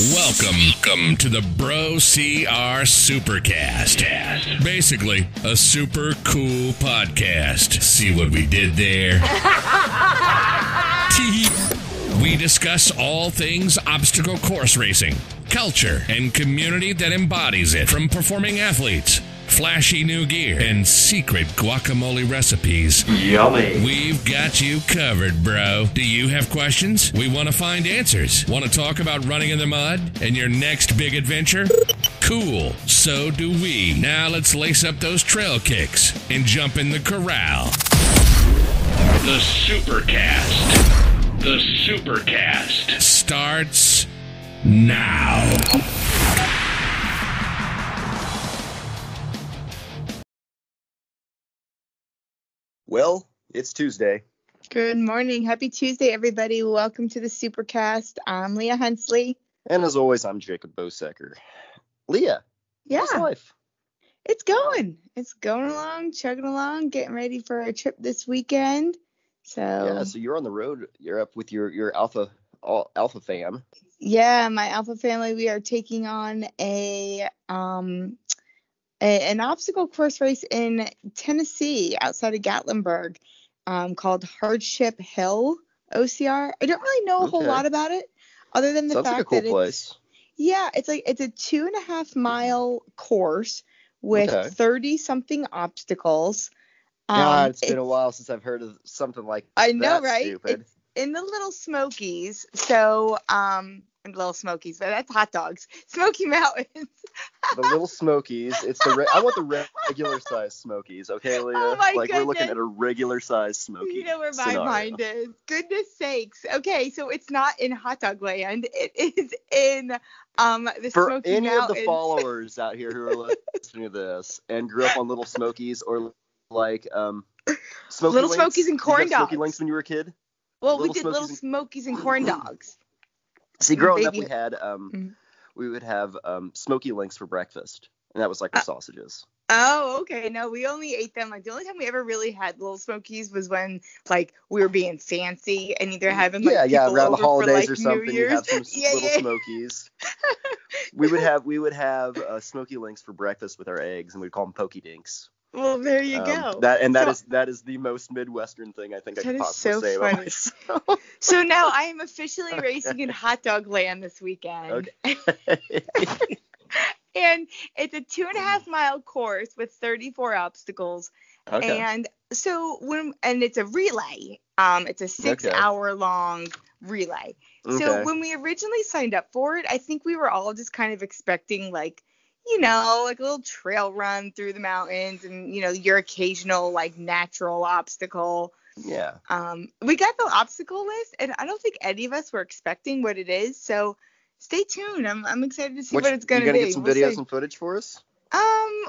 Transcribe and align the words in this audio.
Welcome, 0.00 1.16
to 1.16 1.28
the 1.28 1.42
Bro 1.58 1.96
CR 1.96 2.86
Supercast. 2.86 4.64
Basically, 4.64 5.28
a 5.44 5.54
super 5.54 6.14
cool 6.24 6.72
podcast. 6.72 7.82
See 7.82 8.16
what 8.16 8.30
we 8.30 8.46
did 8.46 8.76
there? 8.76 9.20
we 12.22 12.34
discuss 12.34 12.90
all 12.98 13.28
things 13.28 13.76
obstacle 13.86 14.38
course 14.38 14.74
racing, 14.74 15.16
culture, 15.50 16.04
and 16.08 16.32
community 16.32 16.94
that 16.94 17.12
embodies 17.12 17.74
it, 17.74 17.90
from 17.90 18.08
performing 18.08 18.58
athletes 18.58 19.20
flashy 19.50 20.04
new 20.04 20.26
gear, 20.26 20.60
and 20.60 20.86
secret 20.86 21.46
guacamole 21.48 22.30
recipes. 22.30 23.04
Yummy. 23.08 23.82
We've 23.84 24.24
got 24.24 24.60
you 24.60 24.80
covered, 24.86 25.42
bro. 25.42 25.86
Do 25.92 26.04
you 26.04 26.28
have 26.28 26.48
questions? 26.50 27.12
We 27.12 27.28
want 27.28 27.48
to 27.48 27.52
find 27.52 27.86
answers. 27.86 28.46
Want 28.46 28.64
to 28.64 28.70
talk 28.70 29.00
about 29.00 29.24
running 29.24 29.50
in 29.50 29.58
the 29.58 29.66
mud 29.66 30.22
and 30.22 30.36
your 30.36 30.48
next 30.48 30.96
big 30.96 31.14
adventure? 31.14 31.66
Cool. 32.20 32.72
So 32.86 33.30
do 33.30 33.50
we. 33.50 33.98
Now 34.00 34.28
let's 34.28 34.54
lace 34.54 34.84
up 34.84 35.00
those 35.00 35.22
trail 35.22 35.58
kicks 35.58 36.12
and 36.30 36.44
jump 36.44 36.76
in 36.76 36.90
the 36.90 37.00
corral. 37.00 37.66
The 39.24 39.38
Supercast. 39.38 41.40
The 41.40 41.58
Supercast 41.58 43.00
starts 43.00 44.06
now. 44.64 45.40
Well, 52.90 53.28
it's 53.54 53.72
Tuesday. 53.72 54.24
Good 54.68 54.96
morning. 54.96 55.44
Happy 55.44 55.68
Tuesday, 55.70 56.08
everybody. 56.08 56.64
Welcome 56.64 57.08
to 57.10 57.20
the 57.20 57.28
Supercast. 57.28 58.16
I'm 58.26 58.56
Leah 58.56 58.76
Hunsley. 58.76 59.36
And 59.64 59.84
as 59.84 59.94
always, 59.94 60.24
I'm 60.24 60.40
Jacob 60.40 60.74
Bosecker. 60.74 61.34
Leah, 62.08 62.42
yeah, 62.84 63.06
how's 63.08 63.14
life? 63.14 63.54
It's 64.24 64.42
going. 64.42 64.98
It's 65.14 65.34
going 65.34 65.70
along, 65.70 66.10
chugging 66.10 66.44
along, 66.44 66.88
getting 66.88 67.14
ready 67.14 67.38
for 67.38 67.60
a 67.60 67.72
trip 67.72 67.94
this 68.00 68.26
weekend. 68.26 68.96
So 69.44 69.62
yeah, 69.62 70.02
so 70.02 70.18
you're 70.18 70.36
on 70.36 70.42
the 70.42 70.50
road. 70.50 70.88
You're 70.98 71.20
up 71.20 71.36
with 71.36 71.52
your 71.52 71.70
your 71.70 71.96
alpha 71.96 72.28
all, 72.60 72.90
alpha 72.96 73.20
fam. 73.20 73.62
Yeah, 74.00 74.48
my 74.48 74.70
alpha 74.70 74.96
family. 74.96 75.34
We 75.34 75.48
are 75.48 75.60
taking 75.60 76.08
on 76.08 76.44
a 76.60 77.28
um 77.48 78.16
a, 79.00 79.22
an 79.30 79.40
obstacle 79.40 79.88
course 79.88 80.20
race 80.20 80.44
in 80.50 80.88
Tennessee 81.14 81.96
outside 82.00 82.34
of 82.34 82.42
Gatlinburg 82.42 83.16
um, 83.66 83.94
called 83.94 84.24
Hardship 84.24 85.00
Hill 85.00 85.56
OCR. 85.94 86.52
I 86.60 86.66
don't 86.66 86.82
really 86.82 87.04
know 87.06 87.24
a 87.24 87.26
whole 87.26 87.44
lot 87.44 87.66
about 87.66 87.90
it 87.90 88.04
other 88.52 88.72
than 88.72 88.88
the 88.88 88.94
Sounds 88.94 89.06
fact 89.06 89.18
like 89.18 89.20
a 89.22 89.24
cool 89.24 89.40
that 89.40 89.48
place. 89.48 89.88
it's 89.90 89.98
yeah, 90.36 90.70
it's 90.74 90.88
like 90.88 91.02
it's 91.06 91.20
a 91.20 91.28
two 91.28 91.66
and 91.66 91.74
a 91.76 91.86
half 91.86 92.16
mile 92.16 92.82
course 92.96 93.62
with 94.02 94.30
Okay. 94.30 94.48
30 94.48 94.96
something 94.96 95.46
obstacles. 95.52 96.50
God, 97.08 97.44
Um, 97.44 97.50
it's 97.50 97.60
been 97.60 97.78
a 97.78 97.84
while 97.84 98.12
since 98.12 98.30
I've 98.30 98.42
heard 98.42 98.62
of 98.62 98.78
something 98.84 99.24
like 99.24 99.46
I 99.56 99.72
know, 99.72 100.00
that 100.00 100.02
right? 100.02 100.26
Stupid. 100.26 100.60
It's 100.62 100.72
in 100.94 101.12
the 101.12 101.22
Little 101.22 101.52
Smokies. 101.52 102.46
So, 102.54 103.18
um, 103.28 103.82
Little 104.06 104.32
Smokies, 104.32 104.78
but 104.78 104.86
that's 104.86 105.12
hot 105.12 105.30
dogs. 105.30 105.68
Smoky 105.86 106.26
Mountains. 106.26 106.88
the 107.54 107.60
little 107.60 107.86
Smokies. 107.86 108.54
It's 108.64 108.82
the 108.82 108.94
re- 108.94 109.06
I 109.14 109.20
want 109.22 109.36
the 109.36 109.42
re- 109.42 109.66
regular 109.88 110.20
size 110.20 110.54
Smokies. 110.54 111.10
Okay, 111.10 111.38
Leah. 111.38 111.56
Oh 111.58 111.76
my 111.76 111.92
like 111.94 112.10
we're 112.10 112.22
looking 112.22 112.48
at 112.48 112.56
a 112.56 112.62
regular 112.62 113.20
size 113.20 113.58
Smoky. 113.58 113.92
You 113.92 114.04
know 114.04 114.18
where 114.18 114.32
my 114.32 114.44
scenario. 114.44 114.64
mind 114.64 115.00
is. 115.00 115.28
Goodness 115.46 115.94
sakes. 115.98 116.46
Okay, 116.54 116.90
so 116.90 117.10
it's 117.10 117.30
not 117.30 117.60
in 117.60 117.72
hot 117.72 118.00
dog 118.00 118.22
land. 118.22 118.66
It 118.72 118.92
is 119.16 119.34
in 119.52 119.92
um 120.38 120.64
the 120.64 120.90
For 120.90 121.08
Smoky 121.08 121.30
any 121.30 121.48
of 121.48 121.68
the 121.68 121.82
followers 121.84 122.58
out 122.58 122.76
here 122.76 122.90
who 122.92 123.06
are 123.06 123.34
listening 123.54 123.84
to 123.84 123.90
this 123.90 124.40
and 124.48 124.68
grew 124.68 124.86
up 124.86 124.96
on 124.96 125.08
Little 125.08 125.26
Smokies 125.26 125.82
or 125.82 126.14
like 126.50 126.88
um 126.94 127.24
Smoky 127.90 128.14
Little 128.14 128.30
Links, 128.30 128.42
Smokies 128.42 128.66
and 128.66 128.78
did 128.78 128.84
corn 128.84 129.08
Smoky 129.08 129.10
dogs. 129.10 129.36
Links 129.36 129.58
when 129.58 129.68
you 129.68 129.74
were 129.74 129.80
a 129.80 129.84
kid. 129.84 130.14
well, 130.62 130.76
we 130.78 130.88
Little 130.88 130.94
did 130.94 131.04
Little 131.04 131.22
Smokies 131.24 131.40
Smokies 131.40 131.86
and 131.86 131.98
corn 131.98 132.24
dogs. 132.24 132.78
See, 133.60 133.76
growing 133.76 134.06
up, 134.06 134.16
we 134.16 134.26
had 134.26 134.54
um, 134.54 134.92
Mhm. 134.94 135.14
we 135.54 135.68
would 135.68 135.82
have 135.82 136.16
um, 136.24 136.52
smoky 136.54 136.92
links 136.92 137.16
for 137.16 137.26
breakfast, 137.26 137.88
and 138.14 138.22
that 138.22 138.28
was 138.28 138.40
like 138.40 138.52
the 138.52 138.58
Uh, 138.58 138.62
sausages. 138.62 139.24
Oh, 139.52 139.98
okay. 140.02 140.28
No, 140.28 140.48
we 140.48 140.66
only 140.66 140.94
ate 140.94 141.12
them. 141.12 141.28
Like 141.28 141.42
the 141.42 141.50
only 141.50 141.64
time 141.64 141.76
we 141.76 141.86
ever 141.86 142.04
really 142.04 142.30
had 142.30 142.60
Little 142.60 142.78
Smokies 142.78 143.32
was 143.32 143.48
when 143.48 143.80
like 144.08 144.32
we 144.48 144.60
were 144.62 144.68
being 144.68 144.98
fancy 144.98 145.76
and 145.76 145.92
either 145.92 146.12
having 146.12 146.44
like 146.44 146.54
yeah, 146.54 146.64
yeah, 146.64 146.88
around 146.88 147.10
the 147.10 147.16
holidays 147.16 147.66
for, 147.66 147.72
or 147.72 147.76
something, 147.76 148.14
you 148.14 148.28
have 148.28 148.46
some 148.46 148.62
yeah, 148.72 148.94
little 148.94 149.08
yeah. 149.08 149.18
smokies. 149.18 149.90
we 150.94 151.08
would 151.08 151.20
have 151.20 151.44
we 151.44 151.58
would 151.58 151.72
have 151.72 152.16
uh, 152.16 152.38
smoky 152.40 152.76
links 152.76 153.02
for 153.02 153.12
breakfast 153.12 153.58
with 153.58 153.66
our 153.66 153.80
eggs, 153.80 154.14
and 154.14 154.22
we'd 154.22 154.30
call 154.32 154.46
them 154.46 154.52
pokey 154.52 154.80
dinks. 154.80 155.30
Well, 155.52 155.78
there 155.78 156.02
you 156.02 156.18
Um, 156.18 156.24
go. 156.26 156.58
That 156.60 156.80
and 156.80 156.94
that 156.94 157.06
So- 157.06 157.10
is 157.10 157.22
that 157.22 157.48
is 157.48 157.62
the 157.62 157.78
most 157.78 158.12
midwestern 158.12 158.72
thing 158.72 158.94
I 158.94 159.00
think 159.00 159.18
I 159.18 159.22
could 159.22 159.38
possibly 159.38 159.72
so 159.72 159.80
say 159.80 159.94
about 159.96 160.10
funny. 160.12 160.24
myself. 160.24 161.00
So 161.20 161.42
now 161.42 161.70
I 161.72 161.84
am 161.84 162.00
officially 162.08 162.58
racing 162.58 163.00
in 163.00 163.08
hot 163.08 163.42
dog 163.42 163.66
land 163.66 164.02
this 164.02 164.20
weekend. 164.22 164.88
Okay. 165.04 165.16
and 167.14 167.48
it's 167.76 167.94
a 167.94 168.00
two 168.00 168.26
and 168.28 168.36
a 168.36 168.40
half 168.40 168.66
mile 168.68 169.00
course 169.00 169.50
with 169.56 169.72
34 169.72 170.34
obstacles. 170.34 171.10
okay. 171.52 171.78
And 171.80 172.06
so 172.32 172.78
when 172.80 173.12
and 173.22 173.42
it's 173.42 173.58
a 173.58 173.64
relay. 173.64 174.38
Um, 174.56 174.86
it's 174.86 175.02
a 175.02 175.08
six 175.08 175.44
Okay. 175.44 175.56
hour 175.56 175.94
long 175.94 176.46
relay. 176.82 177.34
So 177.64 178.04
when 178.04 178.20
we 178.20 178.34
originally 178.34 178.82
signed 178.82 179.14
up 179.14 179.32
for 179.32 179.56
it, 179.56 179.66
I 179.68 179.78
think 179.78 180.04
we 180.04 180.16
were 180.16 180.30
all 180.30 180.52
just 180.54 180.72
kind 180.72 180.92
of 180.92 181.02
expecting 181.02 181.72
like, 181.72 182.02
you 182.50 182.60
know, 182.60 183.02
like 183.06 183.18
a 183.18 183.22
little 183.22 183.42
trail 183.42 183.92
run 183.92 184.32
through 184.32 184.52
the 184.52 184.60
mountains 184.60 185.24
and 185.24 185.54
you 185.54 185.62
know 185.62 185.70
your 185.70 185.96
occasional 185.98 186.72
like 186.72 186.98
natural 186.98 187.64
obstacle. 187.64 188.52
yeah. 188.76 189.14
Um, 189.28 189.68
we 189.82 189.96
got 189.96 190.16
the 190.18 190.30
obstacle 190.32 190.86
list, 190.86 191.16
and 191.18 191.32
I 191.38 191.46
don't 191.46 191.60
think 191.60 191.76
any 191.80 192.04
of 192.06 192.12
us 192.12 192.32
were 192.32 192.40
expecting 192.40 193.02
what 193.02 193.18
it 193.18 193.28
is. 193.28 193.60
So 193.60 193.96
stay 194.38 194.64
tuned. 194.64 195.06
I'm 195.06 195.24
I'm 195.26 195.44
excited 195.44 195.76
to 195.76 195.82
see 195.82 195.94
what, 195.96 196.04
What- 196.04 196.12
it's 196.14 196.24
gonna, 196.24 196.40
be. 196.40 196.46
you 196.46 196.52
gonna 196.52 196.58
be. 196.60 196.64
get 196.66 196.74
some 196.74 196.82
We'll 196.82 196.94
videos 196.94 197.12
see. 197.12 197.18
and 197.18 197.28
footage 197.28 197.56
for 197.56 197.76
us? 197.76 198.02
Um, 198.32 198.40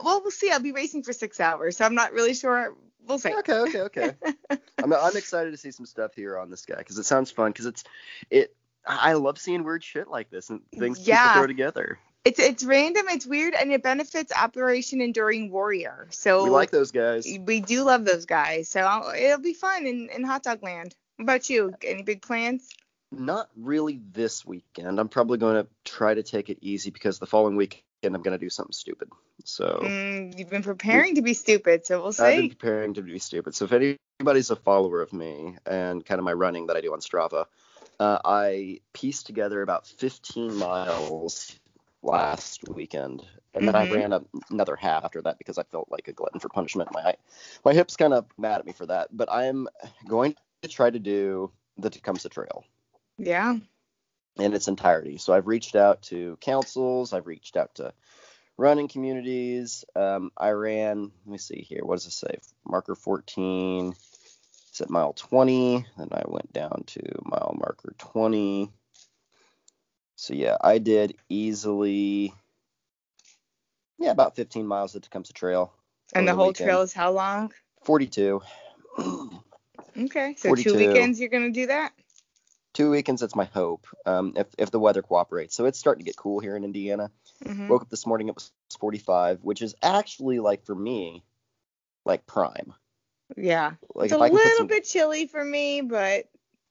well, 0.03 0.21
we'll 0.21 0.31
see. 0.31 0.51
I'll 0.51 0.59
be 0.59 0.71
racing 0.71 1.03
for 1.03 1.13
six 1.13 1.39
hours, 1.39 1.77
so 1.77 1.85
I'm 1.85 1.95
not 1.95 2.13
really 2.13 2.33
sure. 2.35 2.75
We'll 3.07 3.17
see. 3.17 3.33
Okay, 3.33 3.53
okay, 3.53 3.81
okay. 3.81 4.13
I'm 4.83 4.94
I'm 4.94 5.17
excited 5.17 5.50
to 5.51 5.57
see 5.57 5.71
some 5.71 5.88
stuff 5.88 6.13
here 6.16 6.38
on 6.38 6.50
this 6.51 6.66
guy 6.66 6.75
because 6.77 6.97
it 7.00 7.05
sounds 7.05 7.31
fun 7.31 7.51
because 7.51 7.66
it's 7.66 7.83
it. 8.29 8.55
I 8.85 9.13
love 9.13 9.39
seeing 9.39 9.63
weird 9.63 9.83
shit 9.83 10.07
like 10.07 10.29
this 10.31 10.50
and 10.50 10.61
things 10.77 11.07
Yeah. 11.07 11.21
people 11.23 11.41
throw 11.41 11.47
together. 11.47 12.00
It's 12.23 12.39
it's 12.39 12.63
random, 12.63 13.05
it's 13.09 13.25
weird, 13.25 13.55
and 13.55 13.71
it 13.71 13.81
benefits 13.81 14.31
Operation 14.31 15.01
Enduring 15.01 15.51
Warrior. 15.51 16.07
So 16.11 16.43
We 16.43 16.49
like 16.51 16.69
those 16.69 16.91
guys. 16.91 17.25
we 17.45 17.61
do 17.61 17.83
love 17.83 18.05
those 18.05 18.25
guys. 18.25 18.69
So 18.69 18.81
I'll, 18.81 19.11
it'll 19.15 19.39
be 19.39 19.53
fun 19.53 19.87
in, 19.87 20.09
in 20.15 20.23
hot 20.23 20.43
dog 20.43 20.61
land. 20.61 20.93
What 21.17 21.23
about 21.23 21.49
you? 21.49 21.73
Any 21.83 22.03
big 22.03 22.21
plans? 22.21 22.69
Not 23.11 23.49
really 23.57 23.99
this 24.13 24.45
weekend. 24.45 24.99
I'm 24.99 25.09
probably 25.09 25.39
going 25.39 25.63
to 25.63 25.67
try 25.83 26.13
to 26.13 26.23
take 26.23 26.49
it 26.49 26.59
easy 26.61 26.91
because 26.91 27.17
the 27.17 27.25
following 27.25 27.55
weekend 27.55 27.83
I'm 28.03 28.21
going 28.21 28.38
to 28.38 28.43
do 28.43 28.49
something 28.49 28.71
stupid. 28.71 29.09
So 29.43 29.79
Mm, 29.81 30.38
you've 30.38 30.49
been 30.49 30.63
preparing 30.63 31.15
to 31.15 31.23
be 31.23 31.33
stupid, 31.33 31.88
so 31.88 32.03
we'll 32.03 32.13
see. 32.13 32.23
I've 32.23 32.35
been 32.35 32.49
preparing 32.49 32.93
to 32.93 33.01
be 33.01 33.17
stupid. 33.17 33.55
So 33.55 33.65
if 33.65 33.97
anybody's 34.19 34.51
a 34.51 34.55
follower 34.55 35.01
of 35.01 35.11
me 35.11 35.57
and 35.65 36.05
kind 36.05 36.19
of 36.19 36.25
my 36.25 36.33
running 36.33 36.67
that 36.67 36.77
I 36.77 36.81
do 36.81 36.93
on 36.93 36.99
Strava, 36.99 37.45
uh, 37.99 38.19
I 38.23 38.79
pieced 38.93 39.25
together 39.25 39.61
about 39.61 39.88
15 39.88 40.55
miles 40.55 41.59
last 42.03 42.67
weekend, 42.69 43.25
and 43.53 43.67
then 43.67 43.75
Mhm. 43.75 43.91
I 43.91 43.94
ran 43.94 44.13
a, 44.13 44.23
another 44.50 44.75
half 44.75 45.03
after 45.06 45.22
that 45.22 45.38
because 45.38 45.57
I 45.57 45.63
felt 45.63 45.89
like 45.91 46.07
a 46.07 46.13
glutton 46.13 46.39
for 46.39 46.50
punishment. 46.50 46.91
My 46.91 47.16
my 47.63 47.73
hips 47.73 47.95
kind 47.95 48.13
of 48.13 48.25
mad 48.38 48.59
at 48.59 48.66
me 48.66 48.73
for 48.73 48.85
that, 48.88 49.09
but 49.16 49.31
I'm 49.31 49.67
going 50.07 50.35
to 50.62 50.67
try 50.69 50.89
to 50.89 51.00
do 51.00 51.51
the 51.78 51.89
Tecumseh 51.89 52.29
Trail 52.29 52.63
Yeah. 53.17 53.57
in 54.38 54.53
its 54.53 54.67
entirety. 54.67 55.17
So 55.17 55.34
I've 55.34 55.47
reached 55.47 55.75
out 55.75 56.01
to 56.03 56.38
councils, 56.42 57.13
I've 57.13 57.27
reached 57.27 57.57
out 57.57 57.75
to 57.75 57.94
running 58.57 58.88
communities. 58.88 59.83
Um, 59.95 60.31
I 60.38 60.50
ran, 60.51 61.12
let 61.25 61.31
me 61.31 61.38
see 61.38 61.62
here, 61.62 61.83
what 61.83 61.95
does 61.95 62.07
it 62.07 62.12
say? 62.12 62.36
Marker 62.65 62.95
14, 62.95 63.94
it's 64.69 64.81
at 64.81 64.89
mile 64.89 65.13
20. 65.13 65.86
Then 65.98 66.09
I 66.12 66.24
went 66.27 66.53
down 66.53 66.83
to 66.88 67.01
mile 67.24 67.56
marker 67.59 67.94
20. 67.98 68.71
So 70.21 70.35
yeah, 70.35 70.56
I 70.62 70.77
did 70.77 71.15
easily, 71.29 72.31
yeah, 73.97 74.12
about 74.12 74.35
15 74.35 74.68
miles 74.68 74.94
of 74.94 75.01
Tecumseh 75.01 75.33
Trail. 75.33 75.73
And 76.13 76.29
over 76.29 76.31
the 76.31 76.35
whole 76.35 76.47
weekend. 76.50 76.68
trail 76.68 76.81
is 76.81 76.94
how 76.94 77.12
long? 77.12 77.51
42. 77.85 78.39
Okay. 79.97 80.35
So 80.38 80.50
42. 80.50 80.69
two 80.69 80.77
weekends 80.77 81.19
you're 81.19 81.29
gonna 81.29 81.50
do 81.50 81.65
that? 81.65 81.94
Two 82.73 82.91
weekends, 82.91 83.19
that's 83.21 83.35
my 83.35 83.45
hope, 83.45 83.88
um, 84.06 84.33
if, 84.38 84.45
if 84.59 84.69
the 84.69 84.79
weather 84.79 85.01
cooperates. 85.01 85.56
So 85.56 85.65
it's 85.65 85.79
starting 85.79 86.06
to 86.06 86.09
get 86.09 86.18
cool 86.18 86.39
here 86.39 86.56
in 86.56 86.63
Indiana. 86.63 87.09
hmm 87.44 87.67
Woke 87.67 87.81
up 87.81 87.89
this 87.89 88.06
morning, 88.06 88.27
it 88.27 88.35
was 88.35 88.51
45, 88.79 89.44
which 89.44 89.63
is 89.63 89.74
actually 89.81 90.39
like 90.39 90.67
for 90.67 90.75
me, 90.75 91.24
like 92.06 92.27
prime. 92.27 92.75
Yeah. 93.35 93.71
Like 93.95 94.12
it's 94.12 94.13
a 94.13 94.19
I 94.19 94.29
can 94.29 94.38
put 94.38 94.44
little 94.44 94.57
some, 94.59 94.67
bit 94.67 94.85
chilly 94.85 95.25
for 95.25 95.44
me, 95.44 95.81
but 95.81 96.27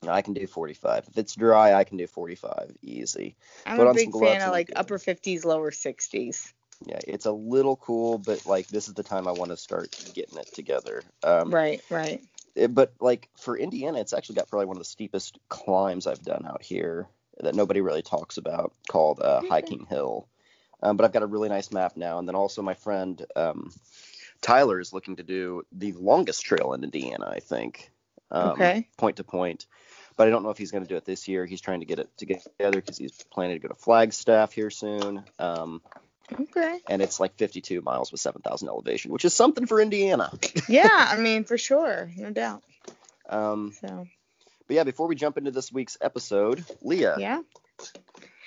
I 0.07 0.21
can 0.21 0.33
do 0.33 0.47
45. 0.47 1.07
If 1.09 1.17
it's 1.17 1.35
dry, 1.35 1.73
I 1.73 1.83
can 1.83 1.97
do 1.97 2.07
45 2.07 2.75
easy. 2.81 3.35
I'm 3.65 3.77
Put 3.77 3.87
a 3.87 3.89
on 3.89 3.95
big 3.95 4.11
fan 4.11 4.41
of 4.41 4.51
like 4.51 4.67
good. 4.67 4.77
upper 4.77 4.97
50s, 4.97 5.45
lower 5.45 5.71
60s. 5.71 6.53
Yeah, 6.85 6.99
it's 7.07 7.27
a 7.27 7.31
little 7.31 7.75
cool, 7.75 8.17
but 8.17 8.45
like 8.47 8.67
this 8.67 8.87
is 8.87 8.95
the 8.95 9.03
time 9.03 9.27
I 9.27 9.31
want 9.31 9.51
to 9.51 9.57
start 9.57 9.95
getting 10.15 10.37
it 10.39 10.51
together. 10.53 11.03
Um, 11.23 11.51
Right, 11.51 11.81
right. 11.91 12.23
it- 12.55 12.73
but 12.73 12.93
like 12.99 13.29
for 13.37 13.55
Indiana, 13.55 13.99
it's 13.99 14.13
actually 14.13 14.35
got 14.35 14.49
probably 14.49 14.65
one 14.65 14.77
of 14.77 14.81
the 14.81 14.85
steepest 14.89 15.37
climbs 15.49 16.07
I've 16.07 16.23
done 16.23 16.45
out 16.47 16.63
here 16.63 17.07
that 17.39 17.53
nobody 17.55 17.81
really 17.81 18.01
talks 18.01 18.37
about, 18.37 18.73
called 18.87 19.19
uh, 19.21 19.39
Okay. 19.39 19.49
Hiking 19.49 19.85
Hill. 19.85 20.27
Um, 20.81 20.97
but 20.97 21.05
I've 21.05 21.13
got 21.13 21.21
a 21.21 21.27
really 21.27 21.49
nice 21.49 21.71
map 21.71 21.95
now, 21.95 22.17
and 22.17 22.27
then 22.27 22.35
also 22.35 22.63
my 22.63 22.73
friend 22.73 23.23
um, 23.35 23.71
Tyler 24.41 24.79
is 24.79 24.93
looking 24.93 25.17
to 25.17 25.23
do 25.23 25.63
the 25.71 25.91
longest 25.93 26.41
trail 26.41 26.73
in 26.73 26.83
Indiana, 26.83 27.29
I 27.31 27.39
think, 27.39 27.91
um, 28.31 28.51
Okay. 28.53 28.87
point 28.97 29.17
to 29.17 29.23
point. 29.23 29.67
But 30.21 30.27
I 30.27 30.29
don't 30.29 30.43
know 30.43 30.51
if 30.51 30.59
he's 30.59 30.69
going 30.69 30.83
to 30.83 30.87
do 30.87 30.97
it 30.97 31.03
this 31.03 31.27
year. 31.27 31.47
He's 31.47 31.61
trying 31.61 31.79
to 31.79 31.87
get 31.87 31.97
it 31.97 32.07
together 32.15 32.79
because 32.79 32.95
he's 32.99 33.11
planning 33.31 33.55
to 33.55 33.59
go 33.59 33.69
to 33.69 33.73
Flagstaff 33.73 34.53
here 34.53 34.69
soon. 34.69 35.23
Um, 35.39 35.81
Okay. 36.39 36.77
and 36.87 37.01
it's 37.01 37.19
like 37.19 37.35
52 37.37 37.81
miles 37.81 38.11
with 38.11 38.21
7,000 38.21 38.67
elevation, 38.67 39.11
which 39.11 39.25
is 39.25 39.33
something 39.33 39.65
for 39.65 39.81
Indiana. 39.81 40.31
Yeah, 40.69 40.87
I 40.91 41.17
mean, 41.17 41.43
for 41.43 41.57
sure. 41.57 42.11
No 42.15 42.29
doubt. 42.29 42.61
Um, 43.27 43.73
So, 43.81 44.05
but 44.67 44.75
yeah, 44.75 44.83
before 44.83 45.07
we 45.07 45.15
jump 45.15 45.39
into 45.39 45.49
this 45.49 45.71
week's 45.73 45.97
episode, 45.99 46.63
Leah, 46.83 47.15
yeah. 47.17 47.41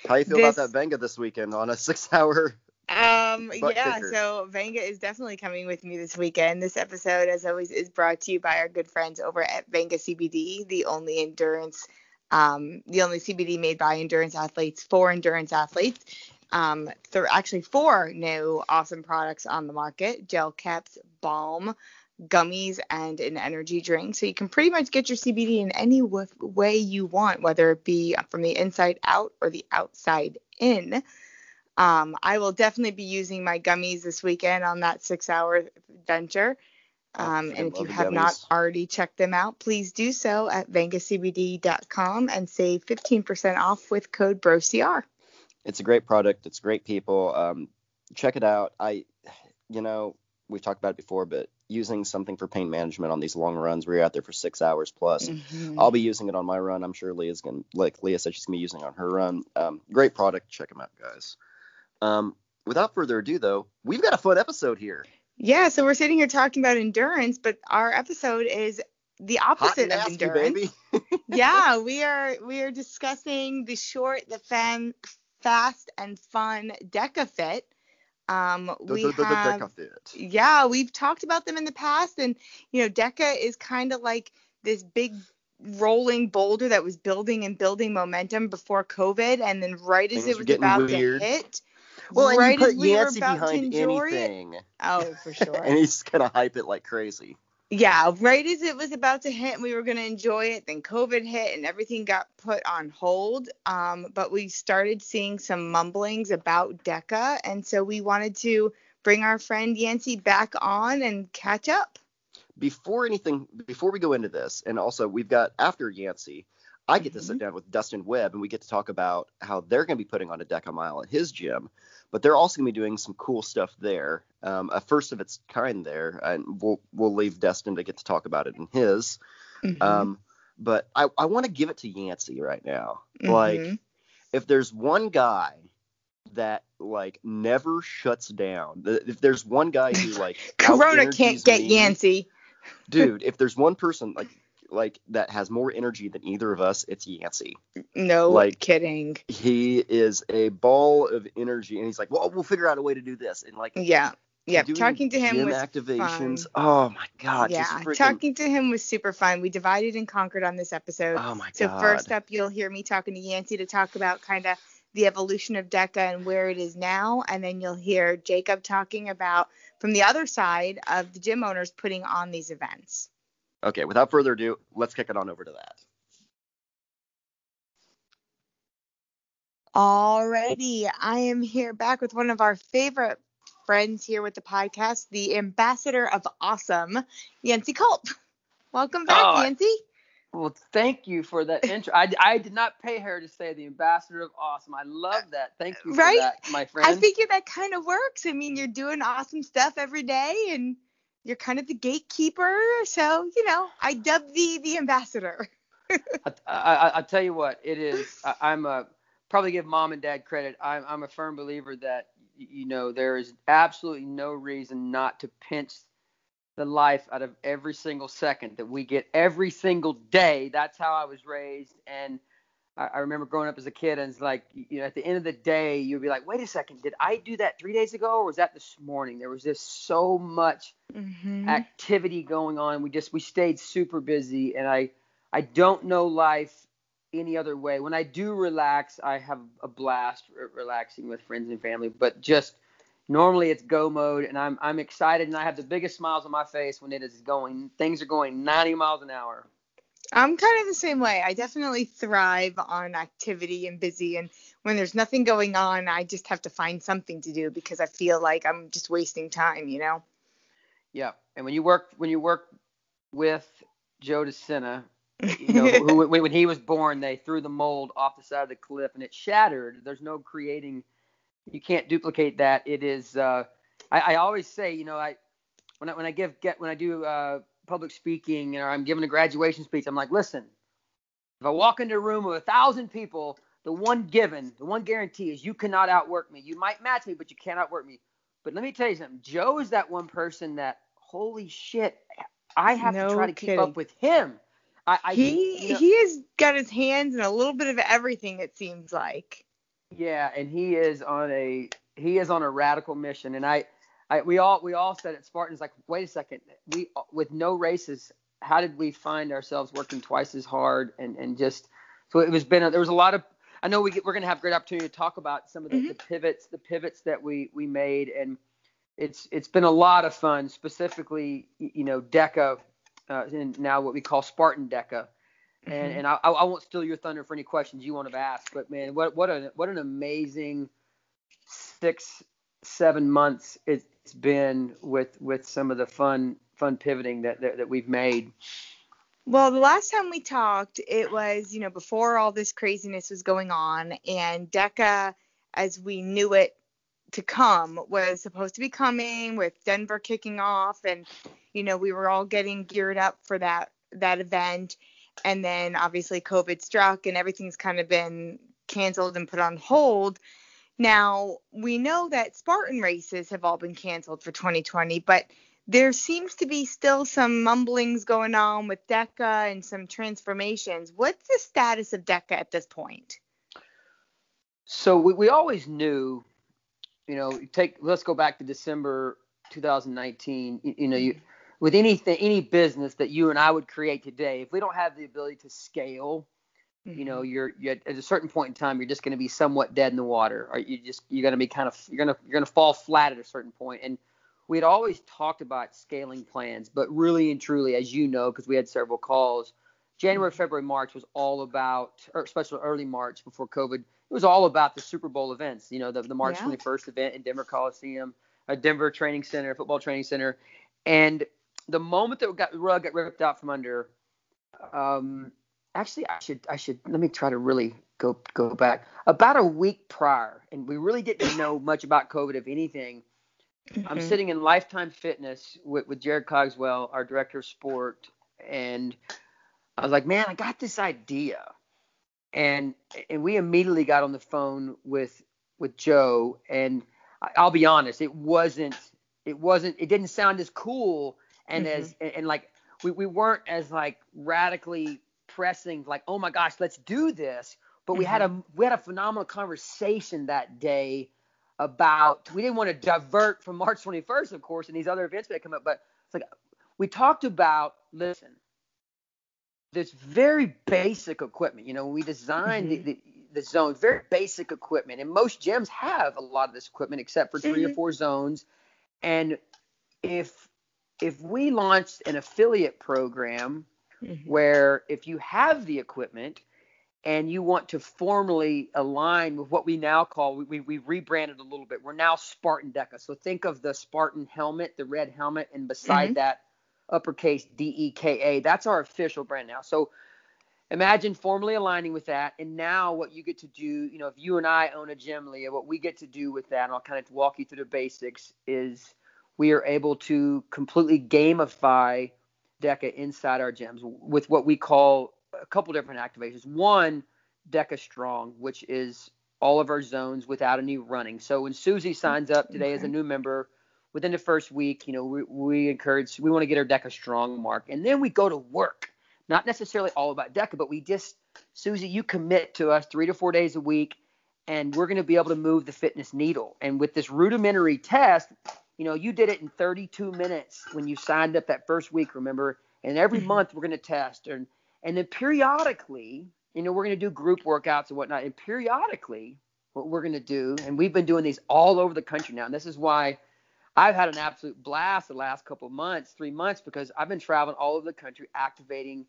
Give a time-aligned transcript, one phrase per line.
[0.07, 2.55] how you feel This- about that Venga this weekend on a six-hour?
[2.87, 4.11] Um, Butt yeah, kicker.
[4.13, 6.61] so Vanga is definitely coming with me this weekend.
[6.61, 9.93] This episode, as always, is brought to you by our good friends over at Vanga
[9.93, 11.87] CBD, the only endurance,
[12.29, 16.05] um, the only CBD made by endurance athletes for endurance athletes.
[16.51, 21.75] Um, there are actually four new awesome products on the market: gel caps, balm,
[22.27, 24.15] gummies, and an energy drink.
[24.15, 27.71] So you can pretty much get your CBD in any w- way you want, whether
[27.71, 31.03] it be from the inside out or the outside in.
[31.77, 35.65] Um, I will definitely be using my gummies this weekend on that six hour
[36.07, 36.57] venture.
[37.17, 42.29] Um, and if you have not already checked them out, please do so at vengacbd.com
[42.29, 45.03] and save 15% off with code BROCR.
[45.63, 46.45] It's a great product.
[46.45, 47.33] It's great people.
[47.33, 47.69] Um,
[48.13, 48.73] check it out.
[48.79, 49.05] I,
[49.69, 50.15] you know,
[50.49, 53.87] we've talked about it before, but using something for pain management on these long runs
[53.87, 55.29] where you're out there for six hours plus.
[55.29, 55.75] Mhm.
[55.79, 56.83] I'll be using it on my run.
[56.83, 59.43] I'm sure Leah's gonna, like Leah said, she's gonna be using it on her run.
[59.55, 60.49] Um, great product.
[60.49, 61.37] Check them out, guys.
[62.01, 65.05] Um, without further ado, though, we've got a fun episode here.
[65.37, 68.81] Yeah, so we're sitting here talking about endurance, but our episode is
[69.19, 70.53] the opposite of endurance.
[70.93, 71.07] baby.
[71.27, 74.93] yeah, we are we are discussing the short, the fan,
[75.41, 77.65] fast and fun Deka Fit.
[78.27, 80.11] Um, we The- the- the- the have Deka Fit.
[80.15, 82.35] yeah, we've talked about them in the past, and
[82.71, 84.31] you know, Deka is kind of like
[84.63, 85.13] this big
[85.61, 90.37] rolling boulder that was building and building momentum before COVID, and then right as Things
[90.37, 91.21] it was about weird.
[91.21, 91.61] to hit,
[92.11, 95.13] Well, and right you as put we were Yancy about to behind enjoy it, oh
[95.23, 97.37] for sure, and he's gonna hype it like crazy.
[97.71, 100.67] yeah, right as it was about to hit and we were going to enjoy it,
[100.67, 103.49] then COVID hit and everything got put on hold.
[103.65, 107.39] Um, but we started seeing some mumblings about DEKA.
[107.43, 108.71] And so we wanted to
[109.03, 111.97] bring our friend Yancy back on and catch up.
[112.57, 116.45] before anything before we go into this and also we've got after yancey
[116.87, 117.39] i get to sit Mhm.
[117.39, 120.07] down with dustin webb and we get to talk about how they're going to be
[120.09, 121.69] putting on a deka mile at his gym
[122.11, 125.19] but they're also going to be doing some cool stuff there um, a first of
[125.21, 128.67] its kind there and we'll we'll leave dustin to get to talk about it in
[128.71, 129.19] his
[129.63, 129.81] Mhm.
[129.81, 130.19] um,
[130.57, 133.79] but i, I want to give it to yancy right now like Mhm.
[134.33, 135.53] if there's one guy
[136.33, 141.69] that like never shuts down if there's one guy who like Corona can't get me-
[141.69, 142.27] Yancy.
[142.89, 144.27] dude, if there's one person like
[144.75, 147.55] like that has more energy than either of us, it's Yancy.
[147.95, 149.17] No like- kidding.
[149.27, 152.93] He is a ball of energy, and he's like, "Well, we'll figure out a way
[152.93, 154.11] to do this." And like, Yeah.
[154.47, 154.61] Yeah.
[154.61, 156.43] Talking to him gym was activations.
[156.43, 156.63] fun.
[156.63, 157.97] Oh my god, yeah, freaking.
[157.97, 159.41] talking to him was super fun.
[159.41, 161.17] We divided and conquered on this episode.
[161.19, 161.55] oh my god.
[161.55, 164.57] So first up, you'll hear me talking to Yancy to talk about kind of
[164.93, 169.09] the evolution of DEKA and where it is now, and then you'll hear Jacob talking
[169.09, 173.09] about from the other side of the gym owners putting on these events.
[173.65, 175.75] Okay, without further ado, let's kick it on over to that.
[179.75, 183.19] Alrighty, I am here back with one of our favorite
[183.65, 186.99] friends here with the podcast, the ambassador of awesome,
[187.41, 188.05] Yancy Culp.
[188.71, 189.73] Welcome back, Oh, Yancy.
[190.33, 191.93] Well, thank you for that intro.
[191.93, 194.75] I, I did not pay her to say the ambassador of awesome.
[194.75, 195.53] I love that.
[195.57, 196.19] Thank you for Right?
[196.19, 196.87] that, my friend.
[196.89, 198.25] I figure that kind of works.
[198.25, 200.75] I mean, you're doing awesome stuff every day, and
[201.25, 202.57] you're kind of the gatekeeper.
[202.85, 205.49] So, you know, I dub thee the ambassador.
[205.89, 208.21] I, I, I tell you what, it is.
[208.23, 208.87] I, I'm a
[209.29, 210.55] probably give mom and dad credit.
[210.61, 215.29] I'm, I'm a firm believer that you know there is absolutely no reason not to
[215.41, 215.73] pinch
[216.57, 220.49] the life out of every single second that we get every single day.
[220.53, 222.19] That's how I was raised, and
[222.77, 225.05] I, I remember growing up as a kid, and it's like you know at the
[225.05, 227.73] end of the day, you'd be like, wait a second, did I do that three
[227.73, 229.19] days ago, or was that this morning?
[229.19, 231.49] There was just so much Mm-hmm.
[231.49, 232.81] activity going on.
[232.81, 234.91] We just we stayed super busy, and I
[235.33, 236.53] I don't know life
[237.13, 237.79] any other way.
[237.79, 241.89] When I do relax, I have a blast re- relaxing with friends and family.
[241.89, 242.55] But just
[243.09, 246.31] normally it's go mode, and I'm I'm excited, and I have the biggest smiles on
[246.31, 247.69] my face when it is going.
[247.77, 249.47] Things are going 90 miles an hour.
[250.13, 251.21] I'm kind of the same way.
[251.25, 254.17] I definitely thrive on activity and busy.
[254.17, 254.29] And
[254.63, 257.85] when there's nothing going on, I just have to find something to do because I
[257.85, 260.03] feel like I'm just wasting time, you know?
[260.93, 261.11] Yeah.
[261.35, 262.47] And when you work, when you work
[263.11, 263.47] with
[263.99, 264.83] Joe DeSena,
[265.39, 268.49] you know, who, when he was born, they threw the mold off the side of
[268.49, 269.81] the cliff and it shattered.
[269.83, 270.83] There's no creating.
[271.51, 272.63] You can't duplicate that.
[272.65, 273.15] It is.
[273.15, 273.45] Uh,
[273.91, 275.15] I, I always say, you know, I
[275.79, 279.03] when I when I give get when I do uh, public speaking or I'm giving
[279.03, 280.45] a graduation speech, I'm like, listen,
[281.41, 284.83] if I walk into a room of a thousand people, the one given, the one
[284.83, 286.39] guarantee is you cannot outwork me.
[286.39, 287.99] You might match me, but you cannot outwork me.
[288.43, 289.19] But let me tell you something.
[289.21, 291.97] Joe is that one person that, holy shit,
[292.55, 294.39] I have No to try to keep up with him.
[294.87, 297.79] I, I he you know- he has got his hands in a little bit of
[297.79, 299.45] everything, it seems like.
[299.95, 303.65] Yeah, and he is on a he is on a radical mission, and I,
[304.09, 307.53] I we all we all said at Spartans like, wait a second, we with no
[307.53, 311.69] races, how did we find ourselves working twice as hard and and just
[312.11, 313.23] so it was been a, there was a lot of
[313.63, 315.71] I know we get, we're gonna have a great opportunity to talk about some of
[315.71, 318.37] the, the pivots the pivots that we we made and
[318.97, 322.57] it's it's been a lot of fun specifically you know DEKA
[323.09, 325.07] uh, and now what we call Spartan DEKA.
[325.67, 325.97] And Mhm.
[325.97, 328.69] and I, I won't steal your thunder for any questions you want to ask, but
[328.69, 330.69] man, what what a what an amazing
[331.47, 332.23] six
[332.63, 333.57] seven months
[334.05, 338.31] it's been with with some of the fun fun pivoting that that, that we've made.
[339.25, 343.23] Well, the last time we talked, it was, you know, before all this craziness was
[343.23, 345.15] going on, and DEKA,
[345.55, 346.55] as we knew it
[347.13, 351.07] to come, was supposed to be coming with Denver kicking off, and,
[351.53, 354.77] you know, we were all getting geared up for that that event,
[355.23, 360.19] and then obviously COVID struck, and everything's kind of been canceled and put on hold.
[360.77, 365.25] Now we know that Spartan races have all been canceled for 2020, but
[365.67, 370.91] there seems to be still some mumblings going on with DEKA and some transformations.
[370.95, 373.19] What's the status of DEKA at this point?
[374.65, 376.23] So we, we always knew,
[377.07, 379.17] you know, take let's go back to December
[379.51, 380.59] 2019.
[380.63, 381.15] You, you know, you
[381.59, 384.95] with anything any business that you and I would create today, if we don't have
[384.97, 386.27] the ability to scale,
[386.93, 389.27] you know, you're, you at a certain point in time, you're just going to be
[389.27, 392.03] somewhat dead in the water, or you just you're going to be kind of you're
[392.03, 393.81] going to you're going to fall flat at a certain point.
[393.83, 393.97] And
[394.47, 398.47] we had always talked about scaling plans, but really and truly, as you know, because
[398.47, 399.53] we had several calls,
[399.97, 404.45] January, February, March was all about, or especially early March before COVID, it was all
[404.45, 405.71] about the Super Bowl events.
[405.71, 406.47] You know, the, the March Yeah.
[406.47, 408.13] 21st event in Denver Coliseum,
[408.47, 410.37] a Denver Training Center, football training center,
[410.85, 411.25] and
[411.67, 413.89] the moment that we got the rug got ripped out from under,
[414.71, 415.31] um,
[415.75, 419.43] actually I should I should let me try to really go go back about a
[419.43, 423.03] week prior, and we really didn't know much about COVID, if anything.
[423.85, 424.01] I'm Mhm.
[424.01, 428.09] sitting in Lifetime Fitness with, with Jared Cogswell, our director of sport,
[428.47, 428.95] and
[429.77, 431.39] I was like, man, I got this idea,
[432.33, 432.75] and
[433.09, 435.21] and we immediately got on the phone with
[435.59, 436.83] with Joe, and
[437.35, 438.75] I'll be honest, it wasn't
[439.25, 441.17] it wasn't it didn't sound as cool
[441.47, 442.49] and as and, and like
[442.83, 445.01] we, we weren't as like radically
[445.35, 448.77] pressing like oh my gosh let's do this but we had a we had a
[448.77, 451.09] phenomenal conversation that day
[451.59, 455.29] about we didn't want to divert from March 21st, of course, and these other events
[455.29, 456.23] that come up, but it's like
[456.77, 458.29] we talked about listen,
[459.71, 461.67] this very basic equipment.
[461.67, 462.99] You know, we designed the, the
[463.33, 467.31] the zone, very basic equipment, and most gyms have a lot of this equipment except
[467.31, 467.75] for 3 or Mhm.
[467.75, 468.45] four zones.
[469.01, 469.37] And
[470.03, 470.47] if
[471.01, 473.65] if we launched an affiliate program
[474.01, 474.37] Mhm.
[474.37, 476.41] where if you have the equipment
[477.03, 481.39] and you want to formally align with what we now call we, we, we rebranded
[481.39, 481.83] a little bit.
[481.83, 482.99] We're now spartan deka.
[482.99, 486.15] So think of the spartan helmet the red helmet and beside Mhm.
[486.15, 486.41] that
[486.89, 489.61] uppercase d-e-k-a that's our official brand now.
[489.61, 489.89] So
[490.71, 492.33] imagine formally aligning with that.
[492.39, 494.95] And now what you get to do you know if you and i own a
[494.95, 497.45] gym leah what we get to do with that and i'll kind of walk you
[497.45, 498.93] through the basics is
[499.37, 502.11] we are able to completely gamify
[502.61, 506.45] DEKA inside our gyms with what we call a couple different activations.
[506.45, 507.03] One,
[507.49, 511.19] DEKA Strong, which is all of our zones without any running.
[511.19, 513.49] So when Susie signs up today as a new member,
[513.93, 516.91] within the first week, you know, we, we encourage, we want to get our DEKA
[516.91, 517.65] Strong mark.
[517.69, 518.89] And then we go to work.
[519.27, 521.15] Not necessarily all about DEKA, but we just,
[521.53, 523.95] Susie, you commit to us three to four days a week,
[524.47, 526.55] and we're going to be able to move the fitness needle.
[526.61, 528.29] And with this rudimentary test,
[528.77, 532.15] you know, you did it in 32 minutes when you signed up that first week,
[532.15, 532.59] remember?
[532.83, 533.27] And every Mhm.
[533.27, 534.47] month we're going to test, and
[534.83, 538.23] and then periodically, you know, we're going to do group workouts and whatnot.
[538.23, 539.39] And periodically,
[539.73, 542.45] what we're going to do, and we've been doing these all over the country now.
[542.45, 543.17] And this is why
[543.75, 547.19] I've had an absolute blast the last couple of months, three months, because I've been
[547.19, 549.05] traveling all over the country activating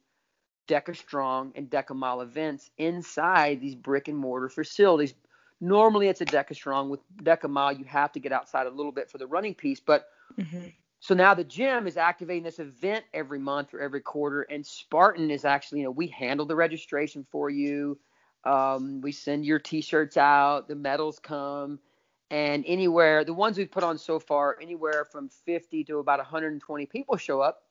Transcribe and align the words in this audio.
Deka 0.69 0.97
Strong 0.97 1.53
and 1.57 1.71
Deka 1.71 1.95
Mile 1.95 2.23
events 2.23 2.71
inside 2.79 3.61
these 3.61 3.75
brick 3.77 4.09
and 4.09 4.19
mortar 4.19 4.49
facilities. 4.49 5.15
Normally 5.61 6.09
it's 6.09 6.21
a 6.21 6.27
Deka 6.27 6.55
Strong. 6.55 6.91
With 6.91 7.01
Deka 7.23 7.49
Mile, 7.49 7.73
you 7.73 7.85
have 7.85 8.13
to 8.13 8.21
get 8.21 8.33
outside 8.33 8.67
a 8.67 8.71
little 8.71 8.93
bit 8.93 9.11
for 9.11 9.19
the 9.19 9.27
running 9.27 9.55
piece. 9.55 9.81
But 9.81 10.09
mm-hmm. 10.39 10.69
so 11.01 11.15
now 11.15 11.35
the 11.35 11.45
gym 11.45 11.87
is 11.87 11.97
activating 11.97 12.43
this 12.43 12.59
event 12.59 13.05
every 13.15 13.39
month 13.39 13.73
or 13.73 13.81
every 13.81 14.01
quarter, 14.01 14.43
and 14.43 14.65
Spartan 14.67 15.31
is 15.31 15.45
actually, 15.45 15.81
you 15.81 15.85
know, 15.85 15.91
we 15.91 16.09
handle 16.09 16.47
the 16.47 16.57
registration 16.57 17.27
for 17.31 17.51
you. 17.51 17.99
Um, 18.45 19.01
we 19.01 19.13
send 19.13 19.45
your 19.45 19.59
T-shirts 19.59 20.17
out, 20.17 20.69
the 20.69 20.77
medals 20.77 21.19
come, 21.19 21.81
and 22.31 22.65
anywhere 22.67 23.25
the 23.25 23.35
ones 23.35 23.59
we've 23.59 23.71
put 23.71 23.83
on 23.83 23.99
so 23.99 24.21
far, 24.21 24.57
anywhere 24.61 25.05
from 25.11 25.29
50 25.29 25.85
to 25.85 25.99
about 25.99 26.19
120 26.19 26.87
people 26.87 27.17
show 27.17 27.41
up 27.41 27.66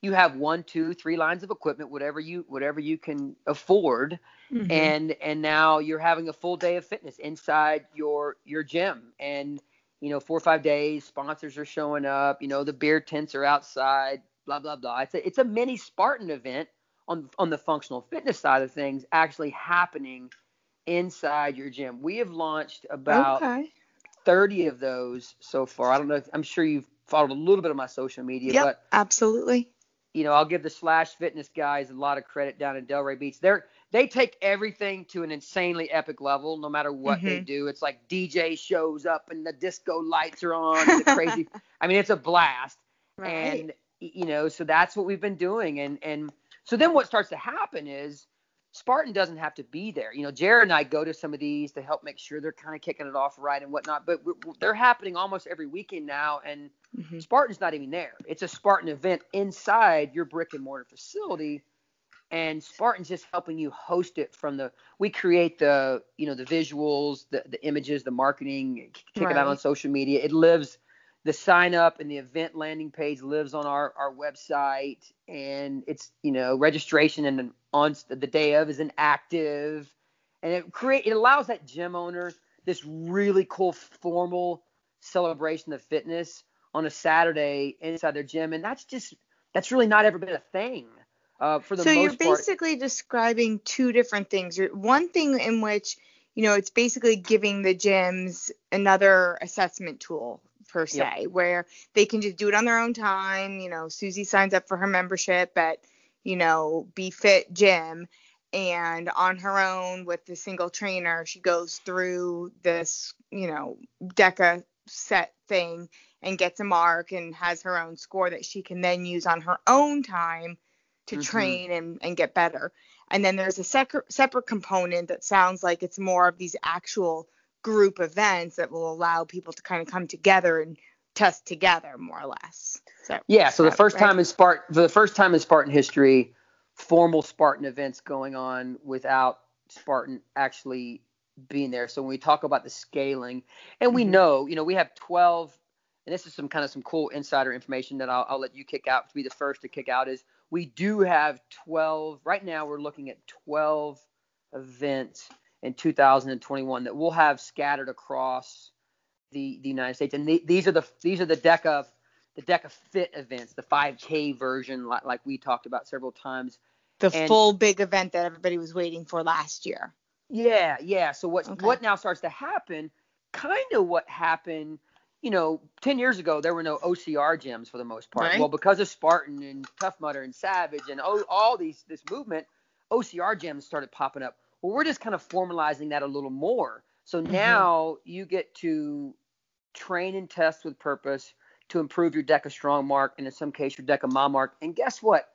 you 0.00 0.12
have 0.12 0.36
one, 0.36 0.62
two, 0.62 0.94
three 0.94 1.16
lines 1.16 1.42
of 1.42 1.50
equipment, 1.50 1.90
whatever 1.90 2.20
you 2.20 2.44
whatever 2.48 2.78
you 2.78 2.98
can 2.98 3.34
afford, 3.46 4.18
mm-hmm. 4.52 4.70
and 4.70 5.12
and 5.12 5.42
now 5.42 5.78
you're 5.78 5.98
having 5.98 6.28
a 6.28 6.32
full 6.32 6.56
day 6.56 6.76
of 6.76 6.86
fitness 6.86 7.18
inside 7.18 7.86
your 7.94 8.36
your 8.44 8.62
gym, 8.62 9.12
and 9.18 9.60
you 10.00 10.10
know 10.10 10.20
four 10.20 10.36
or 10.36 10.40
five 10.40 10.62
days, 10.62 11.04
sponsors 11.04 11.58
are 11.58 11.64
showing 11.64 12.04
up, 12.04 12.40
you 12.40 12.48
know 12.48 12.62
the 12.62 12.72
beer 12.72 13.00
tents 13.00 13.34
are 13.34 13.44
outside, 13.44 14.22
blah 14.46 14.60
blah 14.60 14.76
blah. 14.76 15.00
It's 15.00 15.14
a 15.14 15.26
it's 15.26 15.38
a 15.38 15.44
mini 15.44 15.76
Spartan 15.76 16.30
event 16.30 16.68
on 17.08 17.28
on 17.38 17.50
the 17.50 17.58
functional 17.58 18.02
fitness 18.02 18.38
side 18.38 18.62
of 18.62 18.70
things, 18.70 19.04
actually 19.10 19.50
happening 19.50 20.30
inside 20.86 21.56
your 21.56 21.70
gym. 21.70 22.02
We 22.02 22.18
have 22.18 22.30
launched 22.30 22.86
about 22.88 23.42
okay. 23.42 23.72
30 24.24 24.68
of 24.68 24.78
those 24.78 25.34
so 25.40 25.66
far. 25.66 25.92
I 25.92 25.98
don't 25.98 26.08
know. 26.08 26.14
If, 26.14 26.28
I'm 26.32 26.42
sure 26.42 26.64
you've 26.64 26.86
followed 27.06 27.30
a 27.30 27.34
little 27.34 27.62
bit 27.62 27.70
of 27.70 27.76
my 27.76 27.86
social 27.86 28.24
media, 28.24 28.52
yep, 28.52 28.64
but 28.64 28.82
absolutely 28.92 29.70
you 30.18 30.24
know, 30.24 30.32
I'll 30.32 30.44
give 30.44 30.64
the 30.64 30.70
Slash 30.70 31.14
Fitness 31.14 31.48
guys 31.48 31.90
a 31.90 31.94
lot 31.94 32.18
of 32.18 32.24
credit 32.24 32.58
down 32.58 32.76
in 32.76 32.86
Delray 32.86 33.16
Beach. 33.16 33.38
They're 33.38 33.66
they 33.92 34.08
take 34.08 34.36
everything 34.42 35.04
to 35.06 35.22
an 35.22 35.30
insanely 35.30 35.88
epic 35.92 36.20
level, 36.20 36.58
no 36.58 36.68
matter 36.68 36.92
what 36.92 37.18
mm-hmm. 37.18 37.28
they 37.28 37.40
do. 37.40 37.68
It's 37.68 37.80
like 37.80 38.06
DJ 38.08 38.58
shows 38.58 39.06
up 39.06 39.30
and 39.30 39.46
the 39.46 39.52
disco 39.52 39.98
lights 39.98 40.42
are 40.42 40.54
on, 40.54 40.90
and 40.90 41.06
the 41.06 41.14
crazy. 41.14 41.48
I 41.80 41.86
mean, 41.86 41.98
it's 41.98 42.10
a 42.10 42.16
blast. 42.16 42.78
Right. 43.16 43.60
And 43.60 43.72
you 44.00 44.26
know, 44.26 44.48
so 44.48 44.64
that's 44.64 44.96
what 44.96 45.06
we've 45.06 45.20
been 45.20 45.36
doing, 45.36 45.78
and 45.78 45.98
and 46.02 46.32
so 46.64 46.76
then 46.76 46.92
what 46.92 47.06
starts 47.06 47.28
to 47.28 47.36
happen 47.36 47.86
is 47.86 48.26
Spartan 48.72 49.12
doesn't 49.12 49.38
have 49.38 49.54
to 49.54 49.62
be 49.62 49.92
there. 49.92 50.12
You 50.12 50.24
know, 50.24 50.32
Jared 50.32 50.64
and 50.64 50.72
I 50.72 50.82
go 50.82 51.04
to 51.04 51.14
some 51.14 51.32
of 51.32 51.38
these 51.38 51.70
to 51.72 51.82
help 51.82 52.02
make 52.02 52.18
sure 52.18 52.40
they're 52.40 52.52
kind 52.52 52.74
of 52.74 52.80
kicking 52.80 53.06
it 53.06 53.14
off 53.14 53.36
right 53.38 53.62
and 53.62 53.70
whatnot. 53.70 54.04
But 54.04 54.20
they're 54.58 54.74
happening 54.74 55.16
almost 55.16 55.46
every 55.46 55.66
weekend 55.66 56.06
now, 56.06 56.40
and 56.44 56.70
mm-hmm. 56.96 57.18
Spartan's 57.20 57.60
not 57.60 57.74
even 57.74 57.90
there. 57.90 58.14
It's 58.26 58.42
a 58.42 58.48
Spartan 58.48 58.88
event 58.88 59.22
inside 59.32 60.14
your 60.14 60.24
brick 60.24 60.54
and 60.54 60.62
mortar 60.62 60.84
facility, 60.84 61.62
and 62.30 62.62
Spartan's 62.62 63.08
just 63.08 63.26
helping 63.32 63.58
you 63.58 63.70
host 63.70 64.18
it 64.18 64.34
from 64.34 64.56
the. 64.56 64.72
We 64.98 65.10
create 65.10 65.58
the, 65.58 66.02
you 66.16 66.26
know, 66.26 66.34
the 66.34 66.44
visuals, 66.44 67.24
the 67.30 67.42
the 67.48 67.64
images, 67.66 68.02
the 68.04 68.10
marketing, 68.10 68.90
kick 68.92 69.24
right. 69.24 69.32
it 69.32 69.38
out 69.38 69.46
on 69.46 69.58
social 69.58 69.90
media. 69.90 70.20
It 70.22 70.32
lives 70.32 70.78
the 71.24 71.32
sign 71.32 71.74
up 71.74 72.00
and 72.00 72.10
the 72.10 72.16
event 72.16 72.54
landing 72.54 72.90
page 72.90 73.20
lives 73.20 73.52
on 73.52 73.66
our, 73.66 73.92
our 73.98 74.14
website 74.14 75.12
and 75.28 75.84
it's 75.86 76.10
you 76.22 76.32
know 76.32 76.56
registration 76.56 77.26
and 77.26 77.50
on 77.72 77.94
the 78.08 78.26
day 78.26 78.54
of 78.54 78.70
is 78.70 78.80
an 78.80 78.90
active 78.96 79.92
and 80.42 80.52
it 80.52 80.72
create 80.72 81.06
it 81.06 81.10
allows 81.10 81.48
that 81.48 81.66
gym 81.66 81.94
owner 81.94 82.32
this 82.64 82.82
really 82.84 83.46
cool 83.50 83.72
formal 83.72 84.62
celebration 85.00 85.72
of 85.72 85.82
fitness 85.82 86.44
on 86.74 86.86
a 86.86 86.90
Saturday 86.90 87.76
inside 87.80 88.12
their 88.12 88.22
gym 88.22 88.52
and 88.52 88.62
that's 88.62 88.84
just 88.84 89.14
that's 89.54 89.72
really 89.72 89.86
not 89.86 90.04
ever 90.04 90.18
been 90.18 90.30
a 90.30 90.42
thing 90.52 90.86
uh, 91.40 91.58
for 91.60 91.76
the 91.76 91.82
so 91.82 91.90
you're 91.90 92.12
basically 92.12 92.72
part. 92.72 92.80
describing 92.80 93.60
two 93.64 93.92
different 93.92 94.30
things 94.30 94.58
one 94.72 95.08
thing 95.08 95.38
in 95.38 95.60
which 95.60 95.96
you 96.34 96.44
know 96.44 96.54
it's 96.54 96.70
basically 96.70 97.16
giving 97.16 97.62
the 97.62 97.74
gyms 97.74 98.50
another 98.70 99.38
assessment 99.40 100.00
tool 100.00 100.42
per 100.68 100.86
se, 100.86 101.22
yep. 101.22 101.30
where 101.30 101.66
they 101.94 102.06
can 102.06 102.20
just 102.20 102.36
do 102.36 102.48
it 102.48 102.54
on 102.54 102.64
their 102.64 102.78
own 102.78 102.94
time. 102.94 103.58
You 103.58 103.70
know, 103.70 103.88
Susie 103.88 104.24
signs 104.24 104.54
up 104.54 104.68
for 104.68 104.76
her 104.76 104.86
membership 104.86 105.56
at, 105.56 105.78
you 106.22 106.36
know, 106.36 106.86
Be 106.94 107.10
Fit 107.10 107.52
Gym, 107.52 108.06
and 108.52 109.10
on 109.14 109.38
her 109.38 109.58
own 109.58 110.04
with 110.04 110.24
the 110.26 110.36
single 110.36 110.70
trainer, 110.70 111.26
she 111.26 111.40
goes 111.40 111.80
through 111.84 112.52
this, 112.62 113.14
you 113.30 113.48
know, 113.48 113.78
DEKA 114.02 114.62
set 114.86 115.34
thing 115.48 115.88
and 116.22 116.38
gets 116.38 116.60
a 116.60 116.64
mark 116.64 117.12
and 117.12 117.34
has 117.34 117.62
her 117.62 117.78
own 117.78 117.96
score 117.96 118.30
that 118.30 118.44
she 118.44 118.62
can 118.62 118.80
then 118.80 119.06
use 119.06 119.26
on 119.26 119.40
her 119.42 119.58
own 119.66 120.02
time 120.02 120.58
to 121.06 121.16
mm-hmm. 121.16 121.22
train 121.22 121.72
and, 121.72 121.98
and 122.02 122.16
get 122.16 122.34
better. 122.34 122.72
And 123.10 123.24
then 123.24 123.36
there's 123.36 123.58
a 123.58 123.64
sec- 123.64 124.10
separate 124.10 124.46
component 124.46 125.08
that 125.08 125.24
sounds 125.24 125.62
like 125.62 125.82
it's 125.82 125.98
more 125.98 126.28
of 126.28 126.38
these 126.38 126.56
actual 126.62 127.28
group 127.62 128.00
events 128.00 128.56
that 128.56 128.70
will 128.70 128.92
allow 128.92 129.24
people 129.24 129.52
to 129.52 129.62
kind 129.62 129.82
of 129.82 129.88
come 129.88 130.06
together 130.06 130.60
and 130.60 130.76
test 131.14 131.46
together 131.46 131.96
more 131.98 132.20
or 132.20 132.26
less. 132.26 132.80
So 133.04 133.18
yeah, 133.26 133.50
so 133.50 133.64
the 133.64 133.72
first 133.72 133.96
right? 133.96 134.06
time 134.06 134.18
in 134.18 134.24
Spartan 134.24 134.74
for 134.74 134.82
the 134.82 134.88
first 134.88 135.16
time 135.16 135.34
in 135.34 135.40
Spartan 135.40 135.72
history, 135.72 136.34
formal 136.74 137.22
Spartan 137.22 137.64
events 137.64 138.00
going 138.00 138.36
on 138.36 138.78
without 138.84 139.40
Spartan 139.68 140.20
actually 140.36 141.02
being 141.48 141.70
there. 141.70 141.88
So 141.88 142.02
when 142.02 142.08
we 142.08 142.18
talk 142.18 142.44
about 142.44 142.64
the 142.64 142.70
scaling, 142.70 143.42
and 143.80 143.94
we 143.94 144.02
mm-hmm. 144.02 144.10
know, 144.12 144.46
you 144.46 144.56
know, 144.56 144.64
we 144.64 144.74
have 144.74 144.94
12, 144.94 145.56
and 146.08 146.14
this 146.14 146.26
is 146.26 146.32
some 146.32 146.48
kind 146.48 146.64
of 146.64 146.70
some 146.70 146.80
cool 146.80 147.10
insider 147.10 147.52
information 147.52 147.98
that 147.98 148.08
I'll, 148.08 148.24
I'll 148.30 148.40
let 148.40 148.56
you 148.56 148.64
kick 148.64 148.88
out 148.88 149.10
to 149.10 149.14
be 149.14 149.22
the 149.22 149.28
first 149.28 149.60
to 149.60 149.68
kick 149.68 149.90
out 149.90 150.08
is 150.08 150.24
we 150.50 150.64
do 150.64 151.00
have 151.00 151.38
12. 151.66 152.20
Right 152.24 152.42
now, 152.42 152.64
we're 152.64 152.80
looking 152.80 153.10
at 153.10 153.18
12 153.44 154.00
events 154.54 155.28
in 155.62 155.74
2021 155.74 156.84
that 156.84 156.96
we'll 156.96 157.10
have 157.10 157.42
scattered 157.42 157.90
across 157.90 158.70
the, 159.32 159.60
the 159.62 159.68
United 159.68 159.96
States. 159.96 160.14
And 160.14 160.26
the, 160.26 160.42
these 160.46 160.66
are 160.66 160.72
the 160.72 160.86
these 161.02 161.20
are 161.20 161.26
the 161.26 161.36
DEKA 161.36 161.84
the 162.36 162.42
DEKA 162.42 162.70
Fit 162.90 163.10
events, 163.12 163.52
the 163.52 163.62
5K 163.62 164.34
version, 164.38 164.86
like, 164.86 165.04
like 165.04 165.20
we 165.26 165.36
talked 165.36 165.66
about 165.66 165.86
several 165.86 166.12
times. 166.12 166.58
The 167.00 167.14
and, 167.14 167.28
full 167.28 167.52
big 167.52 167.82
event 167.82 168.12
that 168.12 168.24
everybody 168.24 168.56
was 168.56 168.72
waiting 168.72 169.04
for 169.04 169.22
last 169.22 169.66
year. 169.66 169.92
Yeah, 170.30 170.78
yeah. 170.80 171.12
So 171.12 171.28
what 171.28 171.50
okay. 171.50 171.66
what 171.66 171.82
now 171.82 171.96
starts 171.96 172.22
to 172.22 172.30
happen? 172.30 172.90
Kind 173.34 173.74
of 173.74 173.86
what 173.86 174.08
happened. 174.08 174.78
You 175.20 175.30
know, 175.30 175.60
10 175.80 175.98
years 175.98 176.18
ago, 176.18 176.40
there 176.40 176.54
were 176.54 176.62
no 176.62 176.78
OCR 176.78 177.40
gyms 177.40 177.68
for 177.68 177.78
the 177.78 177.84
most 177.84 178.10
part. 178.10 178.30
Right. 178.30 178.38
Well, 178.38 178.48
because 178.48 178.78
of 178.78 178.88
Spartan 178.88 179.42
and 179.42 179.66
Tough 179.80 180.00
Mudder 180.00 180.22
and 180.22 180.34
Savage 180.34 180.88
and 180.90 181.00
all, 181.00 181.22
all 181.28 181.56
these 181.56 181.84
this 181.88 182.02
movement, 182.10 182.46
OCR 182.90 183.38
gyms 183.38 183.64
started 183.64 183.90
popping 183.90 184.22
up. 184.22 184.36
Well, 184.62 184.72
we're 184.72 184.84
just 184.84 185.00
kind 185.00 185.14
of 185.14 185.28
formalizing 185.28 185.90
that 185.90 186.02
a 186.02 186.06
little 186.06 186.30
more. 186.30 186.84
So 187.04 187.22
mm-hmm. 187.22 187.32
now 187.32 187.96
you 188.04 188.26
get 188.26 188.54
to 188.56 189.14
train 189.74 190.14
and 190.14 190.28
test 190.28 190.64
with 190.64 190.78
purpose 190.78 191.32
to 191.70 191.80
improve 191.80 192.14
your 192.14 192.24
DEKA 192.24 192.50
Strong 192.50 192.86
mark 192.86 193.14
and 193.18 193.26
in 193.26 193.32
some 193.32 193.52
case 193.52 193.76
your 193.78 193.86
DEKA 193.86 194.12
Mile 194.12 194.28
mark. 194.28 194.56
And 194.62 194.74
guess 194.74 195.02
what? 195.02 195.28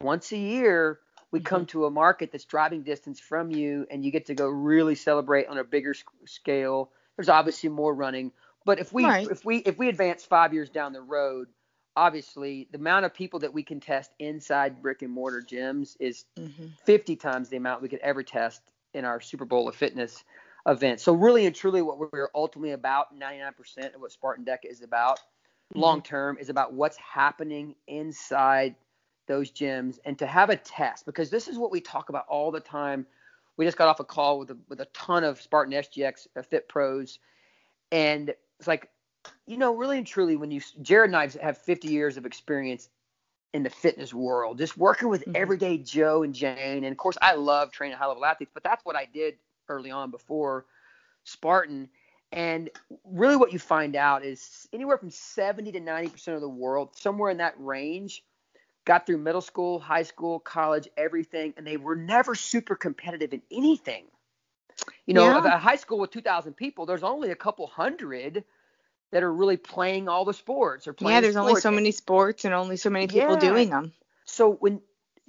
Once 0.00 0.32
a 0.32 0.38
year, 0.38 1.00
we 1.30 1.40
mm-hmm. 1.40 1.46
come 1.46 1.66
to 1.66 1.86
a 1.86 1.90
market 1.90 2.32
that's 2.32 2.44
driving 2.44 2.82
distance 2.82 3.20
from 3.20 3.50
you 3.50 3.86
and 3.90 4.04
you 4.04 4.10
get 4.10 4.26
to 4.26 4.34
go 4.34 4.48
really 4.48 4.94
celebrate 4.94 5.46
on 5.46 5.58
a 5.58 5.64
bigger 5.64 5.94
scale. 6.24 6.90
There's 7.16 7.28
obviously 7.28 7.70
more 7.70 7.94
running, 7.94 8.32
but 8.68 8.78
if 8.78 8.92
we 8.92 9.02
right. 9.02 9.26
if 9.30 9.46
we 9.46 9.56
if 9.60 9.78
we 9.78 9.88
advance 9.88 10.26
5 10.26 10.52
years 10.52 10.68
down 10.68 10.92
the 10.92 11.00
road, 11.00 11.48
obviously 11.96 12.68
the 12.70 12.76
amount 12.76 13.06
of 13.06 13.14
people 13.14 13.40
that 13.40 13.54
we 13.54 13.62
can 13.62 13.80
test 13.80 14.10
inside 14.18 14.82
brick 14.82 15.00
and 15.00 15.10
mortar 15.10 15.42
gyms 15.42 15.96
is 15.98 16.26
mm-hmm. 16.38 16.66
50 16.84 17.16
times 17.16 17.48
the 17.48 17.56
amount 17.56 17.80
we 17.80 17.88
could 17.88 18.00
ever 18.00 18.22
test 18.22 18.60
in 18.92 19.06
our 19.06 19.22
Super 19.22 19.46
Bowl 19.46 19.70
of 19.70 19.74
fitness 19.74 20.22
event. 20.66 21.00
So 21.00 21.14
really 21.14 21.46
and 21.46 21.56
truly 21.56 21.80
what 21.80 22.12
we're 22.12 22.28
ultimately 22.34 22.72
about 22.72 23.18
99% 23.18 23.94
of 23.94 24.02
what 24.02 24.12
Spartan 24.12 24.44
DEKA 24.44 24.70
is 24.70 24.82
about 24.82 25.18
mm-hmm. 25.18 25.80
long 25.80 26.02
term 26.02 26.36
is 26.38 26.50
about 26.50 26.74
what's 26.74 26.98
happening 26.98 27.74
inside 27.86 28.74
those 29.28 29.50
gyms 29.50 29.98
and 30.04 30.18
to 30.18 30.26
have 30.26 30.50
a 30.50 30.56
test 30.56 31.06
because 31.06 31.30
this 31.30 31.48
is 31.48 31.56
what 31.56 31.70
we 31.70 31.80
talk 31.80 32.10
about 32.10 32.26
all 32.28 32.50
the 32.50 32.60
time. 32.60 33.06
We 33.56 33.64
just 33.64 33.78
got 33.78 33.88
off 33.88 33.98
a 33.98 34.04
call 34.04 34.38
with 34.38 34.50
a, 34.50 34.58
with 34.68 34.82
a 34.82 34.88
ton 34.92 35.24
of 35.24 35.40
Spartan 35.40 35.72
SGX 35.72 36.26
uh, 36.36 36.42
Fit 36.42 36.68
Pros 36.68 37.18
and 37.90 38.34
it's 38.58 38.68
like 38.68 38.90
you 39.46 39.56
know, 39.56 39.74
really 39.74 39.98
and 39.98 40.06
truly, 40.06 40.36
when 40.36 40.50
you 40.50 40.60
Jared 40.82 41.10
and 41.10 41.16
I 41.16 41.28
have 41.42 41.58
50 41.58 41.88
years 41.88 42.16
of 42.16 42.26
experience 42.26 42.88
in 43.54 43.62
the 43.62 43.70
fitness 43.70 44.12
world, 44.12 44.58
just 44.58 44.76
working 44.76 45.08
with 45.08 45.22
mm-hmm. 45.22 45.36
everyday 45.36 45.78
Joe 45.78 46.22
and 46.22 46.34
Jane, 46.34 46.84
and 46.84 46.92
of 46.92 46.96
course, 46.96 47.16
I 47.20 47.34
love 47.34 47.72
training 47.72 47.96
high 47.96 48.06
level 48.06 48.24
athletes, 48.24 48.52
but 48.52 48.62
that's 48.62 48.84
what 48.84 48.96
I 48.96 49.06
did 49.06 49.34
early 49.68 49.90
on 49.90 50.10
before 50.10 50.66
Spartan. 51.24 51.88
And 52.30 52.68
really, 53.04 53.36
what 53.36 53.52
you 53.52 53.58
find 53.58 53.96
out 53.96 54.22
is 54.24 54.68
anywhere 54.72 54.98
from 54.98 55.10
70 55.10 55.72
to 55.72 55.80
90 55.80 56.10
percent 56.10 56.34
of 56.34 56.42
the 56.42 56.48
world, 56.48 56.94
somewhere 56.96 57.30
in 57.30 57.38
that 57.38 57.54
range, 57.58 58.22
got 58.84 59.06
through 59.06 59.18
middle 59.18 59.40
school, 59.40 59.78
high 59.78 60.02
school, 60.02 60.38
college, 60.38 60.88
everything, 60.96 61.54
and 61.56 61.66
they 61.66 61.78
were 61.78 61.96
never 61.96 62.34
super 62.34 62.76
competitive 62.76 63.32
in 63.32 63.42
anything. 63.50 64.04
You 65.06 65.14
know, 65.14 65.24
yeah. 65.24 65.56
a 65.56 65.58
high 65.58 65.76
school 65.76 65.98
with 65.98 66.10
2,000 66.10 66.54
people, 66.54 66.86
there's 66.86 67.02
only 67.02 67.30
a 67.30 67.36
couple 67.36 67.66
hundred 67.66 68.44
that 69.10 69.22
are 69.22 69.32
really 69.32 69.56
playing 69.56 70.08
all 70.08 70.24
the 70.24 70.34
sports 70.34 70.86
or 70.86 70.92
playing. 70.92 71.14
Yeah, 71.14 71.20
there's 71.20 71.34
sports. 71.34 71.48
only 71.48 71.60
so 71.60 71.70
many 71.70 71.92
sports 71.92 72.44
and 72.44 72.54
only 72.54 72.76
so 72.76 72.90
many 72.90 73.06
people 73.06 73.34
yeah. 73.34 73.40
doing 73.40 73.70
them. 73.70 73.92
So 74.24 74.52
when 74.52 74.80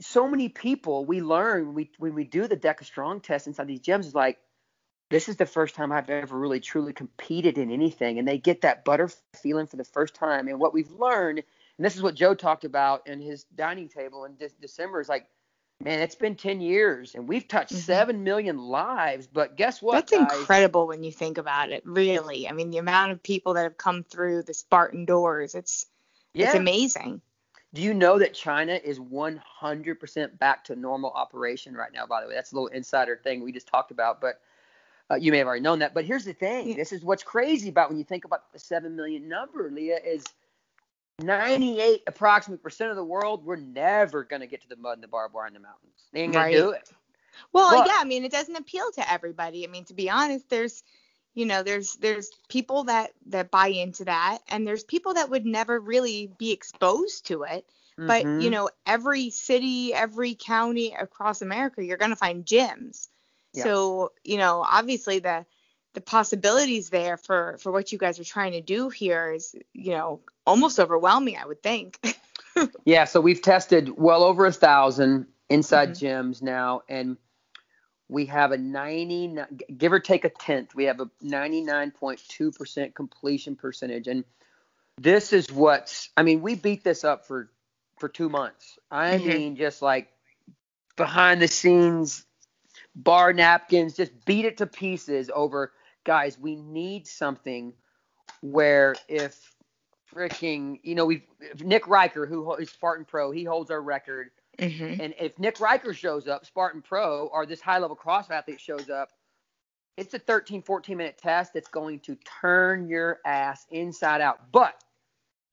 so 0.02 0.30
many 0.30 0.50
people 0.50 1.06
we 1.06 1.22
learn 1.22 1.68
when 1.68 1.76
we 1.76 1.92
when 1.98 2.14
we 2.14 2.24
do 2.24 2.48
the 2.48 2.58
DEKA 2.58 2.86
Strong 2.86 3.22
test 3.22 3.48
inside 3.48 3.68
these 3.68 3.82
gyms 3.82 4.06
is 4.06 4.16
like, 4.16 4.38
this 5.10 5.28
is 5.28 5.38
the 5.38 5.46
first 5.46 5.76
time 5.76 5.92
I've 5.92 6.10
ever 6.10 6.38
really 6.38 6.60
truly 6.60 6.94
competed 6.94 7.58
in 7.58 7.72
anything, 7.72 8.20
and 8.20 8.28
they 8.28 8.38
get 8.38 8.62
that 8.62 8.86
butter 8.86 9.10
feeling 9.42 9.68
for 9.68 9.78
the 9.78 9.84
first 9.84 10.14
time. 10.14 10.48
And 10.48 10.60
what 10.60 10.74
we've 10.74 10.92
learned, 10.92 11.40
and 11.40 11.86
this 11.86 11.96
is 11.96 12.02
what 12.02 12.16
Joe 12.16 12.36
talked 12.36 12.66
about 12.66 13.08
in 13.08 13.20
his 13.20 13.46
dining 13.56 13.90
table 13.90 14.26
in 14.26 14.36
de- 14.36 14.50
December, 14.62 15.02
is 15.02 15.10
like, 15.10 15.28
man, 15.82 16.02
it's 16.02 16.16
been 16.16 16.36
10 16.36 16.62
years 16.62 17.16
and 17.16 17.28
we've 17.28 17.48
touched 17.48 17.74
Mhm. 17.74 17.78
seven 17.78 18.24
million 18.24 18.58
lives. 18.58 19.28
But 19.28 19.56
guess 19.56 19.82
what? 19.82 20.08
That's 20.08 20.12
guys? 20.12 20.40
incredible 20.40 20.88
when 20.88 21.04
you 21.04 21.12
think 21.12 21.38
about 21.38 21.72
it. 21.72 21.86
Really, 21.86 22.48
I 22.48 22.52
mean, 22.52 22.70
the 22.70 22.78
amount 22.80 23.12
of 23.14 23.24
people 23.24 23.54
that 23.54 23.64
have 23.64 23.78
come 23.78 24.04
through 24.04 24.44
the 24.44 24.54
Spartan 24.54 25.06
doors, 25.06 25.56
it's 25.56 25.86
it's 26.34 26.54
amazing. 26.54 27.22
Do 27.74 27.82
you 27.82 27.94
know 27.94 28.18
that 28.20 28.34
China 28.34 28.74
is 28.74 29.00
100% 29.00 30.40
back 30.40 30.64
to 30.66 30.76
normal 30.76 31.12
operation 31.12 31.76
right 31.76 31.94
now? 31.94 32.06
By 32.08 32.22
the 32.22 32.28
way, 32.28 32.34
that's 32.34 32.52
a 32.52 32.56
little 32.56 32.68
insider 32.68 33.16
thing 33.16 33.42
we 33.44 33.52
just 33.52 33.68
talked 33.68 33.92
about, 33.92 34.20
but 34.22 34.42
uh, 35.12 35.16
you 35.16 35.32
may 35.32 35.38
have 35.38 35.48
already 35.48 35.62
known 35.62 35.80
that. 35.80 35.94
But 35.94 36.06
here's 36.06 36.26
the 36.26 36.34
thing: 36.34 36.70
Yeah. 36.70 36.76
this 36.76 36.92
is 36.92 37.04
what's 37.04 37.24
crazy 37.24 37.70
about 37.70 37.90
when 37.90 37.98
you 37.98 38.04
think 38.04 38.26
about 38.26 38.52
the 38.52 38.60
seven 38.60 38.96
million 38.96 39.28
number, 39.28 39.70
Leah, 39.72 40.00
is 40.04 40.24
98 41.20 42.04
approximate 42.08 42.62
percent 42.62 42.90
of 42.90 42.96
the 42.96 43.04
world. 43.04 43.46
We're 43.46 43.58
never 43.58 44.24
gonna 44.24 44.48
get 44.48 44.62
to 44.62 44.68
the 44.70 44.76
mud 44.76 44.96
and 44.96 45.04
the 45.04 45.08
barbed 45.08 45.34
wire 45.34 45.48
in 45.48 45.54
the 45.54 45.60
mountains. 45.60 46.10
They 46.12 46.22
ain't 46.22 46.34
gonna 46.34 46.52
do 46.52 46.72
it. 46.72 46.90
Well, 47.54 47.72
But- 47.72 47.88
yeah, 47.88 47.98
I 47.98 48.04
mean, 48.04 48.24
it 48.24 48.32
doesn't 48.32 48.56
appeal 48.56 48.92
to 48.94 49.12
everybody. 49.12 49.66
I 49.66 49.70
mean, 49.70 49.86
to 49.86 49.94
be 49.94 50.10
honest, 50.10 50.50
there's 50.50 50.84
you 51.36 51.46
know, 51.46 51.64
there's 51.64 51.94
there's 51.96 52.32
people 52.50 52.86
that 52.86 53.12
that 53.28 53.52
buy 53.52 53.68
into 53.68 54.06
that 54.06 54.40
and 54.50 54.68
there's 54.68 54.84
people 54.84 55.14
that 55.14 55.30
would 55.30 55.46
never 55.46 55.80
really 55.80 56.32
be 56.38 56.52
exposed 56.52 57.28
to 57.28 57.44
it. 57.44 57.66
But, 58.08 58.26
mm-hmm. 58.26 58.40
you 58.40 58.50
know, 58.50 58.70
every 58.86 59.30
city, 59.30 59.94
every 59.94 60.34
county 60.34 60.96
across 60.98 61.42
America, 61.42 61.84
you're 61.84 61.98
going 61.98 62.12
to 62.12 62.16
find 62.16 62.46
gyms. 62.46 63.10
Yeah. 63.54 63.64
So, 63.64 64.14
you 64.24 64.38
know, 64.38 64.66
obviously 64.66 65.20
the 65.20 65.46
the 65.94 66.02
possibilities 66.02 66.90
there 66.90 67.18
for 67.18 67.58
for 67.60 67.72
what 67.72 67.92
you 67.92 67.98
guys 67.98 68.20
are 68.20 68.24
trying 68.24 68.54
to 68.54 68.62
do 68.62 68.90
here 68.90 69.34
is, 69.34 69.56
you 69.74 69.92
know, 69.92 70.22
almost 70.46 70.80
overwhelming, 70.80 71.38
I 71.38 71.46
would 71.46 71.64
think. 71.64 72.00
Yeah, 72.86 73.06
so 73.06 73.22
we've 73.22 73.42
tested 73.42 73.98
well 73.98 74.24
over 74.24 74.46
a 74.46 74.52
thousand 74.52 75.28
inside 75.50 75.90
Mhm. 75.90 76.00
gyms 76.00 76.42
now, 76.42 76.82
and 76.90 77.18
we 78.08 78.26
have 78.26 78.52
a 78.52 78.58
90, 78.58 79.38
give 79.78 79.94
or 79.94 80.00
take 80.00 80.26
a 80.26 80.30
tenth, 80.30 80.74
we 80.74 80.86
have 80.86 81.00
a 81.00 81.10
99.2% 81.24 82.96
completion 82.96 83.56
percentage. 83.56 84.08
And 84.08 84.24
this 84.98 85.32
is 85.34 85.52
what's, 85.52 86.10
I 86.18 86.24
mean, 86.24 86.42
we 86.42 86.56
beat 86.56 86.84
this 86.84 87.04
up 87.04 87.28
for, 87.28 87.52
for 88.00 88.10
two 88.10 88.30
months. 88.30 88.80
I 88.90 89.18
Mhm. 89.18 89.26
mean, 89.26 89.56
just 89.56 89.82
like 89.82 90.10
behind 90.96 91.42
the 91.42 91.48
scenes, 91.48 92.26
bar 92.96 93.34
napkins, 93.34 93.96
just 93.96 94.26
beat 94.26 94.46
it 94.46 94.58
to 94.58 94.66
pieces 94.66 95.30
over, 95.34 95.72
guys, 96.06 96.38
we 96.40 96.56
need 96.56 97.08
something 97.08 97.74
where 98.42 98.96
if 99.08 99.54
freaking, 100.14 100.80
you 100.84 100.96
know, 100.96 101.06
we've 101.06 101.24
Nick 101.64 101.88
Riker, 101.88 102.26
who 102.26 102.54
is 102.56 102.70
Spartan 102.70 103.06
Pro, 103.06 103.32
he 103.32 103.44
holds 103.44 103.72
our 103.72 103.82
record. 103.82 104.32
hmm 104.60 104.96
And 105.00 105.14
if 105.20 105.38
Nick 105.40 105.60
Riker 105.60 105.94
shows 105.94 106.28
up, 106.28 106.46
Spartan 106.46 106.82
Pro, 106.82 107.28
or 107.28 107.46
this 107.46 107.62
high 107.62 107.78
level 107.78 107.96
CrossFit 107.96 108.32
athlete 108.32 108.60
shows 108.62 108.90
up, 108.90 109.10
it's 109.98 110.14
a 110.14 110.20
13, 110.20 110.62
14 110.62 110.98
minute 110.98 111.18
test 111.18 111.54
that's 111.54 111.68
going 111.68 112.00
to 112.02 112.18
turn 112.42 112.88
your 112.88 113.20
ass 113.26 113.66
inside 113.70 114.22
out. 114.22 114.52
But 114.52 114.82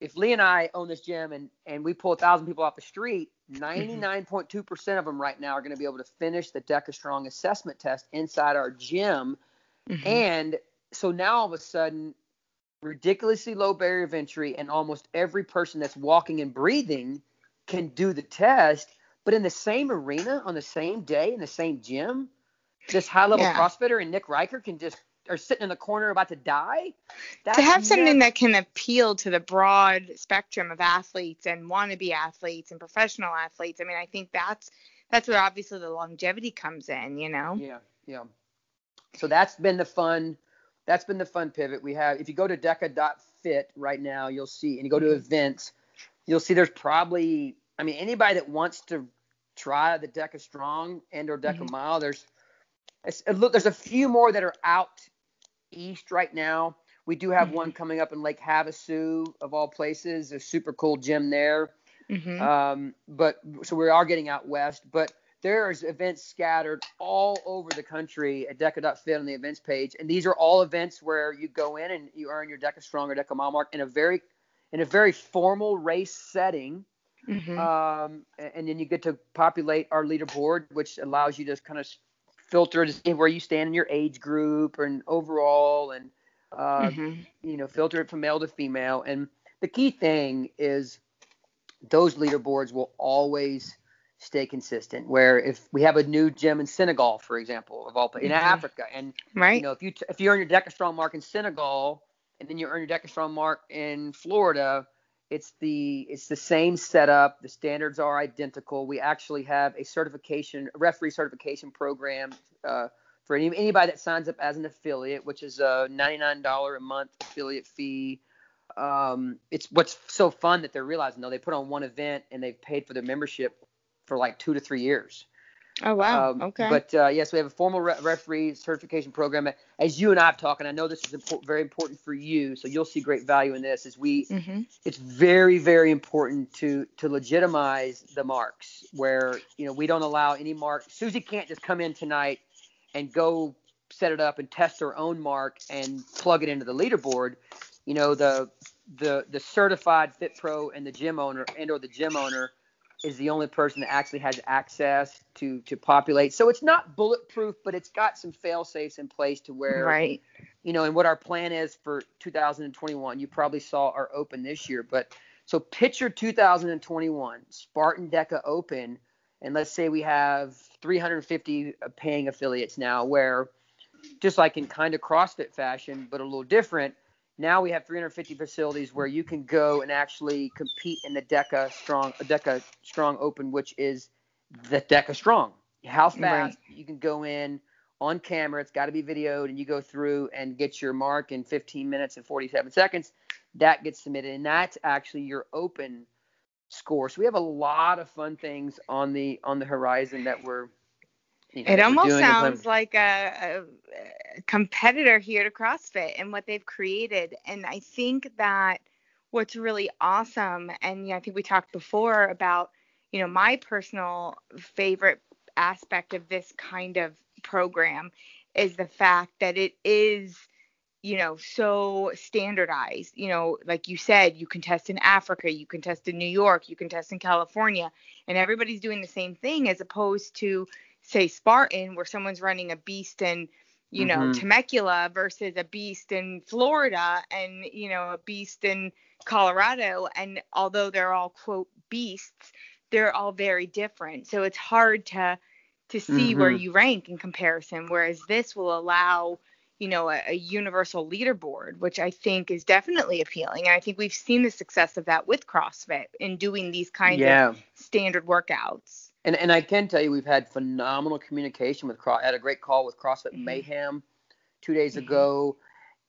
if 0.00 0.16
Lee 0.16 0.32
and 0.32 0.42
I 0.42 0.70
own 0.74 0.88
this 0.88 1.00
gym 1.00 1.32
and, 1.32 1.50
and 1.66 1.84
we 1.84 1.94
pull 1.94 2.12
a 2.12 2.16
thousand 2.16 2.46
people 2.46 2.62
off 2.64 2.76
the 2.76 2.82
street, 2.82 3.30
99.2% 3.52 4.98
of 4.98 5.04
them 5.04 5.20
right 5.20 5.40
now 5.40 5.52
are 5.52 5.60
going 5.60 5.72
to 5.72 5.78
be 5.78 5.84
able 5.84 5.98
to 5.98 6.04
finish 6.18 6.50
the 6.50 6.60
DEKA 6.60 6.94
Strong 6.94 7.26
assessment 7.26 7.78
test 7.78 8.06
inside 8.12 8.56
our 8.56 8.70
gym. 8.70 9.36
Hmm 9.88 10.02
And 10.04 10.58
so 10.92 11.10
now 11.10 11.36
all 11.36 11.46
of 11.46 11.52
a 11.52 11.58
sudden, 11.58 12.14
ridiculously 12.82 13.54
low 13.54 13.74
barrier 13.74 14.04
of 14.04 14.14
entry, 14.14 14.56
and 14.56 14.70
almost 14.70 15.08
every 15.14 15.44
person 15.44 15.80
that's 15.80 15.96
walking 15.96 16.40
and 16.40 16.52
breathing 16.52 17.22
can 17.66 17.88
do 17.88 18.12
the 18.12 18.22
test. 18.22 18.88
But 19.24 19.34
in 19.34 19.42
the 19.42 19.50
same 19.50 19.90
arena, 19.90 20.42
on 20.44 20.54
the 20.54 20.62
same 20.62 21.02
day, 21.02 21.34
in 21.34 21.40
the 21.40 21.46
same 21.46 21.80
gym, 21.82 22.28
this 22.88 23.08
high 23.08 23.26
level 23.26 23.44
Yeah. 23.44 23.54
CrossFitter 23.54 24.00
and 24.00 24.10
Nick 24.10 24.28
Riker 24.28 24.60
can 24.60 24.78
just 24.78 24.96
are 25.28 25.36
sitting 25.36 25.64
in 25.64 25.68
the 25.68 25.76
corner 25.76 26.10
about 26.10 26.28
to 26.28 26.36
die. 26.36 26.94
To 27.44 27.60
have 27.60 27.84
something 27.84 28.04
never- 28.04 28.18
that 28.20 28.36
can 28.36 28.54
appeal 28.54 29.16
to 29.16 29.30
the 29.30 29.40
broad 29.40 30.12
spectrum 30.14 30.70
of 30.70 30.80
athletes 30.80 31.46
and 31.46 31.68
wannabe 31.68 32.12
athletes 32.12 32.70
and 32.70 32.78
professional 32.78 33.34
athletes. 33.34 33.80
I 33.80 33.84
mean, 33.84 33.96
I 33.96 34.06
think 34.06 34.30
that's 34.32 34.70
that's 35.10 35.26
where 35.28 35.40
obviously 35.40 35.80
the 35.80 35.90
longevity 35.90 36.52
comes 36.52 36.88
in, 36.88 37.18
you 37.18 37.28
know. 37.28 37.58
Yeah, 37.60 37.78
yeah. 38.06 38.22
So 39.16 39.26
that's 39.26 39.56
been 39.56 39.76
the 39.76 39.84
fun. 39.84 40.36
That's 40.86 41.04
been 41.04 41.18
the 41.18 41.26
fun 41.26 41.50
pivot 41.50 41.82
we 41.82 41.94
have. 41.94 42.20
If 42.20 42.28
you 42.28 42.34
go 42.34 42.46
to 42.46 42.56
Deka.fit 42.56 43.70
right 43.76 44.00
now, 44.00 44.28
you'll 44.28 44.46
see, 44.46 44.76
and 44.76 44.84
you 44.84 44.90
go 44.90 45.00
to 45.00 45.12
events, 45.12 45.72
you'll 46.26 46.40
see 46.40 46.54
there's 46.54 46.70
probably, 46.70 47.56
I 47.78 47.82
mean, 47.82 47.96
anybody 47.96 48.34
that 48.34 48.48
wants 48.48 48.82
to 48.82 49.06
try 49.56 49.98
the 49.98 50.06
Deka 50.06 50.40
Strong 50.40 51.00
and 51.12 51.28
or 51.28 51.38
Deka 51.38 51.60
Mhm. 51.60 51.70
Mile, 51.70 51.98
there's, 51.98 52.24
look, 53.32 53.52
there's 53.52 53.66
a 53.66 53.72
few 53.72 54.08
more 54.08 54.30
that 54.30 54.44
are 54.44 54.54
out 54.62 55.00
east 55.72 56.12
right 56.12 56.32
now. 56.32 56.76
We 57.04 57.16
do 57.16 57.30
have 57.30 57.50
Mhm. 57.50 57.54
one 57.54 57.72
coming 57.72 58.00
up 58.00 58.12
in 58.12 58.22
Lake 58.22 58.40
Havasu, 58.40 59.32
of 59.40 59.54
all 59.54 59.68
places. 59.68 60.32
A 60.32 60.38
super 60.38 60.72
cool 60.72 60.96
gym 60.96 61.30
there. 61.30 61.70
hmm 62.08 62.40
Um, 62.40 62.94
but 63.08 63.40
so 63.62 63.74
we 63.76 63.88
are 63.88 64.04
getting 64.04 64.28
out 64.28 64.46
west, 64.46 64.82
but 64.90 65.12
there's 65.42 65.82
events 65.82 66.24
scattered 66.24 66.80
all 66.98 67.42
over 67.46 67.68
the 67.74 67.82
country 67.82 68.48
at 68.48 68.58
Deka.fit 68.58 69.18
on 69.18 69.26
the 69.26 69.34
events 69.34 69.60
page, 69.60 69.94
and 69.98 70.08
these 70.08 70.26
are 70.26 70.34
all 70.34 70.62
events 70.62 71.02
where 71.02 71.32
you 71.32 71.48
go 71.48 71.76
in 71.76 71.90
and 71.90 72.08
you 72.14 72.30
earn 72.30 72.48
your 72.48 72.58
Deka 72.58 72.82
Strong 72.82 73.10
or 73.10 73.14
Deka 73.14 73.36
Mile 73.36 73.52
mark 73.52 73.68
in 73.72 73.80
a 73.80 73.86
very 73.86 74.22
in 74.72 74.80
a 74.80 74.84
very 74.84 75.12
formal 75.12 75.78
race 75.78 76.14
setting, 76.14 76.84
hmm 77.26 77.58
um, 77.58 78.22
and, 78.38 78.68
then 78.68 78.78
you 78.78 78.84
get 78.84 79.02
to 79.02 79.16
populate 79.34 79.86
our 79.90 80.04
leaderboard, 80.04 80.66
which 80.72 80.98
allows 80.98 81.38
you 81.38 81.44
to 81.46 81.56
kind 81.62 81.78
of 81.78 81.86
filter 82.36 82.84
to 82.84 82.92
see 82.92 83.14
where 83.14 83.28
you 83.28 83.40
stand 83.40 83.68
in 83.68 83.74
your 83.74 83.86
age 83.90 84.20
group 84.20 84.78
and 84.78 85.02
overall, 85.06 85.92
and 85.92 86.10
uh, 86.56 86.90
hmm 86.90 87.12
you 87.42 87.56
know, 87.56 87.66
filter 87.68 88.00
it 88.00 88.10
from 88.10 88.20
male 88.20 88.40
to 88.40 88.48
female. 88.48 89.02
And 89.06 89.28
the 89.60 89.68
key 89.68 89.90
thing 89.90 90.50
is 90.58 90.98
those 91.90 92.16
leaderboards 92.16 92.72
will 92.72 92.92
always 92.98 93.76
stay 94.18 94.46
consistent. 94.46 95.08
Where 95.08 95.38
if 95.38 95.68
we 95.72 95.82
have 95.82 95.96
a 95.96 96.02
new 96.02 96.30
gym 96.30 96.60
in 96.60 96.66
Senegal, 96.66 97.18
for 97.18 97.38
example, 97.38 97.88
of 97.88 97.96
all 97.96 98.10
in 98.20 98.32
Mhm. 98.32 98.36
Africa, 98.42 98.84
and 98.92 99.14
Right. 99.34 99.56
you 99.56 99.62
know, 99.62 99.72
if 99.72 99.82
you 99.82 99.92
if 100.08 100.20
you 100.20 100.30
earn 100.30 100.38
your 100.38 100.48
DEKA 100.48 100.70
Strong 100.70 100.96
mark 100.96 101.14
in 101.14 101.20
Senegal, 101.20 102.02
and 102.40 102.48
then 102.48 102.58
you 102.58 102.66
earn 102.66 102.78
your 102.78 102.86
DEKA 102.88 103.08
Strong 103.08 103.32
mark 103.34 103.62
in 103.70 104.12
Florida, 104.12 104.86
it's 105.30 105.52
the 105.60 106.06
it's 106.08 106.28
the 106.28 106.36
same 106.36 106.76
setup. 106.76 107.40
The 107.42 107.48
standards 107.48 107.98
are 107.98 108.18
identical. 108.18 108.86
We 108.86 109.00
actually 109.00 109.42
have 109.44 109.74
a 109.76 109.84
certification, 109.84 110.70
referee 110.74 111.10
certification 111.10 111.70
program 111.70 112.30
uh, 112.64 112.88
for 113.24 113.36
any, 113.36 113.46
anybody 113.56 113.90
that 113.90 114.00
signs 114.00 114.28
up 114.28 114.36
as 114.38 114.56
an 114.56 114.64
affiliate, 114.64 115.26
which 115.26 115.42
is 115.42 115.58
a 115.58 115.88
$99 115.90 116.42
a 116.76 116.80
month 116.80 117.10
affiliate 117.20 117.66
fee. 117.66 118.20
Um, 118.76 119.38
it's 119.50 119.70
what's 119.70 119.98
so 120.08 120.30
fun 120.30 120.62
that 120.62 120.72
they're 120.72 120.84
realizing 120.84 121.22
though 121.22 121.30
they 121.30 121.38
put 121.38 121.54
on 121.54 121.68
one 121.68 121.82
event 121.82 122.24
and 122.30 122.42
they've 122.42 122.60
paid 122.60 122.86
for 122.86 122.94
their 122.94 123.02
membership 123.02 123.65
for 124.06 124.16
like 124.16 124.38
two 124.38 124.54
to 124.54 124.60
three 124.60 124.80
years. 124.80 125.26
oh 125.82 125.94
wow. 125.94 126.30
Um, 126.30 126.42
okay. 126.42 126.68
But 126.68 126.94
uh, 126.94 127.08
yes, 127.08 127.32
we 127.32 127.38
have 127.38 127.46
a 127.46 127.50
formal 127.50 127.80
re- 127.80 127.96
referee 128.00 128.54
certification 128.54 129.12
program. 129.12 129.48
As 129.78 130.00
you 130.00 130.10
and 130.10 130.20
I 130.20 130.26
have 130.26 130.36
talked, 130.36 130.60
and 130.60 130.68
I 130.68 130.72
know 130.72 130.88
this 130.88 131.04
is 131.04 131.12
impor- 131.12 131.44
very 131.44 131.60
important 131.62 132.00
for 132.00 132.14
you, 132.14 132.56
so 132.56 132.68
you'll 132.68 132.84
see 132.84 133.00
great 133.00 133.26
value 133.26 133.54
in 133.54 133.62
this. 133.62 133.86
Is 133.86 133.98
we, 133.98 134.24
hmm 134.24 134.62
it's 134.84 134.98
very, 134.98 135.58
very 135.58 135.90
important 135.90 136.52
to 136.54 136.86
to 136.98 137.08
legitimize 137.08 138.04
the 138.14 138.22
marks. 138.24 138.84
Where 138.92 139.40
you 139.58 139.66
know 139.66 139.72
we 139.72 139.86
don't 139.86 140.02
allow 140.02 140.34
any 140.34 140.54
mark. 140.54 140.84
Susie 140.88 141.20
can't 141.20 141.48
just 141.48 141.62
come 141.62 141.80
in 141.80 141.92
tonight 141.92 142.38
and 142.94 143.12
go 143.12 143.54
set 143.90 144.12
it 144.12 144.20
up 144.20 144.38
and 144.38 144.50
test 144.50 144.80
her 144.80 144.96
own 144.96 145.20
mark 145.20 145.58
and 145.70 146.02
plug 146.16 146.42
it 146.42 146.48
into 146.48 146.64
the 146.64 146.74
leaderboard. 146.74 147.34
You 147.84 147.94
know 147.94 148.14
the 148.14 148.48
the 148.98 149.26
the 149.30 149.40
certified 149.40 150.14
fit 150.14 150.36
pro 150.36 150.70
and 150.70 150.86
the 150.86 150.92
gym 150.92 151.18
owner 151.18 151.44
and 151.58 151.70
or 151.70 151.78
the 151.78 151.88
gym 151.88 152.16
owner 152.16 152.52
is 153.06 153.16
the 153.16 153.30
only 153.30 153.46
person 153.46 153.80
that 153.80 153.92
actually 153.92 154.18
has 154.18 154.40
access 154.46 155.22
to 155.36 155.60
to 155.62 155.76
populate. 155.76 156.34
So 156.34 156.48
it's 156.48 156.62
not 156.62 156.96
bulletproof, 156.96 157.54
but 157.64 157.74
it's 157.74 157.88
got 157.88 158.18
some 158.18 158.32
fail 158.32 158.64
safes 158.64 158.98
in 158.98 159.06
place 159.08 159.40
to 159.42 159.54
where 159.54 159.84
Right. 159.84 160.20
you 160.64 160.72
know, 160.72 160.84
and 160.84 160.94
what 160.94 161.06
our 161.06 161.16
plan 161.16 161.52
is 161.52 161.76
for 161.84 162.02
2021. 162.18 163.20
You 163.20 163.28
probably 163.28 163.60
saw 163.60 163.90
our 163.90 164.10
open 164.12 164.42
this 164.42 164.68
year, 164.68 164.82
but 164.82 165.14
so 165.44 165.60
picture 165.60 166.10
2021 166.10 167.40
Spartan 167.50 168.10
Deka 168.10 168.40
Open, 168.44 168.98
and 169.40 169.54
let's 169.54 169.70
say 169.70 169.88
we 169.88 170.02
have 170.02 170.56
350 170.82 171.74
paying 171.96 172.26
affiliates 172.26 172.76
now, 172.76 173.04
where 173.04 173.48
just 174.20 174.36
like 174.36 174.56
in 174.56 174.66
kind 174.66 174.94
of 174.94 175.00
CrossFit 175.00 175.54
fashion, 175.54 176.08
but 176.10 176.20
a 176.20 176.24
little 176.24 176.42
different. 176.42 176.94
Now 177.38 177.60
we 177.60 177.70
have 177.72 177.86
350 177.86 178.34
facilities 178.34 178.94
where 178.94 179.06
you 179.06 179.22
can 179.22 179.44
go 179.44 179.82
and 179.82 179.92
actually 179.92 180.50
compete 180.56 180.98
in 181.04 181.12
the 181.14 181.22
DEKA 181.22 181.70
Strong 181.72 182.12
DEKA 182.22 182.62
Strong 182.82 183.18
Open, 183.20 183.52
which 183.52 183.74
is 183.76 184.08
the 184.70 184.80
DEKA 184.80 185.14
Strong. 185.14 185.52
How 185.84 186.08
fast 186.10 186.58
Right. 186.68 186.76
you 186.78 186.84
can 186.84 186.98
go 186.98 187.24
in 187.24 187.60
on 188.00 188.18
camera. 188.20 188.60
It's 188.60 188.70
got 188.70 188.86
to 188.86 188.92
be 188.92 189.02
videoed, 189.02 189.46
and 189.50 189.58
you 189.58 189.64
go 189.64 189.80
through 189.80 190.30
and 190.34 190.56
get 190.56 190.80
your 190.82 190.92
mark 190.92 191.30
in 191.32 191.44
15 191.44 191.88
minutes 191.88 192.16
and 192.16 192.26
47 192.26 192.70
seconds. 192.72 193.12
That 193.54 193.84
gets 193.84 194.02
submitted, 194.02 194.34
and 194.34 194.44
that's 194.44 194.78
actually 194.82 195.22
your 195.22 195.46
open 195.52 196.06
score. 196.68 197.08
So 197.08 197.20
we 197.20 197.24
have 197.26 197.34
a 197.34 197.40
lot 197.40 197.98
of 197.98 198.10
fun 198.10 198.36
things 198.36 198.80
on 198.88 199.12
the 199.12 199.40
on 199.44 199.58
the 199.58 199.64
horizon 199.66 200.24
that 200.24 200.42
we're. 200.42 200.68
You 201.56 201.64
know, 201.64 201.72
It 201.72 201.80
almost 201.80 202.18
sounds 202.18 202.62
planning. 202.62 202.66
like 202.66 202.94
a, 202.94 203.32
a, 203.42 204.38
a 204.38 204.42
competitor 204.42 205.18
here 205.18 205.44
to 205.44 205.50
CrossFit 205.50 206.14
and 206.18 206.32
what 206.32 206.46
they've 206.46 206.64
created. 206.64 207.34
And 207.46 207.64
I 207.66 207.80
think 207.80 208.30
that 208.38 208.80
what's 209.30 209.56
really 209.56 209.90
awesome, 210.00 210.70
and 210.82 211.08
yeah, 211.08 211.16
I 211.16 211.20
think 211.20 211.36
we 211.36 211.42
talked 211.42 211.72
before 211.72 212.26
about, 212.26 212.70
you 213.12 213.20
know, 213.20 213.26
my 213.26 213.56
personal 213.56 214.36
favorite 214.58 215.20
aspect 215.56 216.14
of 216.14 216.28
this 216.28 216.52
kind 216.56 216.96
of 216.98 217.14
program 217.42 218.12
is 218.54 218.76
the 218.76 218.86
fact 218.86 219.32
that 219.40 219.56
it 219.56 219.74
is 219.84 220.36
you 221.02 221.16
know 221.16 221.36
so 221.36 222.10
standardized 222.14 223.12
you 223.16 223.28
know 223.28 223.58
like 223.66 223.86
you 223.86 223.96
said 223.96 224.36
you 224.36 224.46
can 224.46 224.60
test 224.60 224.90
in 224.90 224.98
africa 224.98 225.52
you 225.52 225.66
can 225.66 225.80
test 225.80 226.08
in 226.08 226.18
new 226.18 226.26
york 226.26 226.68
you 226.68 226.74
can 226.74 226.88
test 226.88 227.12
in 227.12 227.18
california 227.18 227.92
and 228.26 228.36
everybody's 228.36 228.80
doing 228.80 229.00
the 229.00 229.06
same 229.06 229.34
thing 229.34 229.68
as 229.68 229.80
opposed 229.80 230.34
to 230.34 230.66
say 231.06 231.28
Spartan, 231.28 231.94
where 231.94 232.04
someone's 232.04 232.40
running 232.40 232.72
a 232.72 232.76
beast 232.76 233.22
in, 233.22 233.48
you 233.90 234.04
know, 234.04 234.26
Mhm. 234.26 234.32
Temecula 234.32 235.10
versus 235.14 235.54
a 235.56 235.64
beast 235.64 236.12
in 236.12 236.40
Florida 236.42 237.22
and, 237.30 237.64
you 237.64 237.88
know, 237.88 238.10
a 238.10 238.18
beast 238.18 238.64
in 238.64 238.92
Colorado. 239.24 240.08
And 240.16 240.42
although 240.52 240.90
they're 240.90 241.12
all 241.12 241.30
quote 241.30 241.68
beasts, 241.90 242.52
they're 242.90 243.14
all 243.14 243.32
very 243.32 243.66
different. 243.66 244.26
So 244.26 244.42
it's 244.42 244.56
hard 244.58 245.06
to 245.06 245.38
to 245.90 246.00
see 246.00 246.34
where 246.34 246.50
Mhm. 246.50 246.60
you 246.60 246.72
rank 246.72 247.08
in 247.08 247.16
comparison. 247.18 247.86
Whereas 247.88 248.26
this 248.26 248.56
will 248.56 248.76
allow, 248.76 249.38
you 249.78 249.88
know, 249.88 250.10
a, 250.10 250.20
a 250.26 250.34
universal 250.34 251.08
leaderboard, 251.08 251.78
which 251.78 251.98
I 252.00 252.10
think 252.10 252.50
is 252.50 252.64
definitely 252.64 253.20
appealing. 253.20 253.66
And 253.66 253.74
I 253.74 253.80
think 253.80 253.96
we've 253.98 254.12
seen 254.12 254.42
the 254.42 254.50
success 254.50 254.96
of 254.96 255.04
that 255.06 255.28
with 255.28 255.46
CrossFit 255.46 256.06
in 256.18 256.38
doing 256.38 256.72
these 256.72 256.90
kinds 256.90 257.20
yeah. 257.20 257.50
of 257.50 257.62
standard 257.74 258.26
workouts. 258.26 259.05
And 259.26 259.34
and 259.36 259.50
I 259.52 259.60
can 259.60 259.88
tell 259.88 260.00
you 260.00 260.10
we've 260.12 260.24
had 260.24 260.48
phenomenal 260.48 261.18
communication 261.18 261.88
with 261.88 261.98
Cro- 261.98 262.18
had 262.18 262.32
a 262.34 262.38
great 262.38 262.60
call 262.60 262.86
with 262.86 262.96
CrossFit 262.96 263.32
Mhm. 263.34 263.44
Mayhem 263.44 264.02
two 264.62 264.72
days 264.72 264.94
Mhm. 264.94 264.98
ago, 264.98 265.56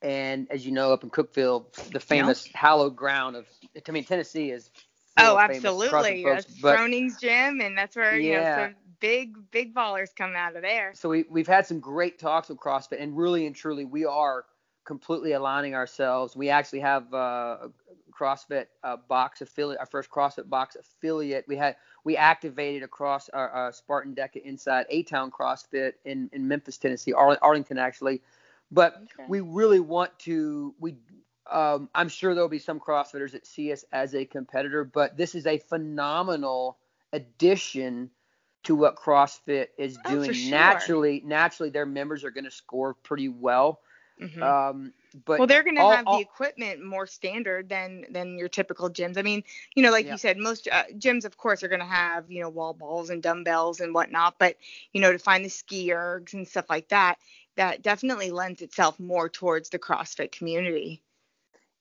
and 0.04 0.48
as 0.52 0.66
you 0.66 0.72
know, 0.72 0.94
up 0.94 1.04
in 1.04 1.10
Cookeville, 1.10 1.74
the 1.92 2.00
famous 2.00 2.48
hallowed 2.54 2.96
ground 2.96 3.36
of 3.36 3.48
I 3.88 3.92
mean 3.92 4.06
Tennessee 4.06 4.52
is. 4.52 4.72
Oh, 5.20 5.36
of 5.36 5.48
famous 5.50 5.64
CrossFit 5.64 5.64
absolutely. 5.64 6.24
folks, 6.24 6.46
That's 6.46 6.62
but 6.62 6.76
Froning's 6.78 7.20
gym, 7.20 7.60
and 7.60 7.76
that's 7.76 7.96
where 7.96 8.16
you 8.20 8.34
know 8.34 8.42
Yeah. 8.42 8.66
some 8.68 8.76
big 9.00 9.50
big 9.50 9.74
ballers 9.74 10.16
come 10.16 10.36
out 10.36 10.56
of 10.56 10.62
there. 10.62 10.92
so 10.94 11.10
we 11.10 11.26
we've 11.28 11.48
had 11.48 11.66
some 11.66 11.80
great 11.80 12.20
talks 12.20 12.50
with 12.50 12.60
CrossFit, 12.60 13.02
and 13.02 13.18
really 13.18 13.48
and 13.48 13.56
truly 13.56 13.84
we 13.84 14.06
are 14.06 14.46
completely 14.88 15.34
aligning 15.34 15.76
ourselves. 15.76 16.36
We 16.36 16.50
actually 16.50 16.80
have 16.80 17.14
uh, 17.14 17.18
a 17.18 17.70
CrossFit 18.12 18.68
uh, 18.84 18.96
box 19.08 19.42
affiliate, 19.42 19.80
our 19.80 19.86
first 19.86 20.10
CrossFit 20.10 20.50
box 20.50 20.78
affiliate. 20.78 21.46
We 21.48 21.58
had 21.58 21.76
we 22.06 22.16
activated 22.18 22.84
across 22.84 23.30
our, 23.30 23.50
our 23.50 23.72
Spartan 23.74 24.16
Deka 24.16 24.42
inside 24.44 24.86
A 24.90 25.04
Town 25.04 25.30
CrossFit 25.30 25.94
in 26.06 26.30
in 26.32 26.48
Memphis, 26.48 26.78
Tennessee, 26.78 27.14
Arl- 27.14 27.38
Arlington 27.42 27.78
actually. 27.78 28.22
But 28.72 29.04
Okay. 29.14 29.26
we 29.28 29.42
really 29.42 29.82
want 29.82 30.18
to 30.20 30.74
we 30.80 30.96
um, 31.52 31.90
I'm 31.94 32.10
sure 32.10 32.34
there'll 32.34 32.50
be 32.50 32.60
some 32.60 32.80
CrossFitters 32.80 33.32
that 33.32 33.46
see 33.46 33.72
us 33.72 33.86
as 33.92 34.16
a 34.16 34.26
competitor, 34.26 34.84
but 34.84 35.18
this 35.18 35.36
is 35.36 35.46
a 35.46 35.58
phenomenal 35.58 36.78
addition 37.14 38.10
to 38.64 38.76
what 38.76 38.96
CrossFit 38.96 39.68
is 39.78 39.98
Oh, 40.06 40.12
doing. 40.14 40.34
sure. 40.34 40.52
Naturally, 40.52 41.22
naturally, 41.26 41.70
their 41.70 41.86
members 41.86 42.24
are 42.24 42.32
going 42.32 42.44
to 42.46 42.52
score 42.52 42.94
pretty 42.96 43.30
well. 43.30 43.80
Mhm. 44.20 44.42
Um, 44.42 44.94
but 45.26 45.38
well, 45.38 45.48
they're 45.48 45.64
going 45.64 45.76
to 45.76 45.86
have 45.86 46.08
all- 46.08 46.14
the 46.14 46.22
equipment 46.22 46.84
more 46.84 47.08
standard 47.08 47.70
than 47.70 48.06
than 48.12 48.38
your 48.38 48.50
typical 48.50 48.90
gyms. 48.90 49.18
I 49.18 49.22
mean, 49.24 49.44
you 49.76 49.84
know, 49.84 49.92
like 49.92 50.06
Yeah. 50.06 50.12
you 50.12 50.18
said, 50.18 50.38
most 50.38 50.68
uh, 50.72 50.86
gyms, 50.94 51.26
of 51.26 51.38
course, 51.38 51.64
are 51.64 51.68
going 51.70 51.80
to 51.82 51.86
have 51.86 52.30
you 52.32 52.42
know 52.42 52.50
wall 52.50 52.74
balls 52.74 53.10
and 53.10 53.22
dumbbells 53.24 53.80
and 53.82 53.94
whatnot. 53.94 54.40
But 54.40 54.58
you 54.94 55.02
know, 55.02 55.12
to 55.12 55.20
find 55.20 55.46
the 55.46 55.50
ski 55.50 55.90
ergs 55.90 56.34
and 56.34 56.48
stuff 56.48 56.70
like 56.70 56.90
that, 56.90 57.20
that 57.56 57.82
definitely 57.84 58.32
lends 58.32 58.62
itself 58.62 59.00
more 59.00 59.30
towards 59.30 59.70
the 59.70 59.80
CrossFit 59.80 60.32
community. 60.32 61.04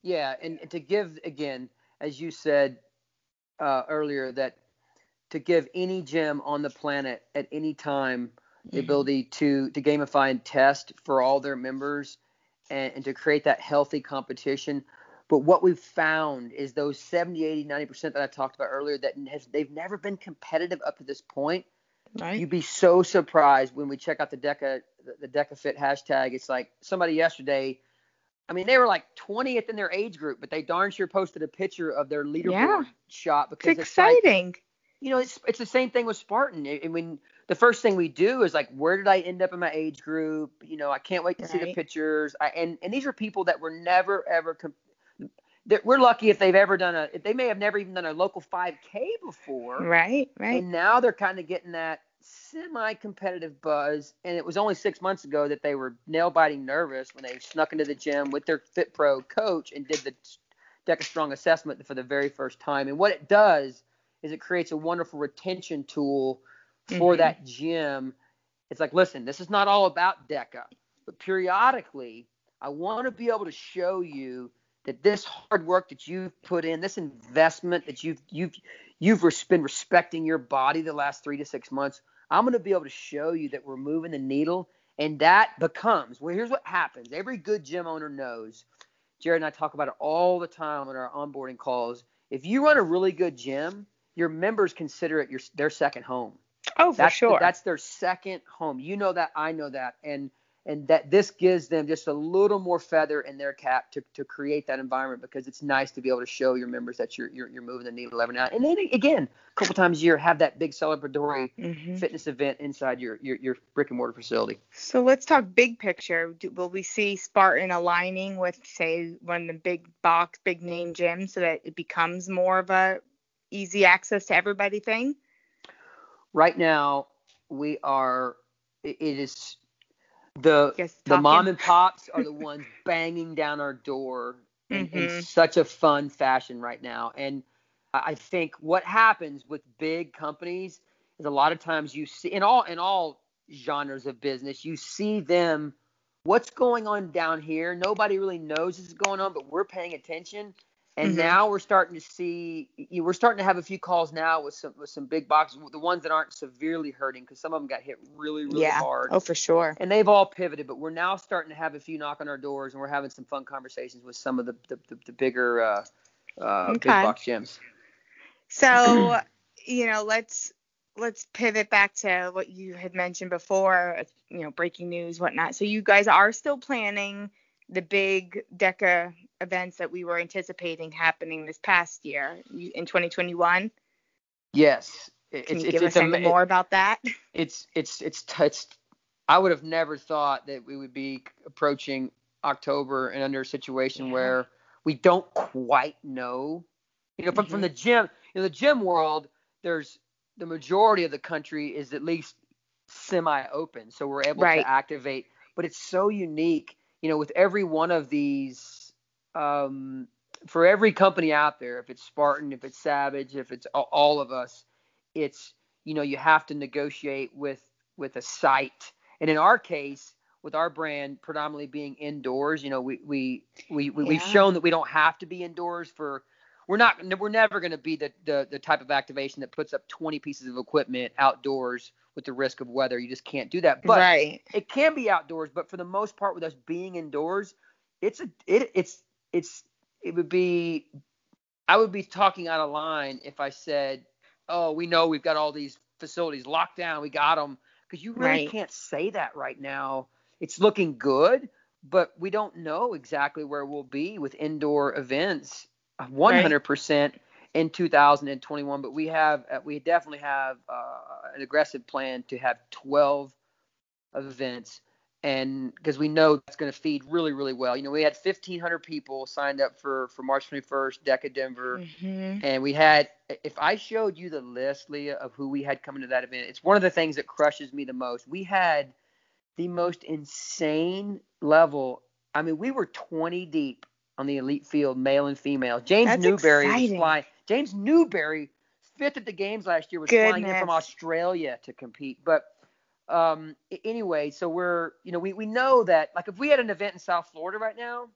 Yeah, 0.03 0.35
and 0.41 0.71
to 0.71 0.81
give 0.81 1.19
again, 1.25 1.69
as 2.01 2.21
you 2.21 2.31
said 2.31 2.79
uh, 3.61 3.83
earlier, 3.89 4.33
that 4.33 4.59
to 5.31 5.39
give 5.39 5.69
any 5.75 6.03
gym 6.03 6.41
on 6.43 6.63
the 6.63 6.71
planet 6.71 7.23
at 7.35 7.49
any 7.53 7.75
time 7.75 8.33
the 8.73 8.79
Mhm. 8.79 8.81
ability 8.81 9.25
to 9.25 9.71
to 9.71 9.83
gamify 9.83 10.31
and 10.31 10.45
test 10.45 10.93
for 11.05 11.23
all 11.23 11.41
their 11.41 11.57
members 11.57 12.19
and, 12.71 12.93
and 12.95 13.05
to 13.05 13.15
create 13.15 13.45
that 13.45 13.61
healthy 13.61 14.01
competition. 14.01 14.85
But 15.29 15.39
what 15.39 15.63
we've 15.63 15.79
found 15.79 16.53
is 16.53 16.73
those 16.73 17.01
70, 17.01 17.45
80, 17.45 17.65
90% 17.65 18.01
that 18.13 18.23
I 18.23 18.27
talked 18.27 18.55
about 18.55 18.69
earlier 18.71 18.99
that 18.99 19.15
has, 19.31 19.47
they've 19.47 19.71
never 19.71 19.97
been 19.97 20.17
competitive 20.17 20.81
up 20.87 20.99
to 20.99 21.05
this 21.05 21.21
point. 21.21 21.67
Right. 22.15 22.39
You'd 22.39 22.51
be 22.51 22.61
so 22.61 23.03
surprised 23.03 23.75
when 23.75 23.89
we 23.89 23.97
check 23.97 24.21
out 24.21 24.31
the 24.31 24.37
Deka 24.37 24.81
the 25.21 25.29
Deka 25.29 25.59
Fit 25.59 25.77
hashtag. 25.77 26.33
It's 26.33 26.49
like 26.49 26.71
somebody 26.81 27.15
yesterday. 27.15 27.81
I 28.49 28.53
mean, 28.53 28.67
they 28.67 28.79
were 28.79 28.87
like 28.87 29.05
20th 29.17 29.69
in 29.69 29.77
their 29.77 29.91
age 29.91 30.19
group, 30.19 30.41
but 30.41 30.51
they 30.51 30.63
darn 30.63 30.93
sure 30.93 31.09
posted 31.09 31.43
a 31.43 31.49
picture 31.49 31.91
of 31.91 32.09
their 32.09 32.25
leaderboard 32.25 32.53
Yeah. 32.53 32.83
shot 33.09 33.49
it's 33.51 33.59
because 33.59 33.79
it's 33.79 33.99
like, 33.99 34.19
exciting. 34.19 34.55
you 35.01 35.11
know, 35.11 35.19
it's 35.19 35.39
it's 35.47 35.59
the 35.59 35.67
same 35.67 35.91
thing 35.91 36.07
with 36.07 36.17
Spartan. 36.17 36.67
I 36.67 36.89
mean, 36.89 37.19
the 37.49 37.55
first 37.55 37.83
thing 37.83 37.97
we 37.97 38.09
do 38.09 38.43
is 38.43 38.55
like, 38.55 38.69
where 38.71 38.97
did 38.97 39.07
I 39.07 39.21
end 39.21 39.43
up 39.43 39.53
in 39.53 39.61
my 39.61 39.71
age 39.71 40.03
group? 40.03 40.51
You 40.65 40.77
know, 40.77 40.91
I 40.91 40.99
can't 40.99 41.25
wait 41.25 41.39
to 41.39 41.47
see 41.47 41.59
the 41.59 41.75
pictures. 41.75 42.35
I, 42.41 42.49
and 42.49 42.79
and 42.83 42.93
these 42.93 43.07
are 43.07 43.13
people 43.13 43.45
that 43.45 43.61
were 43.61 43.71
never 43.71 44.29
ever. 44.29 44.55
Com- 44.55 44.75
that 45.67 45.85
we're 45.85 45.99
lucky 45.99 46.31
if 46.31 46.39
they've 46.39 46.55
ever 46.55 46.77
done 46.77 46.95
a. 46.95 47.09
If 47.13 47.23
they 47.23 47.33
may 47.33 47.47
have 47.49 47.59
never 47.59 47.79
even 47.79 47.95
done 47.95 48.07
a 48.07 48.13
local 48.13 48.41
5K 48.41 49.07
before. 49.25 49.83
right. 49.83 50.31
Right. 50.39 50.63
And 50.63 50.71
now 50.71 51.01
they're 51.01 51.13
kind 51.13 51.39
of 51.39 51.47
getting 51.47 51.73
that 51.73 52.01
semi-competitive 52.21 53.61
buzz. 53.61 54.15
And 54.25 54.37
it 54.37 54.45
was 54.45 54.57
only 54.57 54.75
six 54.75 55.01
months 55.01 55.25
ago 55.25 55.49
that 55.49 55.63
they 55.63 55.75
were 55.75 55.97
nail-biting 56.07 56.65
nervous 56.65 57.15
when 57.15 57.25
they 57.25 57.39
snuck 57.39 57.73
into 57.73 57.85
the 57.85 57.95
gym 57.95 58.31
with 58.31 58.47
their 58.47 58.59
Fit 58.59 58.95
Pro 58.95 59.23
coach 59.23 59.73
and 59.73 59.87
did 59.87 59.99
the 59.99 60.15
Deka 60.87 61.03
Strong 61.03 61.33
assessment 61.33 61.85
for 61.87 61.95
the 61.95 62.03
very 62.03 62.29
first 62.29 62.61
time. 62.61 62.89
And 62.89 62.99
what 62.99 63.13
it 63.13 63.29
does 63.29 63.83
is 64.23 64.33
it 64.33 64.41
creates 64.41 64.73
a 64.73 64.77
wonderful 64.77 65.19
retention 65.19 65.85
tool 65.85 66.41
for 66.87 67.17
Mhm. 67.17 67.19
that 67.19 67.45
gym. 67.45 68.15
It's 68.71 68.81
like, 68.81 68.95
listen, 68.95 69.25
this 69.25 69.41
is 69.41 69.51
not 69.51 69.69
all 69.69 69.87
about 69.87 70.29
DEKA, 70.29 70.65
but 71.07 71.19
periodically, 71.19 72.29
I 72.61 72.71
want 72.71 73.07
to 73.07 73.11
be 73.13 73.29
able 73.29 73.45
to 73.47 73.53
show 73.53 74.01
you 74.01 74.51
that 74.85 75.03
this 75.03 75.25
hard 75.25 75.67
work 75.67 75.91
that 75.91 76.07
you've 76.09 76.41
put 76.43 76.65
in, 76.65 76.81
this 76.81 76.99
investment 76.99 77.87
that 77.87 78.05
you've 78.05 78.21
you've 78.31 78.55
you've 78.99 79.25
res- 79.25 79.45
been 79.45 79.63
respecting 79.63 80.25
your 80.25 80.39
body 80.39 80.83
the 80.83 80.93
last 80.93 81.23
three 81.25 81.39
to 81.39 81.45
six 81.45 81.71
months. 81.71 82.01
I'm 82.31 82.45
going 82.45 82.55
to 82.55 82.59
be 82.61 82.73
able 82.73 82.85
to 82.85 82.91
show 82.91 83.33
you 83.33 83.51
that 83.51 83.65
we're 83.65 83.77
moving 83.77 84.11
the 84.13 84.19
needle, 84.19 84.69
and 84.99 85.21
that 85.21 85.59
becomes 85.61 86.21
well. 86.21 86.35
Here's 86.35 86.51
what 86.51 86.63
happens. 86.65 87.13
Every 87.13 87.37
good 87.37 87.65
gym 87.65 87.87
owner 87.87 88.09
knows. 88.09 88.65
Jared 89.21 89.43
and 89.43 89.47
I 89.47 89.51
talk 89.51 89.75
about 89.75 89.89
it 89.89 89.95
all 89.99 90.39
the 90.41 90.47
time 90.49 90.89
on 90.89 90.97
our 90.97 91.11
onboarding 91.11 91.59
calls. 91.59 92.05
If 92.31 92.45
you 92.47 92.65
run 92.65 92.77
a 92.79 92.83
really 92.83 93.13
good 93.13 93.37
gym, 93.37 93.87
your 94.17 94.29
members 94.29 94.73
consider 94.75 95.21
it 95.21 95.31
your 95.31 95.41
their 95.55 95.71
second 95.71 96.05
home. 96.05 96.35
Oh, 96.79 96.93
for 96.93 96.97
That's 96.99 97.15
sure. 97.15 97.39
that's 97.41 97.61
their 97.63 97.79
second 97.79 98.43
home. 98.59 98.79
You 98.81 98.97
know 98.97 99.13
that, 99.13 99.31
I 99.37 99.53
know 99.53 99.71
that, 99.71 99.97
and 100.05 100.31
and 100.67 100.89
that 100.89 101.11
this 101.11 101.31
gives 101.31 101.69
them 101.69 101.87
just 101.87 102.09
a 102.09 102.13
little 102.13 102.59
more 102.59 102.81
feather 102.81 103.21
in 103.21 103.39
their 103.39 103.53
cap 103.53 103.93
to, 103.93 104.03
to 104.15 104.25
create 104.25 104.67
that 104.67 104.81
environment 104.81 105.23
because 105.23 105.47
it's 105.47 105.63
nice 105.63 105.93
to 105.93 106.01
be 106.01 106.09
able 106.09 106.21
to 106.21 106.27
show 106.27 106.55
your 106.55 106.69
members 106.69 106.97
that 106.97 107.17
you're 107.17 107.29
you're, 107.29 107.49
you're 107.49 107.63
moving 107.63 107.85
the 107.87 107.93
needle 107.93 108.21
every 108.21 108.35
now 108.35 108.49
and 108.53 108.65
then 108.65 108.77
again 108.93 109.29
a 109.29 109.55
couple 109.55 109.75
times 109.75 110.01
a 110.01 110.05
year 110.05 110.17
have 110.17 110.39
that 110.41 110.59
big 110.59 110.73
celebratory 110.73 111.51
Mhm. 111.57 111.99
fitness 111.99 112.27
event 112.27 112.59
inside 112.61 113.01
your, 113.01 113.19
your 113.23 113.37
your 113.37 113.57
brick 113.75 113.91
and 113.91 113.97
mortar 113.97 114.13
facility. 114.13 114.59
So 114.73 115.03
let's 115.03 115.25
talk 115.25 115.47
big 115.55 115.79
picture. 115.79 116.35
Do, 116.39 116.51
will 116.51 116.69
we 116.69 116.83
see 116.83 117.17
Spartan 117.17 117.71
aligning 117.71 118.37
with, 118.37 118.59
say, 118.65 119.15
one 119.23 119.43
of 119.43 119.47
the 119.49 119.55
big 119.55 119.89
box, 120.03 120.39
big 120.45 120.63
name 120.63 120.93
gyms 120.95 121.31
so 121.31 121.41
that 121.41 121.61
it 121.65 121.77
becomes 121.77 122.29
more 122.29 122.59
of 122.59 122.71
a 122.71 123.01
easy 123.51 123.85
access 123.87 124.27
to 124.27 124.35
everybody 124.35 124.81
thing? 124.81 125.15
Right 126.37 126.59
now, 126.59 127.09
we 127.49 127.79
are 127.83 128.37
it 128.85 128.99
is 129.01 129.57
the 130.35 130.75
the 131.07 131.17
talking. 131.17 131.23
mom 131.23 131.49
and 131.49 131.59
pops 131.59 132.11
are 132.11 132.25
the 132.25 132.33
ones 132.33 132.67
banging 132.85 133.35
down 133.35 133.61
our 133.61 133.73
door 133.73 134.37
in, 134.71 134.87
in 134.93 135.09
Mhm. 135.09 135.11
such 135.11 135.57
a 135.57 135.65
fun 135.65 136.11
fashion 136.11 136.61
right 136.61 136.83
now. 136.83 137.13
And 137.17 137.43
I 137.95 138.03
I 138.09 138.15
think 138.17 138.55
what 138.61 138.85
happens 138.85 139.47
with 139.49 139.63
big 139.79 140.13
companies 140.13 140.83
is 141.19 141.25
a 141.25 141.31
lot 141.31 141.53
of 141.53 141.59
times 141.59 141.97
you 141.97 142.05
see 142.07 142.29
in 142.33 142.43
all 142.43 142.65
in 142.65 142.79
all 142.79 143.23
genres 143.51 144.07
of 144.07 144.21
business, 144.21 144.63
you 144.63 144.77
see 144.77 145.21
them 145.21 145.75
what's 146.25 146.51
going 146.51 146.87
on 146.87 147.13
down 147.13 147.41
here. 147.41 147.75
Nobody 147.75 148.19
really 148.19 148.39
knows 148.39 148.77
this 148.77 148.89
is 148.89 148.95
going 148.95 149.21
on, 149.21 149.33
but 149.33 149.51
we're 149.51 149.65
paying 149.65 149.95
attention. 149.95 150.55
And 150.99 151.13
Mhm. 151.13 151.17
now 151.17 151.49
we're 151.51 151.59
starting 151.59 151.95
to 151.95 152.01
see, 152.01 152.71
you 152.77 153.05
we're 153.05 153.13
starting 153.13 153.39
to 153.39 153.45
have 153.45 153.59
a 153.59 153.63
few 153.63 153.79
calls 153.79 154.13
now 154.13 154.41
with 154.41 154.55
some 154.55 154.73
with 154.79 154.89
some 154.89 155.07
big 155.07 155.29
boxes, 155.29 155.61
the 155.71 155.79
ones 155.79 156.03
that 156.05 156.13
aren't 156.13 156.33
severely 156.33 156.91
hurting, 156.91 157.25
because 157.25 157.39
some 157.39 157.53
of 157.53 157.61
them 157.61 157.67
got 157.67 157.83
hit 157.83 157.99
really 158.17 158.47
really 158.47 158.61
yeah. 158.61 158.79
hard 158.79 159.11
Oh, 159.13 159.21
for 159.21 159.35
sure. 159.35 159.77
and 159.79 159.93
they've 159.93 160.09
all 160.09 160.25
pivoted, 160.25 160.67
but 160.67 160.79
we're 160.79 160.91
now 160.91 161.17
starting 161.17 161.51
to 161.51 161.57
have 161.57 161.75
a 161.75 161.81
few 161.81 161.99
knock 161.99 162.21
on 162.23 162.29
our 162.29 162.39
doors, 162.39 162.73
and 162.73 162.81
we're 162.81 162.87
having 162.87 163.11
some 163.11 163.27
fun 163.27 163.45
conversations 163.45 164.05
with 164.05 164.17
some 164.17 164.39
of 164.39 164.47
the 164.47 164.57
the, 164.69 164.79
the, 164.89 164.99
the 165.07 165.13
bigger 165.13 165.61
uh, 165.63 165.85
uh, 166.41 166.73
big 166.73 166.85
box 166.85 167.23
gyms. 167.25 167.59
So, 168.49 169.19
you 169.67 169.87
know, 169.87 170.03
let's 170.03 170.53
let's 170.97 171.27
pivot 171.35 171.69
back 171.69 171.95
to 171.97 172.31
what 172.33 172.49
you 172.49 172.75
had 172.75 172.95
mentioned 172.95 173.31
before, 173.31 174.03
you 174.31 174.41
know, 174.41 174.51
breaking 174.51 174.89
news, 174.89 175.21
whatnot. 175.21 175.55
So 175.55 175.67
you 175.67 175.83
guys 175.83 176.09
are 176.09 176.33
still 176.33 176.57
planning 176.57 177.31
the 177.69 177.83
big 177.83 178.43
DEKA 178.57 179.13
events 179.41 179.77
that 179.79 179.91
we 179.91 180.05
were 180.05 180.19
anticipating 180.19 180.93
happening 180.93 181.47
this 181.47 181.59
past 181.59 182.05
year 182.05 182.39
in 182.75 182.87
2021. 182.87 183.71
Yes, 184.53 185.11
It- 185.33 185.47
Can 185.47 185.57
it's 185.57 185.65
you 185.65 185.71
it's 185.71 185.73
give 185.73 185.83
it's, 185.83 185.97
us 185.97 186.03
ama- 186.03 186.21
more 186.21 186.43
about 186.43 186.71
that? 186.71 187.01
it's 187.35 187.67
it's 187.75 188.01
it's 188.01 188.25
it's 188.41 188.67
I 189.29 189.39
would 189.39 189.51
have 189.51 189.65
never 189.65 189.99
thought 189.99 190.47
that 190.47 190.65
we 190.65 190.77
would 190.77 190.93
be 190.95 191.25
approaching 191.45 192.13
October 192.45 193.09
and 193.09 193.23
under 193.23 193.41
a 193.41 193.45
situation 193.45 194.07
Yeah. 194.07 194.13
where 194.13 194.47
we 194.85 194.95
don't 194.95 195.27
quite 195.35 195.97
know. 196.05 196.65
You 197.19 197.27
know, 197.27 197.33
from 197.33 197.47
from 197.47 197.59
Mhm. 197.59 197.63
the 197.63 197.69
gym, 197.71 198.09
you 198.35 198.41
know, 198.41 198.43
the 198.43 198.51
gym 198.51 198.81
world, 198.83 199.29
there's 199.63 199.99
the 200.37 200.47
majority 200.47 201.05
of 201.05 201.11
the 201.11 201.19
country 201.19 201.75
is 201.77 201.93
at 201.93 202.05
least 202.05 202.37
semi-open, 202.89 203.91
so 203.91 204.07
we're 204.07 204.23
able 204.23 204.43
Right. 204.43 204.61
to 204.63 204.69
activate. 204.69 205.27
But 205.57 205.65
it's 205.65 205.79
so 205.79 206.09
unique, 206.09 206.77
you 207.03 207.09
know, 207.09 207.19
with 207.19 207.33
every 207.37 207.65
one 207.65 207.91
of 207.91 208.09
these. 208.09 208.93
Um, 209.35 210.09
for 210.47 210.67
every 210.67 210.93
company 210.93 211.33
out 211.33 211.59
there, 211.59 211.81
if 211.81 211.91
it's 211.91 212.03
Spartan, 212.03 212.53
if 212.53 212.63
it's 212.63 212.79
Savage, 212.79 213.35
if 213.35 213.51
it's 213.53 213.67
all 213.75 214.21
of 214.21 214.31
us, 214.31 214.65
it's 215.17 215.55
you 215.87 215.95
know 215.95 216.03
you 216.03 216.19
have 216.19 216.45
to 216.47 216.55
negotiate 216.55 217.31
with 217.35 217.63
with 217.97 218.17
a 218.17 218.23
site 218.23 218.93
and 219.21 219.31
in 219.31 219.39
our 219.39 219.59
case 219.59 220.15
with 220.43 220.55
our 220.55 220.69
brand 220.69 221.21
predominantly 221.23 221.67
being 221.67 221.95
indoors 221.95 222.63
you 222.63 222.69
know 222.69 222.83
we 222.83 223.01
we, 223.07 223.45
we, 223.71 223.89
we 223.89 224.05
we've 224.05 224.23
shown 224.23 224.53
that 224.53 224.63
we 224.63 224.71
don't 224.71 224.89
have 224.89 225.17
to 225.19 225.25
be 225.25 225.43
indoors 225.43 225.91
for 225.91 226.25
we're 226.69 226.77
not 226.77 226.97
we're 227.19 227.31
never 227.31 227.61
going 227.61 227.71
to 227.71 227.79
be 227.79 227.97
the, 227.97 228.13
the 228.27 228.47
the 228.51 228.59
type 228.59 228.83
of 228.83 228.91
activation 228.91 229.41
that 229.41 229.53
puts 229.53 229.73
up 229.73 229.89
20 229.89 230.19
pieces 230.19 230.49
of 230.49 230.59
equipment 230.59 231.13
outdoors 231.19 231.93
with 232.17 232.25
the 232.25 232.33
risk 232.33 232.61
of 232.61 232.69
weather 232.69 232.99
you 232.99 233.09
just 233.09 233.25
can't 233.25 233.51
do 233.51 233.61
that 233.61 233.83
but 233.87 233.99
right. 233.99 234.43
it 234.53 234.69
can 234.69 234.95
be 234.95 235.11
outdoors, 235.11 235.51
but 235.55 235.69
for 235.71 235.77
the 235.77 235.85
most 235.85 236.17
part, 236.17 236.35
with 236.35 236.45
us 236.45 236.55
being 236.67 236.97
indoors, 236.97 237.55
it's 238.03 238.21
a 238.21 238.29
it 238.47 238.71
it's 238.75 239.03
it's 239.33 239.65
it 240.03 240.15
would 240.15 240.29
be 240.29 240.87
I 241.69 241.77
would 241.77 241.93
be 241.93 242.03
talking 242.03 242.49
out 242.49 242.61
of 242.61 242.71
line 242.71 243.21
if 243.25 243.41
I 243.41 243.51
said, 243.51 244.05
oh, 244.49 244.73
we 244.73 244.87
know 244.87 245.09
we've 245.09 245.23
got 245.23 245.37
all 245.37 245.53
these 245.53 245.79
facilities 245.99 246.47
locked 246.47 246.77
down, 246.77 247.03
we 247.03 247.11
got 247.11 247.37
them, 247.37 247.59
because 247.89 248.05
you 248.05 248.13
really 248.13 248.29
Right. 248.29 248.51
can't 248.51 248.71
say 248.71 249.11
that 249.11 249.35
right 249.35 249.61
now. 249.61 250.09
It's 250.41 250.61
looking 250.61 250.99
good, 250.99 251.49
but 251.83 252.13
we 252.19 252.31
don't 252.31 252.57
know 252.57 252.95
exactly 252.95 253.45
where 253.45 253.65
we'll 253.65 253.83
be 253.83 254.19
with 254.19 254.35
indoor 254.35 254.95
events, 254.97 255.67
100% 256.01 257.13
in 257.57 257.71
2021. 257.71 258.83
But 258.83 258.93
we 258.93 259.07
have 259.07 259.45
uh, 259.51 259.59
we 259.65 259.79
definitely 259.79 260.19
have 260.19 260.59
uh, 260.69 261.33
an 261.35 261.43
aggressive 261.43 261.87
plan 261.87 262.23
to 262.29 262.39
have 262.39 262.59
12 262.71 263.33
events. 264.15 264.83
And 265.23 265.75
because 265.75 265.99
we 265.99 266.09
know 266.09 266.37
that's 266.37 266.57
going 266.57 266.71
to 266.71 266.79
feed 266.79 267.03
really 267.09 267.33
really 267.33 267.55
well. 267.55 267.77
You 267.77 267.83
know 267.83 267.91
we 267.91 268.03
had 268.03 268.17
1500 268.23 268.81
people 268.81 269.27
signed 269.27 269.61
up 269.61 269.81
for 269.81 270.09
for 270.09 270.23
march 270.23 270.49
21st 270.51 270.99
deka 271.05 271.35
denver. 271.35 271.83
Hmm 271.99 272.39
and 272.43 272.63
we 272.63 272.73
had 272.75 273.09
if 273.43 273.59
i 273.59 273.75
showed 273.77 274.19
you 274.19 274.29
the 274.29 274.41
list 274.41 274.91
leah 274.91 275.15
of 275.15 275.33
who 275.35 275.49
we 275.49 275.63
had 275.63 275.83
coming 275.83 276.03
to 276.03 276.09
that 276.09 276.23
event 276.23 276.47
it's 276.49 276.63
one 276.63 276.77
of 276.77 276.83
the 276.83 276.91
things 276.91 277.17
that 277.17 277.27
crushes 277.27 277.73
me 277.73 277.85
the 277.85 277.93
most. 277.93 278.29
We 278.29 278.43
had 278.45 278.93
the 279.57 279.69
most 279.69 280.05
insane 280.05 281.21
level. 281.41 282.03
I 282.35 282.43
mean 282.43 282.59
we 282.59 282.71
were 282.71 282.87
20 282.87 283.47
deep 283.47 283.87
on 284.19 284.27
the 284.27 284.37
elite 284.37 284.67
field 284.67 284.99
male 284.99 285.27
and 285.27 285.39
female. 285.39 285.81
James 285.81 286.11
That's 286.11 286.23
newbury 286.23 286.67
was 286.67 286.91
flying 286.91 287.25
james 287.47 287.75
newbury 287.75 288.51
fifth 288.99 289.17
at 289.17 289.27
the 289.27 289.33
games 289.33 289.67
last 289.67 289.93
year 289.93 290.01
was 290.01 290.11
flying 290.11 290.47
in 290.47 290.55
from 290.57 290.71
australia 290.71 291.59
to 291.65 291.73
compete. 291.73 292.19
But 292.25 292.45
um 293.09 293.55
anyway 293.85 294.31
so 294.31 294.49
we're 294.49 294.93
you 295.05 295.13
know 295.13 295.19
we, 295.21 295.33
we 295.33 295.47
know 295.47 295.85
that 295.85 296.11
like 296.17 296.27
if 296.29 296.39
we 296.39 296.49
had 296.49 296.59
an 296.59 296.71
event 296.71 296.95
in 296.95 296.99
south 296.99 297.29
florida 297.33 297.57
right 297.59 297.77
now 297.77 298.09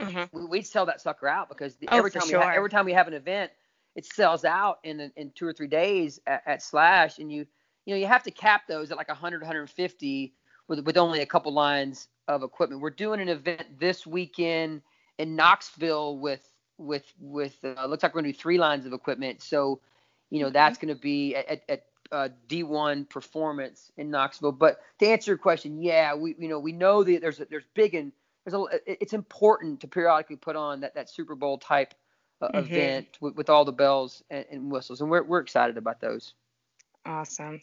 hmm 0.00 0.22
we, 0.32 0.44
we'd 0.44 0.66
sell 0.66 0.86
that 0.86 1.00
sucker 1.00 1.26
out 1.26 1.48
because 1.48 1.76
the, 1.76 1.88
Oh, 1.90 1.96
every 1.96 2.10
time 2.10 2.22
we 2.26 2.34
ha- 2.34 2.52
every 2.54 2.70
time 2.70 2.84
we 2.84 2.92
have 2.92 3.08
an 3.08 3.14
event, 3.14 3.50
it 3.94 4.04
sells 4.04 4.44
out 4.44 4.78
in 4.84 5.12
in 5.16 5.32
two 5.34 5.46
or 5.46 5.52
three 5.52 5.66
days 5.66 6.20
at, 6.26 6.42
at 6.46 6.62
Slash, 6.62 7.18
and 7.18 7.32
you 7.32 7.46
you 7.86 7.94
know 7.94 7.98
you 7.98 8.06
have 8.06 8.22
to 8.24 8.30
cap 8.30 8.62
those 8.68 8.90
at 8.90 8.96
like 8.96 9.08
100 9.08 9.40
150 9.40 10.34
with 10.68 10.80
with 10.80 10.96
only 10.96 11.22
a 11.22 11.26
couple 11.26 11.52
lines 11.52 12.08
of 12.28 12.42
equipment. 12.42 12.82
We're 12.82 12.90
doing 12.90 13.20
an 13.20 13.28
event 13.28 13.78
this 13.78 14.06
weekend 14.06 14.82
in 15.18 15.34
Knoxville 15.34 16.18
with 16.18 16.48
with 16.78 17.04
with 17.20 17.56
uh, 17.64 17.86
looks 17.86 18.02
like 18.02 18.14
we're 18.14 18.22
gonna 18.22 18.32
do 18.32 18.38
three 18.38 18.58
lines 18.58 18.86
of 18.86 18.92
equipment. 18.92 19.42
So 19.42 19.80
you 20.30 20.40
know 20.40 20.50
Okay. 20.50 20.50
that's 20.50 20.78
gonna 20.78 20.94
be 20.96 21.34
at, 21.34 21.62
at, 21.68 21.84
uh, 22.12 22.28
D1 22.48 23.08
performance 23.08 23.90
in 23.96 24.10
Knoxville. 24.10 24.52
But 24.52 24.80
to 25.00 25.06
answer 25.06 25.32
your 25.32 25.38
question, 25.38 25.82
yeah, 25.82 26.14
we 26.14 26.34
you 26.38 26.48
know 26.48 26.58
we 26.58 26.72
know 26.72 27.02
that 27.04 27.20
there's 27.20 27.40
a, 27.40 27.46
there's 27.46 27.66
big 27.74 27.94
and 27.94 28.12
there's 28.44 28.54
a 28.54 28.64
it- 28.86 28.98
it's 29.02 29.12
important 29.12 29.80
to 29.80 29.88
periodically 29.88 30.36
put 30.36 30.56
on 30.56 30.80
that 30.80 30.94
that 30.94 31.10
Super 31.10 31.34
Bowl 31.34 31.58
type 31.58 31.94
uh, 32.42 32.48
Mhm. 32.52 32.60
event 32.60 33.18
with, 33.20 33.34
with 33.36 33.50
all 33.50 33.64
the 33.64 33.72
bells 33.72 34.22
and, 34.30 34.44
and 34.50 34.70
whistles, 34.70 35.00
and 35.00 35.10
we're 35.10 35.22
we're 35.22 35.40
excited 35.40 35.76
about 35.76 36.00
those. 36.00 36.34
Awesome. 37.04 37.62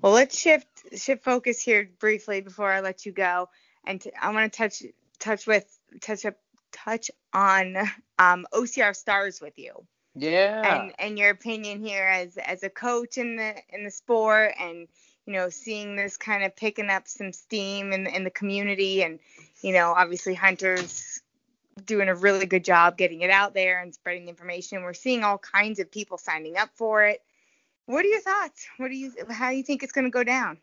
Well, 0.00 0.12
let's 0.12 0.38
shift 0.38 0.66
shift 0.96 1.24
focus 1.24 1.60
here 1.62 1.90
briefly 1.98 2.40
before 2.40 2.70
I 2.72 2.80
let 2.80 3.04
you 3.06 3.12
go, 3.12 3.48
and 3.84 4.00
t- 4.00 4.12
I 4.20 4.30
want 4.32 4.52
to 4.52 4.56
touch 4.56 4.82
touch 5.18 5.46
with 5.46 5.66
touch 6.00 6.24
up 6.24 6.36
touch 6.74 7.10
on 7.32 7.76
um, 8.18 8.46
OCR 8.52 8.94
stars 8.94 9.40
with 9.40 9.58
you 9.58 9.72
Yeah. 10.14 10.62
and 10.64 10.92
and 10.98 11.18
your 11.18 11.30
opinion 11.30 11.80
here 11.80 12.04
as 12.04 12.36
as 12.36 12.62
a 12.62 12.70
coach 12.70 13.18
in 13.18 13.36
the 13.36 13.54
in 13.70 13.84
the 13.84 13.90
sport 13.90 14.54
and 14.58 14.88
you 15.26 15.32
know 15.32 15.48
seeing 15.48 15.96
this 15.96 16.16
kind 16.16 16.44
of 16.44 16.54
picking 16.56 16.90
up 16.90 17.08
some 17.08 17.32
steam 17.32 17.92
in 17.92 18.06
in 18.06 18.24
the 18.24 18.30
community 18.30 19.02
and 19.02 19.18
you 19.62 19.72
know 19.72 19.92
obviously 19.96 20.34
Hunter's 20.34 21.20
doing 21.86 22.08
a 22.08 22.14
really 22.14 22.46
good 22.46 22.64
job 22.64 22.96
getting 22.96 23.22
it 23.22 23.30
out 23.30 23.54
there 23.54 23.80
and 23.80 23.92
spreading 23.94 24.24
the 24.24 24.30
information. 24.30 24.82
We're 24.82 24.94
seeing 24.94 25.24
all 25.24 25.38
kinds 25.38 25.80
of 25.80 25.90
people 25.90 26.18
signing 26.18 26.56
up 26.56 26.70
for 26.74 27.04
it. 27.04 27.20
What 27.86 28.04
are 28.04 28.08
your 28.08 28.20
thoughts? 28.20 28.66
What 28.76 28.88
do 28.88 28.96
you 28.96 29.12
how 29.30 29.50
do 29.50 29.56
you 29.56 29.62
think 29.64 29.82
it's 29.82 29.92
going 29.92 30.06
to 30.06 30.10
go 30.10 30.24
down? 30.24 30.58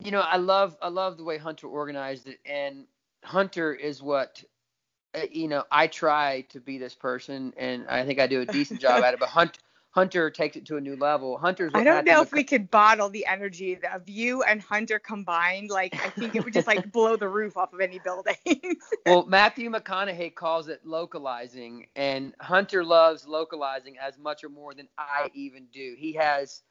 you 0.00 0.10
know, 0.12 0.20
I 0.20 0.36
love 0.36 0.76
I 0.80 0.88
love 0.88 1.16
the 1.16 1.24
way 1.24 1.38
Hunter 1.38 1.66
organized 1.66 2.28
it, 2.28 2.38
and 2.46 2.86
Hunter 3.24 3.74
is 3.74 4.02
what 4.02 4.42
Uh, 5.22 5.26
you 5.30 5.48
know. 5.48 5.64
I 5.70 5.86
try 5.86 6.42
to 6.50 6.60
be 6.60 6.78
this 6.78 6.94
person, 6.94 7.52
and 7.56 7.86
I 7.88 8.04
think 8.04 8.20
I 8.20 8.26
do 8.26 8.40
a 8.40 8.46
decent 8.46 8.80
job 8.80 9.02
at 9.02 9.14
it. 9.14 9.20
But 9.20 9.28
Hunt, 9.28 9.58
Hunter 9.90 10.30
takes 10.30 10.56
it 10.56 10.66
to 10.66 10.76
a 10.76 10.80
new 10.80 10.96
level. 10.96 11.38
Hunter's. 11.38 11.72
I 11.74 11.82
don't 11.82 12.04
know 12.04 12.22
if 12.22 12.30
we 12.32 12.44
could 12.44 12.70
bottle 12.70 13.08
the 13.08 13.26
energy 13.26 13.78
of 13.92 14.08
you 14.08 14.42
and 14.42 14.60
Hunter 14.60 14.98
combined. 14.98 15.70
Like 15.70 15.94
I 15.94 16.10
think 16.10 16.36
it 16.36 16.44
would 16.44 16.54
just 16.54 16.66
like 16.66 16.92
blow 16.92 17.16
the 17.16 17.28
roof 17.28 17.56
off 17.56 17.72
of 17.72 17.80
any 17.80 17.98
building. 17.98 18.36
well, 19.06 19.26
Matthew 19.26 19.70
McConaughey 19.70 20.34
calls 20.34 20.68
it 20.68 20.82
localizing, 20.84 21.86
and 21.96 22.34
Hunter 22.40 22.84
loves 22.84 23.26
localizing 23.26 23.96
as 23.98 24.18
much 24.18 24.44
or 24.44 24.50
more 24.50 24.74
than 24.74 24.88
I 24.98 25.30
even 25.34 25.66
do. 25.72 25.96
He 25.98 26.12
has, 26.12 26.62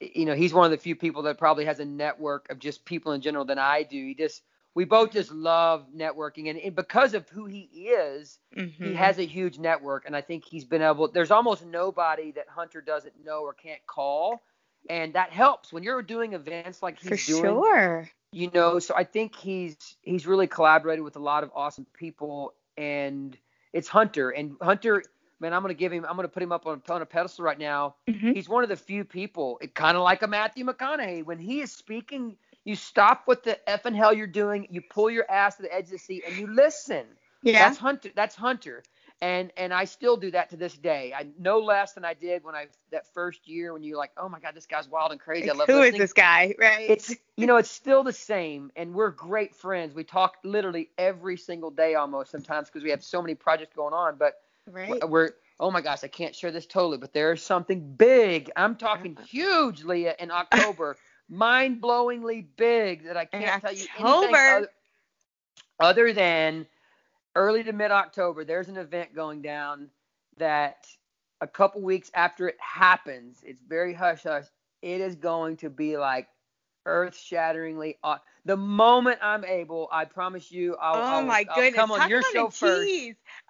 you 0.00 0.26
know, 0.26 0.34
he's 0.34 0.52
one 0.52 0.64
of 0.64 0.70
the 0.70 0.76
few 0.76 0.96
people 0.96 1.22
that 1.22 1.38
probably 1.38 1.64
has 1.64 1.80
a 1.80 1.84
network 1.84 2.50
of 2.50 2.58
just 2.58 2.84
people 2.84 3.12
in 3.12 3.20
general 3.20 3.44
than 3.44 3.58
I 3.58 3.84
do. 3.84 3.96
He 3.96 4.14
just, 4.14 4.42
we 4.78 4.84
both 4.84 5.10
just 5.10 5.32
love 5.32 5.86
networking, 5.92 6.48
and, 6.50 6.56
and 6.60 6.76
because 6.76 7.12
of 7.12 7.28
who 7.30 7.46
he 7.46 7.62
is, 7.62 8.38
he 8.54 8.92
Mhm. 8.92 8.94
has 8.94 9.18
a 9.18 9.26
huge 9.26 9.58
network, 9.58 10.06
and 10.06 10.14
I 10.14 10.20
think 10.20 10.44
he's 10.44 10.64
been 10.64 10.82
able. 10.82 11.08
There's 11.08 11.32
almost 11.32 11.66
nobody 11.66 12.30
that 12.32 12.48
Hunter 12.48 12.80
doesn't 12.80 13.24
know 13.24 13.40
or 13.42 13.54
can't 13.54 13.84
call, 13.88 14.40
and 14.88 15.12
that 15.14 15.30
helps 15.30 15.72
when 15.72 15.82
you're 15.82 16.00
doing 16.00 16.34
events 16.34 16.80
like 16.80 16.96
he's 17.00 17.08
for 17.08 17.16
doing 17.32 17.64
sure. 17.64 18.08
you 18.30 18.50
know 18.52 18.78
so 18.78 18.94
i 18.94 19.02
think 19.02 19.34
he's 19.34 19.96
he's 20.02 20.26
really 20.28 20.46
collaborated 20.46 21.02
with 21.02 21.16
a 21.16 21.18
lot 21.18 21.42
of 21.42 21.50
awesome 21.56 21.84
people 21.92 22.54
and 22.76 23.36
it's 23.72 23.88
hunter 23.88 24.30
and 24.30 24.54
hunter 24.62 25.02
man 25.40 25.52
i'm 25.52 25.62
gonna 25.62 25.74
give 25.74 25.90
him 25.92 26.04
i'm 26.08 26.14
gonna 26.14 26.28
put 26.28 26.42
him 26.42 26.52
up 26.52 26.66
on, 26.66 26.80
on 26.88 27.02
a 27.02 27.06
pedestal 27.06 27.44
right 27.44 27.58
now 27.58 27.96
Mhm. 28.08 28.32
he's 28.34 28.48
one 28.48 28.62
of 28.62 28.68
the 28.68 28.76
few 28.76 29.04
people 29.04 29.58
it 29.60 29.74
kind 29.74 29.96
of 29.96 30.04
like 30.04 30.22
a 30.22 30.26
matthew 30.28 30.64
mcconaughey 30.64 31.24
when 31.24 31.38
he 31.38 31.60
is 31.62 31.72
speaking 31.72 32.36
you 32.68 32.76
stop 32.76 33.22
what 33.24 33.42
the 33.44 33.68
f 33.68 33.86
and 33.86 33.96
hell 33.96 34.12
you're 34.12 34.26
doing 34.26 34.68
you 34.70 34.82
pull 34.90 35.10
your 35.10 35.28
ass 35.30 35.56
to 35.56 35.62
the 35.62 35.74
edge 35.74 35.86
of 35.86 35.90
the 35.92 35.98
seat 35.98 36.22
and 36.26 36.36
you 36.36 36.46
listen 36.46 37.06
Yeah. 37.42 37.60
that's 37.60 37.78
hunter 37.78 38.10
that's 38.14 38.34
hunter 38.34 38.82
and 39.22 39.50
and 39.56 39.72
i 39.72 39.86
still 39.86 40.18
do 40.18 40.30
that 40.32 40.50
to 40.50 40.56
this 40.56 40.74
day 40.76 41.14
i 41.16 41.26
no 41.38 41.60
less 41.60 41.94
than 41.94 42.04
i 42.04 42.12
did 42.12 42.44
when 42.44 42.54
i 42.54 42.66
that 42.92 43.06
first 43.14 43.48
year 43.48 43.72
when 43.72 43.82
you're 43.82 43.96
like 43.96 44.10
oh 44.18 44.28
my 44.28 44.38
god 44.38 44.54
this 44.54 44.66
guy's 44.66 44.86
wild 44.86 45.12
and 45.12 45.20
crazy 45.20 45.48
i 45.50 45.54
love 45.54 45.66
who 45.66 45.78
is 45.78 45.78
listening 45.78 46.00
this 46.02 46.12
guy? 46.12 46.54
Right. 46.58 46.90
it's 46.90 47.14
you 47.36 47.46
know 47.46 47.56
it's 47.56 47.70
still 47.70 48.04
the 48.04 48.12
same 48.12 48.70
and 48.76 48.92
we're 48.92 49.10
great 49.10 49.54
friends 49.54 49.94
we 49.94 50.04
talk 50.04 50.36
literally 50.44 50.90
every 50.98 51.38
single 51.38 51.70
day 51.70 51.94
almost 51.94 52.30
sometimes 52.30 52.68
because 52.68 52.84
we 52.84 52.90
have 52.90 53.02
so 53.02 53.22
many 53.22 53.34
projects 53.34 53.74
going 53.74 53.94
on 53.94 54.16
but 54.18 54.42
right. 54.70 55.08
we're 55.08 55.30
oh 55.60 55.70
my 55.70 55.80
gosh, 55.80 56.04
I 56.04 56.08
can't 56.08 56.34
share 56.34 56.52
this 56.52 56.66
totally, 56.66 56.98
but 56.98 57.12
there's 57.12 57.42
something 57.42 57.94
big. 57.96 58.50
I'm 58.56 58.76
talking 58.76 59.18
huge, 59.28 59.82
Leah, 59.82 60.14
in 60.18 60.30
October, 60.30 60.96
mind-blowingly 61.28 62.46
big 62.56 63.04
that 63.04 63.16
I 63.16 63.24
can't 63.24 63.60
tell 63.60 63.72
you 63.72 63.86
anything 63.98 64.34
other, 64.34 64.68
other 65.80 66.12
than 66.12 66.66
early 67.34 67.62
to 67.64 67.72
mid-October. 67.72 68.44
There's 68.44 68.68
an 68.68 68.76
event 68.76 69.14
going 69.14 69.42
down 69.42 69.90
that 70.38 70.86
a 71.40 71.46
couple 71.46 71.82
weeks 71.82 72.10
after 72.14 72.48
it 72.48 72.56
happens, 72.60 73.38
it's 73.44 73.60
very 73.62 73.94
hush 73.94 74.22
hush. 74.24 74.46
It 74.82 75.00
is 75.00 75.16
going 75.16 75.56
to 75.58 75.70
be 75.70 75.96
like 75.96 76.28
earth-shatteringly. 76.86 77.98
aw- 78.02 78.20
The 78.44 78.56
moment 78.56 79.18
I'm 79.22 79.44
able, 79.44 79.88
I 79.92 80.04
promise 80.04 80.50
you, 80.50 80.76
I'll, 80.80 80.96
oh 80.96 80.98
I'll, 81.18 81.24
my 81.24 81.44
I'll 81.48 81.56
goodness. 81.56 81.74
come 81.74 81.90
on 81.92 81.98
Talk 82.00 82.10
your 82.10 82.22
show 82.22 82.48
first. 82.50 82.90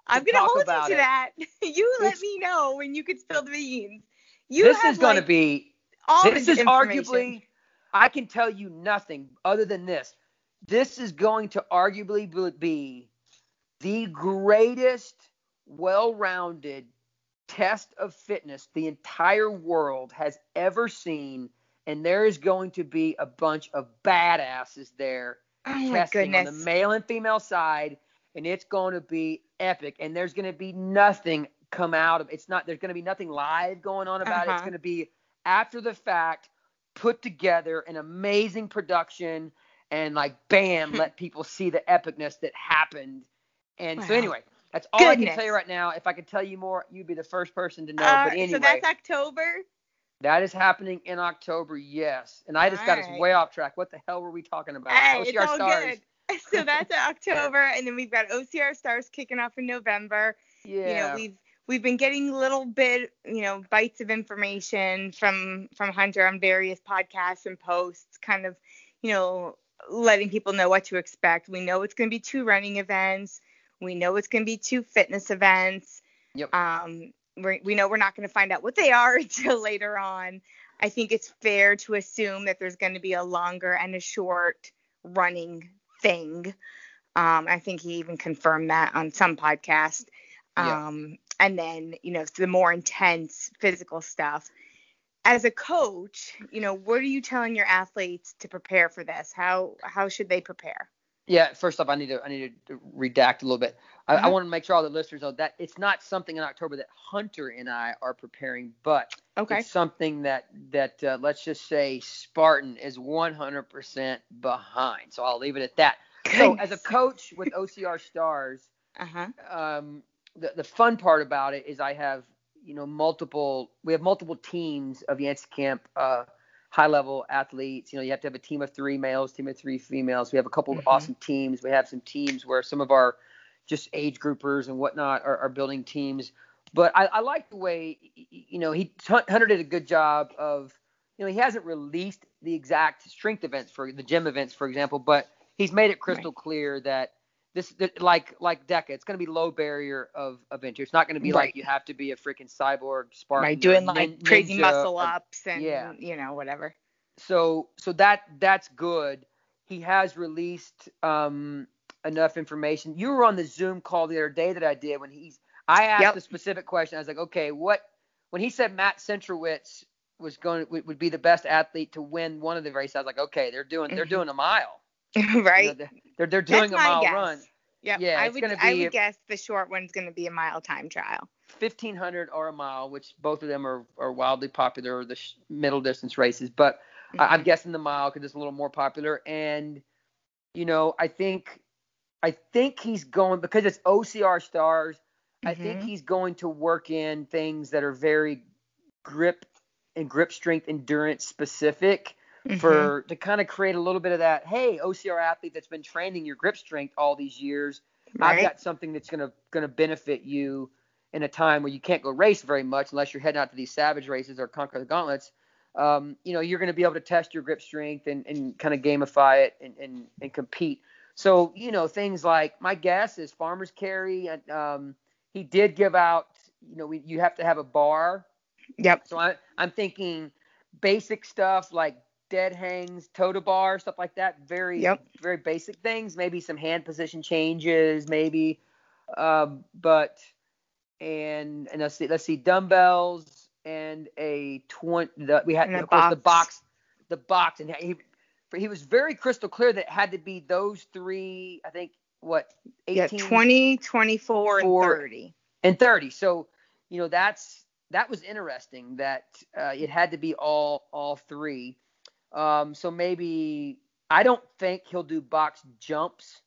I'm 0.07 0.23
gonna 0.23 0.39
hold 0.39 0.59
you 0.59 0.65
to 0.87 0.93
it. 0.93 0.97
that. 0.97 1.29
You 1.61 1.95
let 2.01 2.07
It's- 2.13 2.21
me 2.21 2.39
know 2.39 2.75
when 2.77 2.95
you 2.95 3.03
can 3.03 3.17
spill 3.19 3.43
the 3.43 3.51
beans. 3.51 4.03
You 4.49 4.63
this 4.63 4.83
is 4.83 4.97
going 4.97 5.15
to 5.15 5.21
like, 5.21 5.27
be 5.27 5.73
all 6.07 6.31
this 6.31 6.47
is 6.47 6.57
arguably 6.59 7.43
i 7.93 8.07
can 8.09 8.27
tell 8.27 8.49
you 8.49 8.69
nothing 8.69 9.29
other 9.45 9.65
than 9.65 9.85
this. 9.85 10.15
This 10.67 10.97
is 10.99 11.11
going 11.13 11.49
to 11.49 11.65
arguably 11.71 12.29
be 12.59 13.09
the 13.79 14.07
greatest 14.07 15.29
well-rounded 15.65 16.85
test 17.47 17.93
of 17.97 18.13
fitness 18.13 18.69
the 18.73 18.87
entire 18.87 19.49
world 19.49 20.11
has 20.11 20.37
ever 20.55 20.87
seen 20.87 21.49
and 21.87 22.05
there 22.05 22.25
is 22.25 22.37
going 22.37 22.69
to 22.71 22.83
be 22.83 23.15
a 23.19 23.25
bunch 23.25 23.69
of 23.73 23.87
badasses 24.03 24.91
there 24.97 25.37
oh 25.65 25.91
testing 25.91 26.35
on 26.35 26.43
the 26.43 26.51
male 26.51 26.91
and 26.91 27.05
female 27.05 27.39
side 27.39 27.97
and 28.35 28.45
it's 28.45 28.65
going 28.65 28.93
to 28.93 29.01
be 29.01 29.41
epic 29.59 29.95
and 29.99 30.15
there's 30.15 30.33
going 30.33 30.45
to 30.45 30.53
be 30.57 30.73
nothing 30.73 31.47
come 31.71 31.93
out 31.93 32.21
of 32.21 32.29
it's 32.29 32.47
not 32.49 32.65
there's 32.65 32.79
going 32.79 32.89
to 32.89 32.93
be 32.93 33.01
nothing 33.01 33.29
live 33.29 33.81
going 33.81 34.07
on 34.07 34.21
about 34.21 34.47
it. 34.47 34.51
It's 34.51 34.61
Uh-huh. 34.61 34.65
going 34.65 34.73
to 34.73 34.79
be 34.79 35.09
after 35.45 35.81
the 35.81 35.93
fact 35.93 36.49
put 36.95 37.21
together 37.21 37.81
an 37.81 37.97
amazing 37.97 38.67
production 38.67 39.51
and 39.91 40.15
like 40.15 40.35
bam 40.49 40.91
let 40.93 41.17
people 41.17 41.43
see 41.43 41.69
the 41.69 41.81
epicness 41.87 42.39
that 42.41 42.51
happened. 42.53 43.23
And 43.77 44.03
so 44.03 44.13
anyway 44.13 44.41
that's 44.71 44.87
all 44.93 45.07
i 45.07 45.15
can 45.15 45.33
tell 45.33 45.45
you 45.45 45.53
right 45.53 45.67
now. 45.67 45.91
If 45.91 46.07
i 46.07 46.13
could 46.13 46.27
tell 46.27 46.43
you 46.43 46.57
more 46.57 46.85
you'd 46.91 47.07
be 47.07 47.13
the 47.13 47.23
first 47.23 47.55
person 47.55 47.87
to 47.87 47.93
know. 47.93 48.03
Uh, 48.03 48.25
but 48.25 48.33
anyway. 48.33 48.51
So 48.51 48.59
that's 48.59 48.85
October. 48.85 49.45
that 50.21 50.43
is 50.43 50.53
happening 50.53 51.01
in 51.05 51.19
october 51.19 51.77
yes. 51.77 52.43
And 52.47 52.57
i 52.57 52.69
just 52.69 52.85
got 52.85 52.99
us 52.99 53.05
way 53.17 53.33
off 53.33 53.51
track. 53.51 53.77
What 53.77 53.91
the 53.91 53.99
hell 54.07 54.21
were 54.21 54.31
we 54.31 54.41
talking 54.41 54.75
about? 54.75 54.93
Hey, 54.93 55.21
it's 55.21 55.31
OCR 55.31 55.47
all 55.47 55.55
stars. 55.55 55.85
good. 55.85 56.01
So 56.53 56.63
that's 56.63 56.93
October, 57.09 57.57
and 57.57 57.87
then 57.87 57.95
we've 57.95 58.11
got 58.11 58.29
OCR 58.29 58.75
Stars 58.75 59.09
kicking 59.09 59.39
off 59.39 59.57
in 59.57 59.65
November. 59.65 60.35
yeah 60.63 60.87
You 60.87 60.93
know, 60.93 61.15
we've 61.15 61.35
we've 61.69 61.83
been 61.83 61.97
getting 61.97 62.33
little 62.33 62.65
bit, 62.65 63.13
you 63.23 63.43
know, 63.43 63.63
bites 63.69 64.01
of 64.01 64.09
information 64.09 65.11
from 65.11 65.69
from 65.75 65.91
Hunter 65.91 66.27
on 66.27 66.39
various 66.39 66.79
podcasts 66.81 67.45
and 67.45 67.57
posts, 67.57 68.17
kind 68.17 68.47
of, 68.47 68.57
you 69.03 69.11
know, 69.11 69.55
letting 69.89 70.31
people 70.31 70.51
know 70.51 70.67
what 70.67 70.85
to 70.85 70.97
expect. 70.97 71.47
We 71.47 71.61
know 71.61 71.83
it's 71.83 71.93
going 71.93 72.09
to 72.09 72.13
be 72.13 72.19
two 72.19 72.43
running 72.43 72.77
events. 72.77 73.39
We 73.79 73.93
know 73.93 74.15
it's 74.15 74.27
going 74.27 74.41
to 74.41 74.45
be 74.45 74.57
two 74.57 74.81
fitness 74.81 75.29
events. 75.29 76.01
Yep. 76.33 76.53
Um, 76.53 77.13
we 77.37 77.61
we 77.63 77.75
know 77.75 77.87
we're 77.87 77.97
not 77.97 78.15
going 78.15 78.27
to 78.27 78.33
find 78.33 78.51
out 78.51 78.63
what 78.63 78.75
they 78.75 78.91
are 78.91 79.15
until 79.17 79.61
later 79.61 79.97
on. 79.97 80.41
I 80.81 80.89
think 80.89 81.11
it's 81.11 81.31
fair 81.41 81.75
to 81.75 81.93
assume 81.93 82.45
that 82.45 82.57
there's 82.57 82.77
going 82.77 82.95
to 82.95 82.99
be 82.99 83.13
a 83.13 83.23
longer 83.23 83.73
and 83.73 83.93
a 83.93 83.99
short 83.99 84.71
running 85.03 85.69
thing. 86.01 86.47
Um, 87.15 87.47
I 87.47 87.59
think 87.59 87.81
he 87.81 87.95
even 87.95 88.17
confirmed 88.17 88.71
that 88.71 88.95
on 88.95 89.11
some 89.11 89.35
podcast. 89.35 90.05
Yeah. 90.57 90.87
Um, 90.87 91.17
and 91.39 91.57
then, 91.57 91.95
you 92.03 92.11
know, 92.11 92.25
the 92.37 92.47
more 92.47 92.71
intense 92.73 93.51
physical 93.59 94.01
stuff. 94.01 94.49
As 95.25 95.45
a 95.45 95.51
coach, 95.51 96.35
you 96.51 96.61
know, 96.61 96.73
what 96.73 96.99
are 96.99 97.03
you 97.03 97.21
telling 97.21 97.55
your 97.55 97.65
athletes 97.65 98.35
to 98.39 98.47
prepare 98.47 98.89
for 98.89 99.03
this? 99.03 99.31
How 99.33 99.75
how 99.83 100.07
should 100.09 100.29
they 100.29 100.41
prepare? 100.41 100.89
Yeah, 101.27 101.53
first 101.53 101.79
off, 101.79 101.89
I 101.89 101.95
need 101.95 102.07
to 102.07 102.21
I 102.23 102.29
need 102.29 102.53
to 102.67 102.79
redact 102.97 103.41
a 103.41 103.45
little 103.45 103.57
bit. 103.57 103.77
I, 104.07 104.15
I 104.15 104.15
Uh-huh. 104.17 104.29
want 104.29 104.45
to 104.45 104.49
make 104.49 104.63
sure 104.63 104.75
all 104.75 104.83
the 104.83 104.89
listeners 104.89 105.21
know 105.21 105.31
that 105.33 105.55
it's 105.59 105.77
not 105.77 106.03
something 106.03 106.35
in 106.37 106.43
October 106.43 106.75
that 106.77 106.87
Hunter 106.93 107.49
and 107.49 107.69
I 107.69 107.95
are 108.01 108.13
preparing, 108.13 108.73
but 108.83 109.11
Okay. 109.37 109.57
it's 109.57 109.65
something 109.65 110.23
that 110.23 110.45
that 110.71 111.03
uh, 111.03 111.17
let's 111.21 111.43
just 111.43 111.67
say 111.67 111.99
Spartan 111.99 112.77
is 112.77 112.97
100% 112.97 114.21
behind. 114.39 115.13
So 115.13 115.23
I'll 115.23 115.39
leave 115.39 115.55
it 115.57 115.63
at 115.63 115.75
that. 115.77 115.97
So 116.29 116.53
as 116.53 116.71
a 116.71 116.77
coach 116.77 117.33
with 117.37 117.51
OCR 117.51 117.97
Stars, 117.99 118.69
Uh-huh. 118.99 119.27
um, 119.49 120.03
the 120.35 120.53
the 120.55 120.63
fun 120.63 120.97
part 120.97 121.21
about 121.21 121.53
it 121.53 121.65
is 121.67 121.79
I 121.79 121.93
have 121.93 122.23
you 122.63 122.75
know 122.75 122.85
multiple 122.85 123.71
we 123.83 123.93
have 123.93 124.01
multiple 124.01 124.35
teams 124.35 125.01
of 125.03 125.19
Yancy 125.19 125.47
Camp 125.55 125.87
uh, 125.95 126.25
high 126.69 126.87
level 126.87 127.25
athletes. 127.29 127.91
You 127.93 127.99
know 127.99 128.03
you 128.03 128.11
have 128.11 128.21
to 128.21 128.27
have 128.27 128.35
a 128.35 128.39
team 128.39 128.61
of 128.61 128.73
three 128.73 128.97
males, 128.97 129.31
team 129.33 129.47
of 129.47 129.57
three 129.57 129.77
females. 129.77 130.31
We 130.31 130.37
have 130.37 130.45
a 130.45 130.49
couple 130.49 130.75
Mhm. 130.75 130.79
of 130.79 130.87
awesome 130.87 131.15
teams. 131.15 131.63
We 131.63 131.69
have 131.71 131.87
some 131.87 132.01
teams 132.01 132.45
where 132.45 132.63
some 132.63 132.81
of 132.81 132.91
our 132.91 133.15
just 133.67 133.89
age 133.93 134.19
groupers 134.19 134.67
and 134.67 134.79
whatnot 134.79 135.23
are, 135.23 135.37
are 135.37 135.49
building 135.49 135.83
teams. 135.83 136.31
But 136.73 136.91
I, 136.95 137.05
I 137.05 137.19
like 137.21 137.49
the 137.49 137.55
way 137.55 137.97
you 138.15 138.59
know 138.59 138.71
he 138.71 138.93
Hunter 139.07 139.47
did 139.47 139.59
a 139.59 139.63
good 139.63 139.87
job 139.87 140.29
of 140.37 140.73
you 141.17 141.25
know 141.25 141.31
he 141.31 141.37
hasn't 141.37 141.65
released 141.65 142.25
the 142.41 142.53
exact 142.53 143.09
strength 143.09 143.43
events 143.43 143.71
for 143.71 143.91
the 143.91 144.03
gym 144.03 144.27
events 144.27 144.53
for 144.53 144.67
example, 144.67 144.99
but 144.99 145.27
he's 145.57 145.71
made 145.71 145.91
it 145.91 145.99
crystal 145.99 146.31
clear 146.31 146.79
that 146.81 147.13
this 147.53 147.73
like 147.99 148.35
like 148.39 148.67
DEKA, 148.67 148.89
it's 148.89 149.03
going 149.03 149.17
to 149.19 149.25
be 149.25 149.29
low 149.29 149.51
barrier 149.51 150.09
of 150.15 150.39
of 150.51 150.63
entry. 150.63 150.83
It's 150.83 150.93
not 150.93 151.07
going 151.07 151.15
to 151.15 151.21
be 151.21 151.33
Right. 151.33 151.45
like 151.45 151.55
you 151.55 151.63
have 151.63 151.85
to 151.85 151.93
be 151.93 152.11
a 152.11 152.15
freaking 152.15 152.53
cyborg 152.53 153.05
Spartan. 153.13 153.43
Right, 153.43 153.59
doing 153.59 153.85
like 153.85 154.23
crazy 154.23 154.59
muscle 154.59 154.97
ups 154.97 155.47
and 155.47 155.63
yeah. 155.63 155.91
you 155.97 156.15
know 156.15 156.33
whatever. 156.33 156.75
So 157.17 157.69
so 157.77 157.93
that 157.93 158.21
that's 158.39 158.69
good. 158.69 159.25
He 159.65 159.81
has 159.81 160.17
released 160.17 160.89
um 161.03 161.67
enough 162.05 162.37
information. 162.37 162.97
You 162.97 163.09
were 163.09 163.25
on 163.25 163.35
the 163.35 163.45
Zoom 163.45 163.81
call 163.81 164.07
the 164.07 164.17
other 164.17 164.29
day 164.29 164.53
that 164.53 164.63
I 164.63 164.75
did 164.75 164.99
when 164.99 165.11
he's 165.11 165.39
I 165.67 165.85
asked 165.85 166.01
Yep. 166.01 166.15
a 166.15 166.21
specific 166.21 166.65
question. 166.65 166.97
I 166.97 166.99
was 166.99 167.07
like, 167.07 167.17
okay, 167.17 167.51
what 167.51 167.81
when 168.31 168.41
he 168.41 168.49
said 168.49 168.75
Matt 168.75 168.97
Centrowitz 168.99 169.83
was 170.19 170.37
going 170.37 170.65
would, 170.69 170.85
would 170.87 170.99
be 170.99 171.09
the 171.09 171.17
best 171.17 171.45
athlete 171.45 171.93
to 171.93 172.01
win 172.01 172.39
one 172.41 172.57
of 172.57 172.63
the 172.63 172.71
races, 172.71 172.95
I 172.95 172.99
was 172.99 173.05
like, 173.07 173.19
okay, 173.19 173.51
they're 173.51 173.63
doing 173.63 173.91
they're 173.95 174.05
Mhm. 174.05 174.09
doing 174.09 174.29
a 174.29 174.33
mile. 174.33 174.81
You 175.15 175.25
know, 175.25 175.41
right? 175.41 175.75
They're, 176.19 176.27
they're 176.27 176.41
doing 176.41 176.71
That's 176.71 176.73
a 176.73 176.77
mile 176.77 177.01
guess. 177.01 177.13
run. 177.13 177.39
Yep. 177.81 178.01
Yeah, 178.01 178.19
I 178.19 178.29
would 178.29 178.43
I 178.43 178.75
would 178.75 178.91
guess 178.91 179.17
the 179.29 179.37
short 179.37 179.69
one's 179.71 179.91
going 179.93 180.07
to 180.07 180.13
be 180.13 180.27
a 180.27 180.31
mile 180.31 180.61
time 180.61 180.89
trial. 180.89 181.29
1500 181.59 182.29
or 182.31 182.49
a 182.49 182.53
mile, 182.53 182.89
which 182.89 183.15
both 183.21 183.41
of 183.41 183.47
them 183.49 183.65
are, 183.65 183.85
are 183.97 184.11
wildly 184.11 184.49
popular, 184.49 185.03
the 185.05 185.15
sh- 185.15 185.35
middle 185.49 185.81
distance 185.81 186.17
races. 186.17 186.49
But 186.49 186.79
I, 187.17 187.27
I'm 187.27 187.41
Mhm. 187.41 187.45
guessing 187.45 187.71
the 187.71 187.79
mile 187.79 188.11
because 188.11 188.25
it's 188.25 188.33
a 188.33 188.37
little 188.37 188.51
more 188.51 188.69
popular. 188.69 189.21
And 189.25 189.81
you 190.53 190.65
know, 190.65 190.93
I 190.99 191.07
think 191.07 191.61
I 192.21 192.31
think 192.53 192.81
he's 192.81 193.05
going 193.05 193.39
because 193.39 193.63
it's 193.65 193.79
OCR 193.85 194.41
stars. 194.41 194.97
I 195.45 195.53
think 195.55 195.79
Mhm. 195.79 195.85
he's 195.85 196.01
going 196.01 196.35
to 196.35 196.49
work 196.49 196.89
in 196.89 197.25
things 197.25 197.69
that 197.69 197.83
are 197.83 197.93
very 197.93 198.43
grip 199.03 199.45
and 199.95 200.09
grip 200.09 200.33
strength 200.33 200.67
endurance 200.67 201.25
specific 201.25 202.15
Mhm. 202.47 202.59
for 202.59 203.05
to 203.07 203.15
kind 203.15 203.41
of 203.41 203.47
create 203.47 203.75
a 203.75 203.79
little 203.79 203.99
bit 204.01 204.11
of 204.11 204.19
that. 204.19 204.45
Hey, 204.45 204.79
OCR 204.79 205.19
athlete 205.19 205.53
that's 205.53 205.67
been 205.67 205.83
training 205.83 206.25
your 206.25 206.35
grip 206.35 206.57
strength 206.57 206.93
all 206.97 207.15
these 207.15 207.39
years. 207.39 207.81
I've 208.21 208.41
got 208.41 208.59
something 208.59 208.91
that's 208.93 209.09
gonna 209.09 209.31
gonna 209.51 209.67
benefit 209.67 210.21
you 210.21 210.69
in 211.13 211.23
a 211.23 211.27
time 211.27 211.63
where 211.63 211.71
you 211.71 211.79
can't 211.79 212.01
go 212.01 212.09
race 212.11 212.41
very 212.41 212.63
much 212.63 212.91
unless 212.91 213.13
you're 213.13 213.21
heading 213.21 213.39
out 213.39 213.49
to 213.49 213.55
these 213.55 213.71
savage 213.71 214.07
races 214.07 214.39
or 214.39 214.47
conquer 214.47 214.79
the 214.79 214.85
gauntlets. 214.85 215.31
Um, 215.75 216.15
you 216.23 216.33
know, 216.33 216.39
you're 216.39 216.59
gonna 216.59 216.73
be 216.73 216.83
able 216.83 216.95
to 216.95 216.99
test 216.99 217.33
your 217.33 217.43
grip 217.43 217.61
strength 217.61 218.07
and, 218.07 218.25
and 218.27 218.57
kind 218.57 218.73
of 218.73 218.81
gamify 218.81 219.45
it 219.45 219.55
and, 219.61 219.75
and, 219.77 220.07
and 220.21 220.33
compete. 220.33 220.81
So, 221.15 221.51
you 221.55 221.71
know, 221.71 221.87
things 221.87 222.23
like 222.23 222.59
my 222.61 222.75
guess 222.75 223.17
is 223.17 223.31
farmers 223.31 223.71
carry. 223.71 224.27
and, 224.27 224.49
Um, 224.49 224.95
he 225.33 225.43
did 225.43 225.75
give 225.75 225.95
out, 225.95 226.27
you 226.67 226.75
know, 226.75 226.87
we, 226.87 226.99
you 227.05 227.19
have 227.19 227.35
to 227.35 227.43
have 227.43 227.57
a 227.57 227.63
bar. 227.63 228.25
Yep. 228.77 229.07
So 229.07 229.17
I, 229.17 229.35
I'm 229.57 229.71
thinking 229.71 230.31
basic 230.81 231.25
stuff 231.25 231.71
like 231.73 231.97
dead 232.29 232.55
hangs, 232.55 233.09
toe 233.13 233.33
to 233.33 233.41
bar, 233.41 233.79
stuff 233.79 233.97
like 233.97 234.15
that. 234.15 234.39
Very, 234.47 234.81
Yep. 234.81 235.03
very 235.21 235.37
basic 235.37 235.77
things. 235.77 236.15
Maybe 236.15 236.39
some 236.39 236.57
hand 236.57 236.85
position 236.85 237.21
changes, 237.21 238.07
maybe. 238.07 238.59
Um, 239.17 239.63
but 239.73 240.19
and 241.01 241.67
and 241.71 241.81
let's 241.81 241.95
see, 241.95 242.07
let's 242.07 242.23
see, 242.25 242.35
dumbbells 242.37 243.49
and 243.65 244.07
a 244.17 244.63
twenty. 244.67 245.11
We 245.45 245.55
had 245.55 245.73
of 245.75 245.89
course 245.89 246.09
the 246.09 246.15
box. 246.15 246.61
the 247.09 247.17
box, 247.17 247.59
and 247.59 247.73
he 247.75 247.95
he 248.55 248.67
was 248.67 248.83
very 248.83 249.15
crystal 249.15 249.49
clear 249.49 249.73
that 249.73 249.81
it 249.81 249.89
had 249.89 250.11
to 250.11 250.17
be 250.17 250.39
those 250.47 250.87
three. 250.93 251.61
I 251.65 251.69
think 251.69 251.91
what 252.21 252.53
18 252.87 253.19
Yeah, 253.19 253.27
20, 253.27 253.77
24, 253.77 254.59
and 254.59 254.77
30. 254.81 255.33
and 255.63 255.79
30 255.79 256.09
so 256.09 256.47
you 256.89 256.99
know 256.99 257.07
that's 257.07 257.65
that 257.91 258.09
was 258.09 258.21
interesting 258.23 258.97
that 258.97 259.23
uh, 259.57 259.71
it 259.73 259.89
had 259.89 260.11
to 260.11 260.17
be 260.17 260.35
all 260.35 260.87
all 260.91 261.15
three 261.15 261.77
um, 262.33 262.73
so 262.73 262.91
maybe 262.91 263.77
i 264.09 264.23
don't 264.23 264.43
think 264.57 264.83
he'll 264.87 265.03
do 265.03 265.21
box 265.21 265.61
jumps 265.79 266.41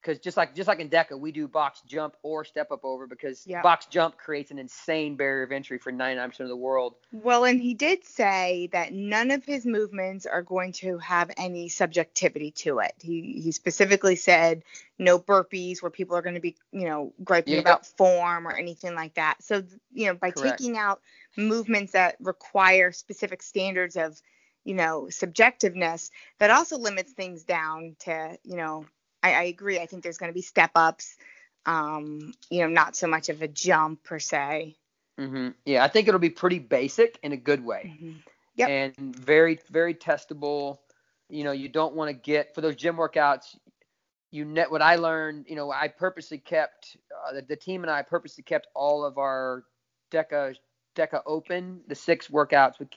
because 0.00 0.18
just 0.18 0.36
like 0.36 0.54
just 0.54 0.68
like 0.68 0.80
in 0.80 0.88
DEKA, 0.88 1.18
we 1.18 1.32
do 1.32 1.48
box 1.48 1.82
jump 1.86 2.16
or 2.22 2.44
step 2.44 2.70
up 2.70 2.84
over 2.84 3.06
because 3.06 3.46
Yeah. 3.46 3.62
box 3.62 3.86
jump 3.86 4.16
creates 4.16 4.50
an 4.50 4.58
insane 4.58 5.16
barrier 5.16 5.42
of 5.42 5.52
entry 5.52 5.78
for 5.78 5.92
99% 5.92 6.40
of 6.40 6.48
the 6.48 6.56
world. 6.56 6.94
Well, 7.12 7.44
and 7.44 7.60
he 7.60 7.74
did 7.74 8.04
say 8.04 8.68
that 8.72 8.92
none 8.92 9.30
of 9.30 9.44
his 9.44 9.66
movements 9.66 10.24
are 10.24 10.42
going 10.42 10.72
to 10.74 10.98
have 10.98 11.30
any 11.36 11.68
subjectivity 11.68 12.52
to 12.52 12.78
it. 12.78 12.94
He 13.00 13.40
he 13.42 13.52
specifically 13.52 14.16
said 14.16 14.62
no 14.98 15.18
burpees 15.18 15.82
where 15.82 15.90
people 15.90 16.16
are 16.16 16.22
going 16.22 16.36
to 16.36 16.40
be, 16.40 16.56
you 16.72 16.88
know, 16.88 17.12
griping 17.24 17.54
Yeah. 17.54 17.60
about 17.60 17.86
form 17.86 18.46
or 18.46 18.52
anything 18.56 18.94
like 18.94 19.14
that. 19.14 19.42
So, 19.42 19.62
you 19.92 20.06
know, 20.06 20.14
by 20.14 20.30
Correct. 20.30 20.60
taking 20.60 20.78
out 20.78 21.02
movements 21.36 21.92
that 21.92 22.16
require 22.20 22.92
specific 22.92 23.42
standards 23.42 23.96
of, 23.96 24.20
you 24.68 24.74
know, 24.74 25.06
subjectiveness, 25.08 26.10
that 26.38 26.50
also 26.50 26.76
limits 26.76 27.12
things 27.12 27.42
down 27.42 27.96
to, 28.00 28.38
you 28.44 28.54
know, 28.54 28.84
I, 29.22 29.32
I 29.32 29.42
agree. 29.44 29.80
I 29.80 29.86
think 29.86 30.02
there's 30.02 30.18
going 30.18 30.28
to 30.28 30.34
be 30.34 30.42
step 30.42 30.72
ups, 30.74 31.16
um, 31.64 32.34
you 32.50 32.60
know, 32.60 32.68
not 32.68 32.94
so 32.94 33.06
much 33.06 33.30
of 33.30 33.40
a 33.40 33.48
jump 33.48 34.04
per 34.04 34.18
se. 34.18 34.76
Mm-hmm. 35.18 35.48
Yeah, 35.64 35.82
I 35.82 35.88
think 35.88 36.06
it'll 36.06 36.20
be 36.20 36.28
pretty 36.28 36.58
basic 36.58 37.18
in 37.22 37.32
a 37.32 37.36
good 37.36 37.64
way. 37.64 37.96
Mhm. 37.98 38.16
Yep. 38.56 38.68
and 38.68 39.16
very 39.16 39.58
very 39.70 39.94
testable. 39.94 40.78
You 41.30 41.44
know, 41.44 41.52
you 41.52 41.68
don't 41.68 41.94
want 41.94 42.10
to 42.10 42.12
get 42.12 42.54
for 42.54 42.60
those 42.60 42.76
gym 42.76 42.96
workouts. 42.96 43.56
You 44.32 44.44
net 44.44 44.70
what 44.70 44.82
I 44.82 44.96
learned. 44.96 45.46
You 45.48 45.56
know, 45.56 45.70
I 45.70 45.88
purposely 45.88 46.38
kept 46.38 46.96
uh, 47.24 47.34
the, 47.34 47.42
the 47.42 47.56
team 47.56 47.84
and 47.84 47.90
I 47.90 48.02
purposely 48.02 48.42
kept 48.42 48.66
all 48.74 49.04
of 49.04 49.16
our 49.16 49.64
Deka 50.10 50.56
Deka 50.94 51.22
open 51.24 51.80
the 51.86 51.94
six 51.94 52.28
workouts. 52.28 52.80
We, 52.80 52.88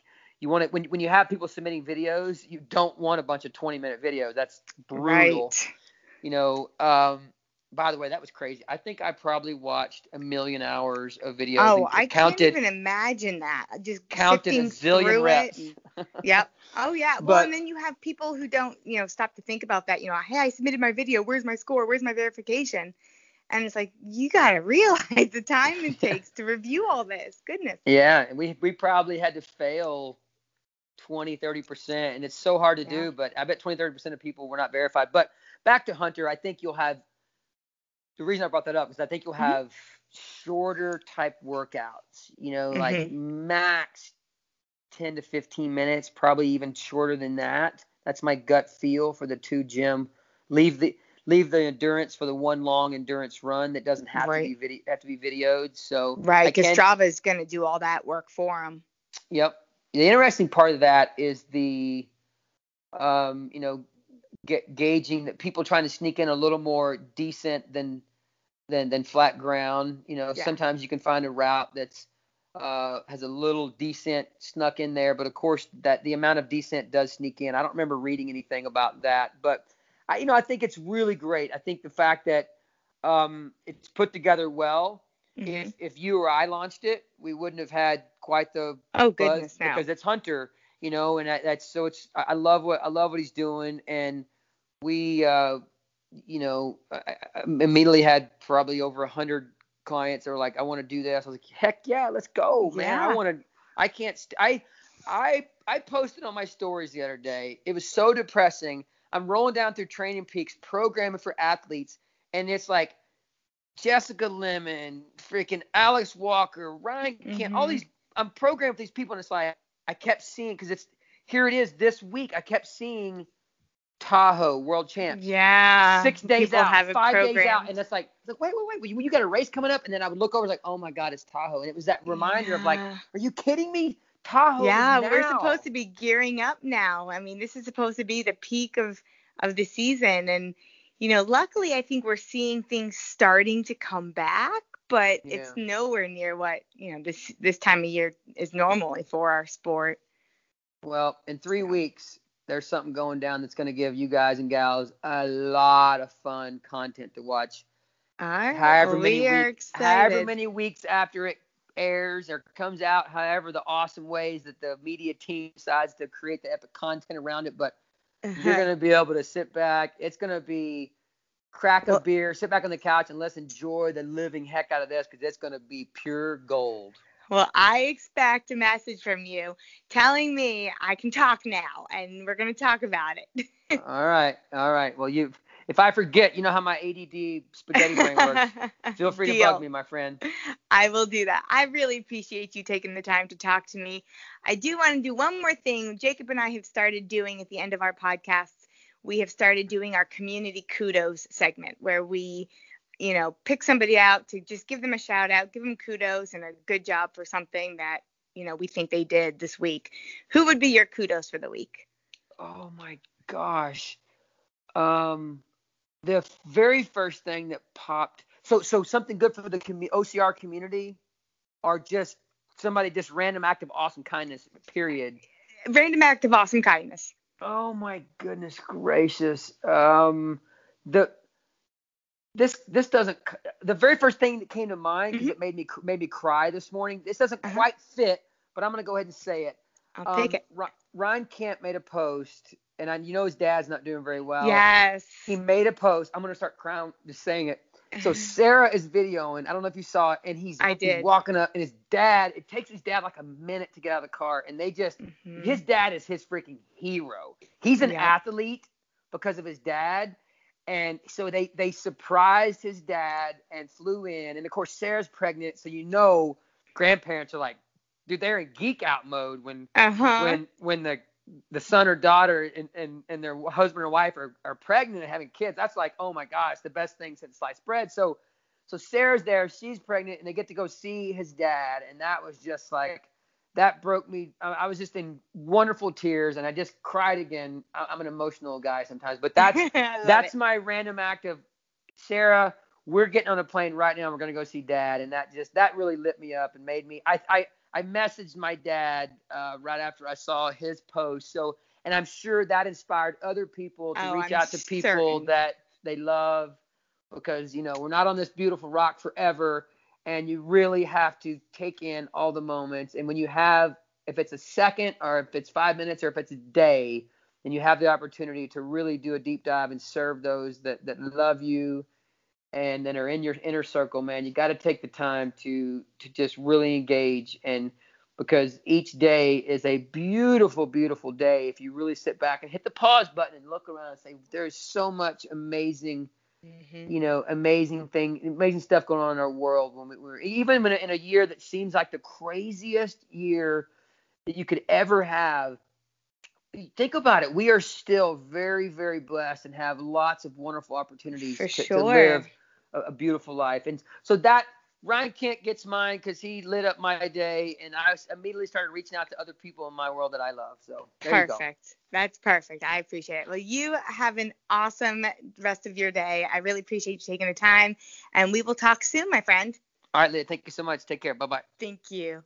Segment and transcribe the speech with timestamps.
[0.42, 3.46] you want it when when you have people submitting videos, you don't want a bunch
[3.46, 4.36] of 20 minute videos.
[4.36, 5.46] That's brutal.
[5.46, 5.74] Right.
[6.24, 7.30] You know, um,
[7.72, 8.64] by the way, that was crazy.
[8.68, 11.60] I think I probably watched a million hours of videos.
[11.60, 13.68] Oh, I counted can't even imagine that.
[13.82, 15.60] Just counted a zillion reps.
[15.60, 16.52] And- yep.
[16.76, 17.20] Oh yeah.
[17.20, 19.88] well, But- and then you have people who don't, you know, stop to think about
[19.88, 20.02] that.
[20.02, 21.22] You know, hey, I submitted my video.
[21.22, 21.88] Where's my score?
[21.88, 22.94] Where's my verification?
[23.52, 27.42] And it's like you gotta realize the time it takes to review all this.
[27.46, 27.80] Goodness.
[27.86, 30.18] Yeah, and we we probably had to fail
[31.12, 32.90] 20, 30%, and it's so hard to Yeah.
[32.90, 35.10] do, but I bet 20, 30% of people were not verified.
[35.12, 35.30] But
[35.66, 37.02] back to Hunter, I think you'll have
[38.18, 39.58] the reason I brought that up is I think you'll Mhm.
[39.58, 39.74] have
[40.14, 43.10] shorter type workouts, you know, like Mm-hmm.
[43.10, 44.14] max
[44.92, 47.84] 10 to 15 minutes, probably even shorter than that.
[48.06, 50.10] That's my gut feel for the two gym.
[50.50, 54.42] Leave the leave the endurance for the one long endurance run that doesn't have to
[54.42, 55.78] be video have to be videoed.
[55.78, 56.54] So Right.
[56.54, 58.84] Because Strava is gonna do all that work for him.
[59.30, 59.56] Yep.
[59.94, 62.08] The interesting part of that is the,
[62.98, 63.84] um, you know,
[64.46, 68.02] ga- gauging that people trying to sneak in a little more decent than
[68.70, 70.04] than than flat ground.
[70.08, 70.44] You know, Yeah.
[70.46, 72.08] sometimes you can find a route that's
[72.56, 76.50] uh, has a little descent snuck in there, but of course that the amount of
[76.50, 77.56] descent does sneak in.
[77.56, 79.66] I don't remember reading anything about that, but
[80.10, 81.52] I, you know, I think it's really great.
[81.54, 82.50] I think the fact that
[83.04, 85.04] um, it's put together well.
[85.38, 85.48] Mhm.
[85.48, 89.34] If if you or I launched it, we wouldn't have had quite the Oh buzz
[89.34, 92.82] goodness, because it's Hunter, you know, and that, that's so it's I I love what
[92.84, 94.26] I love what he's doing, and
[94.82, 95.60] we, uh,
[96.26, 99.52] you know, I, I immediately had probably over a hundred
[99.86, 101.26] clients that were like, I want to do this.
[101.26, 103.00] I was like, heck yeah, let's go, man.
[103.00, 103.46] I want to.
[103.78, 104.18] I can't.
[104.18, 104.62] St- I
[105.08, 107.60] I I posted on my stories the other day.
[107.66, 108.86] It was so depressing.
[109.14, 112.00] I'm rolling down through Training Peaks, programming for athletes,
[112.34, 112.96] and it's like
[113.78, 117.72] Jessica Lemon, freaking Alex Walker, Ryan Kent, all Mhm.
[117.72, 117.86] these.
[118.16, 119.56] I'm programmed with these people, and it's like
[119.88, 120.88] I kept seeing because it's
[121.26, 122.34] here it is this week.
[122.36, 123.26] I kept seeing
[124.00, 125.24] Tahoe World Champs.
[125.24, 126.04] yeah.
[126.04, 128.90] Six days People out, five days out, and it's like, it's like, wait, wait, wait,
[128.90, 130.78] you, you got a race coming up, and then I would look over, like, oh
[130.78, 133.98] my God, it's Tahoe, and it was that reminder of like, are you kidding me?
[134.24, 134.66] Tahoe.
[134.66, 138.22] yeah we're supposed to be gearing up now i mean this is supposed to be
[138.22, 139.02] the peak of
[139.42, 140.54] of the season and
[141.00, 144.62] you know luckily i think we're seeing things starting to come back
[144.92, 149.32] but it's nowhere near what you know this this time of year is normally for
[149.32, 150.00] our sport.
[150.84, 154.50] Well, in three weeks, there's something going down that's going to give you guys and
[154.50, 157.66] gals a lot of fun content to watch.
[158.20, 158.56] all right.
[158.56, 160.14] However we many are weeks, excited.
[160.14, 161.38] however many weeks after it
[161.78, 166.42] airs or comes out, however the awesome ways that the media team decides to create
[166.44, 167.76] the epic content around it, but
[168.24, 168.54] you're uh-huh.
[168.56, 169.94] going to be able to sit back.
[170.00, 170.92] It's going to be
[171.52, 174.72] crack a Well- beer, sit back on the couch, and let's enjoy the living heck
[174.72, 176.96] out of this because it's going to be pure gold.
[177.30, 179.56] Well, I expect a message from you
[179.90, 183.48] telling me I can talk now, and we're going to talk about it.
[183.86, 184.98] all right, all right.
[184.98, 185.32] Well, you,
[185.70, 188.52] if I forget, you know how my ADD spaghetti brain works.
[188.98, 189.54] Feel free to Deal.
[189.54, 190.22] bug me, my friend.
[190.72, 191.46] I will do that.
[191.50, 194.04] I really appreciate you taking the time to talk to me.
[194.46, 195.98] I do want to do one more thing.
[196.00, 198.61] Jacob and I have started doing at the end of our podcasts,
[199.04, 202.48] we have started doing our community kudos segment where we,
[203.00, 206.34] you know, pick somebody out to just give them a shout out, give them kudos
[206.34, 208.00] and a good job for something that,
[208.36, 209.92] you know, we think they did this week.
[210.30, 211.88] Who would be your kudos for the week?
[212.38, 213.98] Oh my gosh.
[214.76, 215.44] Um,
[216.04, 218.24] the very first thing that popped.
[218.44, 220.98] So, so something good for the commu- OCR community,
[221.64, 222.18] or just
[222.58, 224.48] somebody just random act of awesome kindness.
[224.74, 225.20] Period.
[225.70, 227.14] Random act of awesome kindness.
[227.42, 229.54] Oh my goodness gracious.
[229.68, 230.40] Um,
[230.86, 231.12] the
[232.36, 233.18] this this doesn't
[233.62, 236.52] the very first thing that came to mind because it made me made me cry
[236.52, 237.02] this morning.
[237.06, 237.54] This doesn't Uh-huh.
[237.56, 238.22] quite fit,
[238.56, 239.58] but I'm gonna go ahead and say it.
[239.96, 240.46] I'll take Um, it.
[240.94, 244.48] Ryan Kent made a post, and I, you know his dad's not doing very well.
[244.48, 245.06] Yes.
[245.26, 246.12] He made a post.
[246.14, 247.62] I'm gonna start crying just saying it.
[248.00, 249.48] So Sarah is videoing.
[249.48, 252.34] I don't know if you saw it, and he's, he's walking up, and his dad.
[252.36, 254.72] It takes his dad like a minute to get out of the car, and they
[254.72, 255.00] just.
[255.02, 255.44] Mhm.
[255.44, 257.36] His dad is his freaking hero.
[257.62, 258.04] He's an Yeah.
[258.04, 258.68] athlete
[259.12, 260.16] because of his dad.
[260.68, 264.38] And so they they surprised his dad and flew in.
[264.38, 266.38] And of course Sarah's pregnant, so you know
[266.76, 267.58] grandparents are like,
[268.08, 270.24] dude, they're in geek out mode when Uh-huh.
[270.24, 271.00] when when the
[271.52, 275.12] the son or daughter and, and, and their husband or wife are, are pregnant and
[275.12, 277.92] having kids, that's like, oh my gosh, the best thing since sliced bread.
[277.92, 278.18] So
[278.72, 282.24] so Sarah's there, she's pregnant, and they get to go see his dad, and that
[282.24, 283.04] was just like
[283.56, 284.32] that broke me.
[284.40, 287.66] I, was just in wonderful tears, and I just cried again.
[287.76, 290.38] I'm an emotional guy sometimes, but that's that's it.
[290.38, 291.40] my random act of
[291.96, 292.56] Sarah.
[292.86, 294.10] We're getting on a plane right now.
[294.10, 296.88] We're gonna go see Dad, and that just that really lit me up and made
[296.88, 297.02] me.
[297.06, 301.32] I I I messaged my dad uh, right after I saw his post.
[301.32, 305.22] So, and I'm sure that inspired other people to Oh, reach I'm out to people
[305.22, 305.26] certain.
[305.26, 306.56] that they love,
[307.14, 309.68] because you know we're not on this beautiful rock forever,
[310.06, 312.96] and you really have to take in all the moments.
[312.96, 313.76] And when you have,
[314.08, 317.08] if it's a second or if it's five minutes or if it's a day,
[317.44, 320.86] then you have the opportunity to really do a deep dive and serve those that
[320.86, 321.86] that love you
[322.54, 325.84] and then are in your inner circle man you got to take the time to
[326.00, 327.72] to just really engage and
[328.18, 332.64] because each day is a beautiful beautiful day if you really sit back and hit
[332.64, 336.10] the pause button and look around and say there's so much amazing
[336.46, 336.90] Mhm.
[336.90, 340.66] you know amazing thing amazing stuff going on in our world when we, we're even
[340.66, 343.68] in a, in a year that seems like the craziest year
[344.26, 345.60] that you could ever have
[346.76, 351.38] think about it we are still very very blessed and have lots of wonderful opportunities
[351.38, 351.78] For to, sure.
[351.78, 352.28] to live
[352.74, 354.46] a, a beautiful life and so that
[354.84, 358.98] ryan kent gets mine because he lit up my day and I immediately started reaching
[358.98, 361.76] out to other people in my world that i love so there you go Perfect.
[361.92, 362.64] That's perfect.
[362.64, 363.28] I appreciate it.
[363.28, 365.06] Well, you have an awesome
[365.38, 366.26] rest of your day.
[366.34, 367.76] I really appreciate you taking the time,
[368.14, 369.60] and we will talk soon, my friend.
[369.94, 372.24] all right Leah, thank you so much take care bye bye Thank you.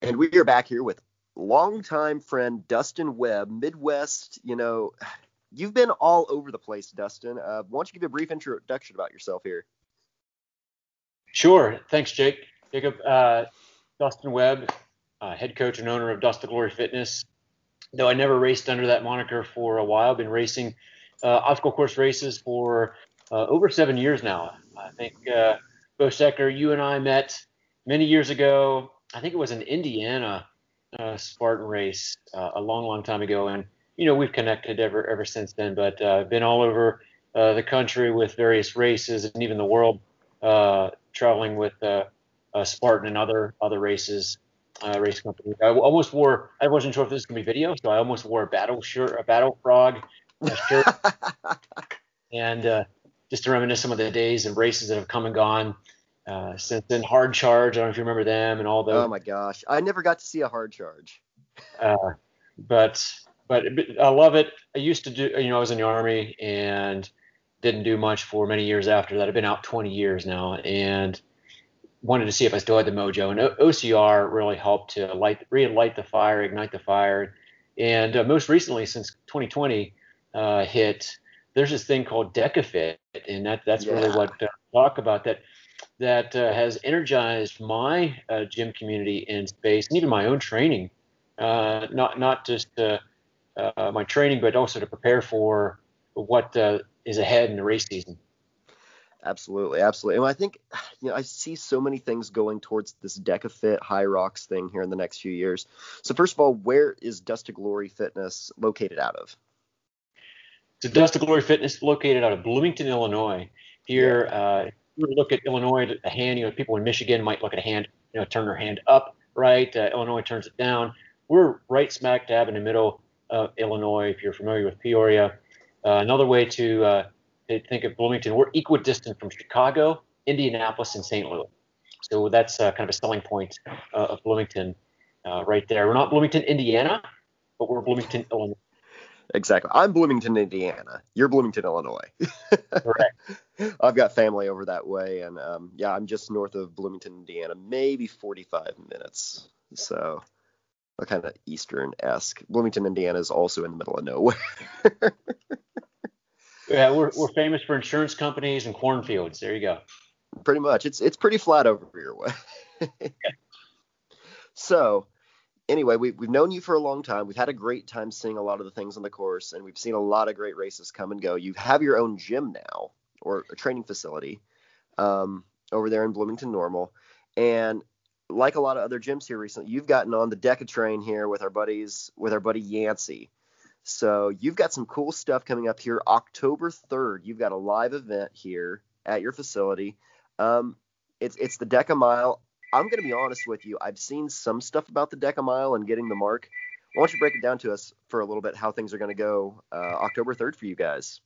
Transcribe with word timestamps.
And 0.00 0.16
we 0.16 0.30
are 0.32 0.44
back 0.44 0.66
here 0.66 0.82
with 0.82 1.00
longtime 1.36 2.20
friend 2.20 2.66
Dustin 2.66 3.16
Webb, 3.16 3.50
Midwest. 3.50 4.40
You 4.42 4.56
know, 4.56 4.92
you've 5.54 5.74
been 5.74 5.90
all 5.90 6.26
over 6.28 6.50
the 6.50 6.58
place, 6.58 6.90
Dustin. 6.90 7.38
Uh, 7.38 7.62
why 7.68 7.78
don't 7.78 7.92
you 7.92 8.00
give 8.00 8.06
a 8.06 8.08
brief 8.08 8.30
introduction 8.30 8.96
about 8.96 9.12
yourself 9.12 9.42
here? 9.44 9.64
Sure. 11.32 11.80
Thanks, 11.90 12.12
Jake. 12.12 12.46
Jacob, 12.72 12.94
uh, 13.06 13.44
Dustin 13.98 14.32
Webb, 14.32 14.70
uh, 15.20 15.34
head 15.34 15.56
coach 15.56 15.78
and 15.78 15.88
owner 15.88 16.10
of 16.10 16.20
Dust 16.20 16.40
to 16.42 16.46
Glory 16.46 16.70
Fitness. 16.70 17.24
Though 17.92 18.08
I 18.08 18.14
never 18.14 18.38
raced 18.38 18.68
under 18.70 18.86
that 18.86 19.02
moniker 19.02 19.44
for 19.44 19.78
a 19.78 19.84
while, 19.84 20.14
been 20.14 20.28
racing 20.28 20.74
uh, 21.22 21.28
obstacle 21.28 21.72
course 21.72 21.98
races 21.98 22.38
for 22.38 22.96
uh, 23.30 23.46
over 23.46 23.68
seven 23.68 23.96
years 23.96 24.22
now. 24.22 24.56
I 24.76 24.90
think 24.90 25.14
uh, 25.28 25.56
Bo 25.98 26.08
Secker, 26.08 26.48
you 26.48 26.72
and 26.72 26.80
I 26.80 26.98
met 26.98 27.38
many 27.86 28.06
years 28.06 28.30
ago. 28.30 28.92
I 29.14 29.20
think 29.20 29.34
it 29.34 29.38
was 29.38 29.50
an 29.50 29.62
Indiana 29.62 30.46
Spartan 31.16 31.66
race 31.66 32.16
a 32.34 32.60
long, 32.60 32.84
long 32.84 33.02
time 33.02 33.22
ago, 33.22 33.48
and 33.48 33.64
you 33.96 34.06
know 34.06 34.14
we've 34.14 34.32
connected 34.32 34.80
ever 34.80 35.06
ever 35.06 35.24
since 35.24 35.52
then. 35.52 35.74
But 35.74 36.00
uh, 36.00 36.24
been 36.24 36.42
all 36.42 36.62
over 36.62 37.00
uh, 37.34 37.54
the 37.54 37.62
country 37.62 38.10
with 38.10 38.34
various 38.34 38.76
races 38.76 39.24
and 39.24 39.42
even 39.42 39.56
the 39.58 39.64
world, 39.64 40.00
uh, 40.42 40.90
traveling 41.12 41.56
with 41.56 41.74
uh, 41.82 42.04
uh, 42.54 42.64
Spartan 42.64 43.08
and 43.08 43.18
other 43.18 43.54
other 43.60 43.78
races, 43.78 44.38
uh, 44.82 44.98
race 45.00 45.20
companies. 45.20 45.56
I 45.62 45.68
almost 45.68 46.12
wore. 46.12 46.50
I 46.60 46.68
wasn't 46.68 46.94
sure 46.94 47.04
if 47.04 47.10
this 47.10 47.16
was 47.16 47.26
gonna 47.26 47.40
be 47.40 47.44
video, 47.44 47.74
so 47.82 47.90
I 47.90 47.98
almost 47.98 48.24
wore 48.24 48.42
a 48.42 48.46
battle 48.46 48.80
shirt, 48.82 49.18
a 49.18 49.24
battle 49.24 49.58
frog 49.62 49.96
shirt, 50.68 50.86
and 52.32 52.66
uh, 52.66 52.84
just 53.30 53.44
to 53.44 53.50
reminisce 53.50 53.80
some 53.80 53.92
of 53.92 53.98
the 53.98 54.10
days 54.10 54.46
and 54.46 54.56
races 54.56 54.88
that 54.88 54.96
have 54.96 55.08
come 55.08 55.26
and 55.26 55.34
gone 55.34 55.74
uh, 56.26 56.56
since 56.56 56.84
then. 56.88 57.02
Hard 57.02 57.34
Charge. 57.34 57.76
I 57.76 57.80
don't 57.80 57.88
know 57.88 57.90
if 57.90 57.96
you 57.96 58.02
remember 58.02 58.24
them 58.24 58.58
and 58.58 58.68
all 58.68 58.84
those. 58.84 59.04
oh 59.04 59.08
my 59.08 59.18
gosh, 59.18 59.64
I 59.68 59.80
never 59.80 60.02
got 60.02 60.18
to 60.18 60.24
see 60.24 60.40
a 60.40 60.48
hard 60.48 60.72
charge. 60.72 61.22
Uh, 61.80 61.96
but 62.58 63.12
but 63.48 63.64
I 64.00 64.08
love 64.08 64.34
it. 64.34 64.52
I 64.74 64.78
used 64.78 65.04
to 65.04 65.10
do. 65.10 65.30
You 65.36 65.48
know, 65.48 65.56
I 65.56 65.60
was 65.60 65.70
in 65.70 65.78
the 65.78 65.84
army 65.84 66.36
and 66.40 67.08
didn't 67.60 67.84
do 67.84 67.96
much 67.96 68.24
for 68.24 68.46
many 68.46 68.64
years 68.64 68.88
after 68.88 69.18
that. 69.18 69.28
I've 69.28 69.34
been 69.34 69.44
out 69.44 69.62
20 69.62 69.90
years 69.92 70.26
now 70.26 70.54
and 70.56 71.20
wanted 72.02 72.24
to 72.26 72.32
see 72.32 72.44
if 72.44 72.54
I 72.54 72.58
still 72.58 72.76
had 72.76 72.86
the 72.86 72.92
mojo. 72.92 73.30
And 73.30 73.40
O- 73.40 73.54
OCR 73.60 74.30
really 74.30 74.56
helped 74.56 74.94
to 74.94 75.14
light, 75.14 75.46
relight 75.50 75.96
the 75.96 76.02
fire, 76.02 76.42
ignite 76.42 76.72
the 76.72 76.80
fire. 76.80 77.34
And 77.78 78.16
uh, 78.16 78.24
most 78.24 78.48
recently, 78.48 78.84
since 78.86 79.10
2020 79.28 79.94
uh, 80.34 80.64
hit, 80.64 81.16
there's 81.54 81.70
this 81.70 81.84
thing 81.84 82.04
called 82.04 82.34
DekaFit, 82.34 82.96
and 83.28 83.46
that 83.46 83.62
that's 83.64 83.86
really 83.86 84.10
what 84.16 84.30
uh, 84.42 84.46
talk 84.72 84.98
about 84.98 85.24
that 85.24 85.40
that 85.98 86.34
uh, 86.34 86.52
has 86.52 86.78
energized 86.84 87.60
my 87.60 88.18
uh, 88.28 88.44
gym 88.44 88.72
community 88.72 89.26
and 89.28 89.48
space 89.48 89.88
and 89.88 89.96
even 89.96 90.08
my 90.08 90.26
own 90.26 90.38
training. 90.38 90.90
Uh, 91.38 91.86
not 91.92 92.18
not 92.18 92.44
just 92.46 92.68
uh, 93.56 93.90
my 93.92 94.04
training, 94.04 94.40
but 94.40 94.56
also 94.56 94.80
to 94.80 94.86
prepare 94.86 95.22
for 95.22 95.80
what 96.14 96.56
uh, 96.56 96.78
is 97.04 97.18
ahead 97.18 97.50
in 97.50 97.56
the 97.56 97.64
race 97.64 97.86
season. 97.86 98.18
Absolutely, 99.24 99.80
absolutely. 99.80 100.16
And 100.18 100.26
I 100.26 100.32
think, 100.32 100.58
you 101.00 101.08
know, 101.08 101.14
I 101.14 101.22
see 101.22 101.54
so 101.54 101.80
many 101.80 101.98
things 101.98 102.30
going 102.30 102.60
towards 102.60 102.94
this 103.02 103.18
DekaFit 103.18 103.80
High 103.80 104.04
Rocks 104.04 104.46
thing 104.46 104.68
here 104.72 104.82
in 104.82 104.90
the 104.90 104.96
next 104.96 105.20
few 105.20 105.30
years. 105.30 105.66
So 106.02 106.12
first 106.14 106.34
of 106.34 106.40
all, 106.40 106.54
where 106.54 106.96
is 107.00 107.20
Dust 107.20 107.46
to 107.46 107.52
Glory 107.52 107.88
Fitness 107.88 108.50
located 108.58 108.98
out 108.98 109.16
of? 109.16 109.36
So 110.80 110.88
Dust 110.88 111.12
to 111.12 111.20
Glory 111.20 111.40
Fitness 111.42 111.82
located 111.82 112.24
out 112.24 112.32
of 112.32 112.42
Bloomington, 112.42 112.88
Illinois. 112.88 113.48
Here, 113.84 114.28
uh, 114.32 114.64
if 114.66 114.74
you 114.96 115.06
look 115.10 115.30
at 115.30 115.40
Illinois, 115.46 115.94
a 116.02 116.10
hand, 116.10 116.40
you 116.40 116.44
know, 116.44 116.50
people 116.50 116.76
in 116.76 116.82
Michigan 116.82 117.22
might 117.22 117.42
look 117.42 117.52
at 117.52 117.60
a 117.60 117.62
hand, 117.62 117.86
you 118.12 118.20
know, 118.20 118.24
turn 118.24 118.46
their 118.46 118.56
hand 118.56 118.80
up, 118.88 119.14
right? 119.36 119.74
Uh, 119.76 119.90
Illinois 119.92 120.22
turns 120.22 120.48
it 120.48 120.56
down. 120.56 120.92
We're 121.28 121.60
right 121.68 121.92
smack 121.92 122.26
dab 122.26 122.48
in 122.48 122.54
the 122.54 122.60
middle 122.60 123.00
of 123.32 123.50
Illinois. 123.56 124.10
If 124.10 124.22
you're 124.22 124.32
familiar 124.32 124.64
with 124.64 124.78
Peoria, 124.78 125.38
uh, 125.84 125.96
another 125.96 126.26
way 126.26 126.44
to, 126.44 126.84
uh, 126.84 127.06
to 127.48 127.60
think 127.66 127.82
of 127.84 127.96
Bloomington, 127.96 128.34
we're 128.36 128.50
equidistant 128.54 129.18
from 129.18 129.30
Chicago, 129.30 130.02
Indianapolis, 130.26 130.94
and 130.94 131.04
St. 131.04 131.28
Louis. 131.28 131.48
So 132.02 132.28
that's 132.28 132.60
uh, 132.60 132.70
kind 132.72 132.88
of 132.88 132.94
a 132.94 132.96
selling 132.96 133.22
point 133.22 133.58
uh, 133.66 134.04
of 134.04 134.22
Bloomington 134.22 134.74
uh, 135.24 135.44
right 135.44 135.66
there. 135.68 135.86
We're 135.86 135.94
not 135.94 136.10
Bloomington, 136.10 136.42
Indiana, 136.42 137.02
but 137.58 137.70
we're 137.70 137.80
Bloomington, 137.80 138.26
Illinois. 138.30 138.56
Exactly. 139.34 139.70
I'm 139.72 139.92
Bloomington, 139.92 140.36
Indiana. 140.36 141.02
You're 141.14 141.28
Bloomington, 141.28 141.64
Illinois. 141.64 142.10
Correct. 142.70 143.16
I've 143.80 143.94
got 143.94 144.14
family 144.14 144.48
over 144.48 144.66
that 144.66 144.86
way, 144.86 145.20
and 145.22 145.38
um, 145.38 145.70
yeah, 145.76 145.92
I'm 145.92 146.06
just 146.06 146.30
north 146.30 146.54
of 146.54 146.74
Bloomington, 146.74 147.14
Indiana, 147.14 147.54
maybe 147.54 148.06
45 148.06 148.74
minutes. 148.90 149.48
So, 149.74 150.22
a 151.02 151.06
kind 151.06 151.24
of 151.24 151.32
eastern 151.46 151.92
esque. 152.00 152.42
Bloomington, 152.48 152.86
Indiana 152.86 153.18
is 153.18 153.30
also 153.30 153.64
in 153.64 153.70
the 153.72 153.76
middle 153.76 153.94
of 153.96 154.04
nowhere. 154.04 154.36
Yeah, 156.68 156.90
we're, 156.92 157.10
we're 157.16 157.32
famous 157.32 157.62
for 157.62 157.76
insurance 157.76 158.14
companies 158.14 158.66
and 158.66 158.74
cornfields. 158.74 159.40
There 159.40 159.54
you 159.54 159.60
go. 159.60 159.78
pretty 160.44 160.60
much. 160.60 160.86
It's 160.86 161.00
it's 161.00 161.16
pretty 161.16 161.36
flat 161.36 161.66
over 161.66 161.86
your 161.94 162.16
way. 162.16 162.32
so, 164.54 165.06
anyway, 165.68 165.96
we, 165.96 166.12
we've 166.12 166.30
known 166.30 166.50
you 166.50 166.60
for 166.60 166.74
a 166.74 166.80
long 166.80 167.02
time. 167.02 167.26
We've 167.26 167.36
had 167.36 167.50
a 167.50 167.52
great 167.52 167.86
time 167.86 168.10
seeing 168.10 168.38
a 168.38 168.42
lot 168.42 168.60
of 168.60 168.64
the 168.64 168.70
things 168.70 168.96
on 168.96 169.02
the 169.02 169.10
course, 169.10 169.52
and 169.52 169.64
we've 169.64 169.76
seen 169.76 169.94
a 169.94 170.00
lot 170.00 170.28
of 170.28 170.36
great 170.36 170.56
races 170.56 170.90
come 170.90 171.12
and 171.12 171.20
go. 171.20 171.34
You 171.34 171.52
have 171.56 171.82
your 171.82 171.98
own 171.98 172.16
gym 172.16 172.52
now, 172.52 172.92
or 173.20 173.44
a 173.50 173.56
training 173.56 173.84
facility, 173.84 174.40
um, 174.96 175.44
over 175.72 175.90
there 175.90 176.04
in 176.04 176.12
Bloomington 176.12 176.52
Normal, 176.52 176.92
and 177.36 177.82
like 178.32 178.54
a 178.54 178.60
lot 178.60 178.76
of 178.76 178.84
other 178.84 179.00
gyms 179.00 179.26
here 179.26 179.38
recently, 179.38 179.70
you've 179.70 179.86
gotten 179.86 180.14
on 180.14 180.30
the 180.30 180.36
Deka 180.36 180.66
train 180.66 181.00
here 181.00 181.28
with 181.28 181.42
our 181.42 181.50
buddies, 181.50 182.10
with 182.16 182.32
our 182.32 182.40
buddy 182.40 182.60
Yancy. 182.60 183.30
So 183.84 184.28
you've 184.28 184.54
got 184.54 184.72
some 184.72 184.86
cool 184.86 185.12
stuff 185.12 185.44
coming 185.44 185.68
up 185.68 185.80
here. 185.80 186.00
October 186.06 186.70
3rd, 186.70 187.20
you've 187.24 187.38
got 187.38 187.52
a 187.52 187.56
live 187.56 187.94
event 187.94 188.30
here 188.32 188.82
at 189.04 189.22
your 189.22 189.32
facility. 189.32 189.96
Um, 190.38 190.76
it's 191.20 191.36
it's 191.36 191.56
the 191.56 191.66
Deka 191.66 191.96
Mile. 191.96 192.40
I'm 192.72 192.84
going 192.88 193.02
to 193.02 193.08
be 193.08 193.12
honest 193.12 193.42
with 193.46 193.66
you. 193.66 193.78
I've 193.80 193.98
seen 193.98 194.30
some 194.30 194.60
stuff 194.60 194.88
about 194.88 195.10
the 195.10 195.16
Deka 195.16 195.44
Mile 195.44 195.74
and 195.74 195.86
getting 195.86 196.08
the 196.08 196.14
mark. 196.14 196.48
Why 196.94 197.02
don't 197.02 197.12
you 197.12 197.18
break 197.18 197.34
it 197.34 197.42
down 197.42 197.58
to 197.58 197.72
us 197.72 197.92
for 198.08 198.20
a 198.20 198.24
little 198.24 198.42
bit 198.42 198.56
how 198.56 198.72
things 198.72 198.92
are 198.94 198.98
going 198.98 199.10
to 199.10 199.14
go 199.14 199.62
uh, 199.72 199.76
October 199.76 200.34
3rd 200.34 200.56
for 200.56 200.66
you 200.66 200.76
guys? 200.76 201.20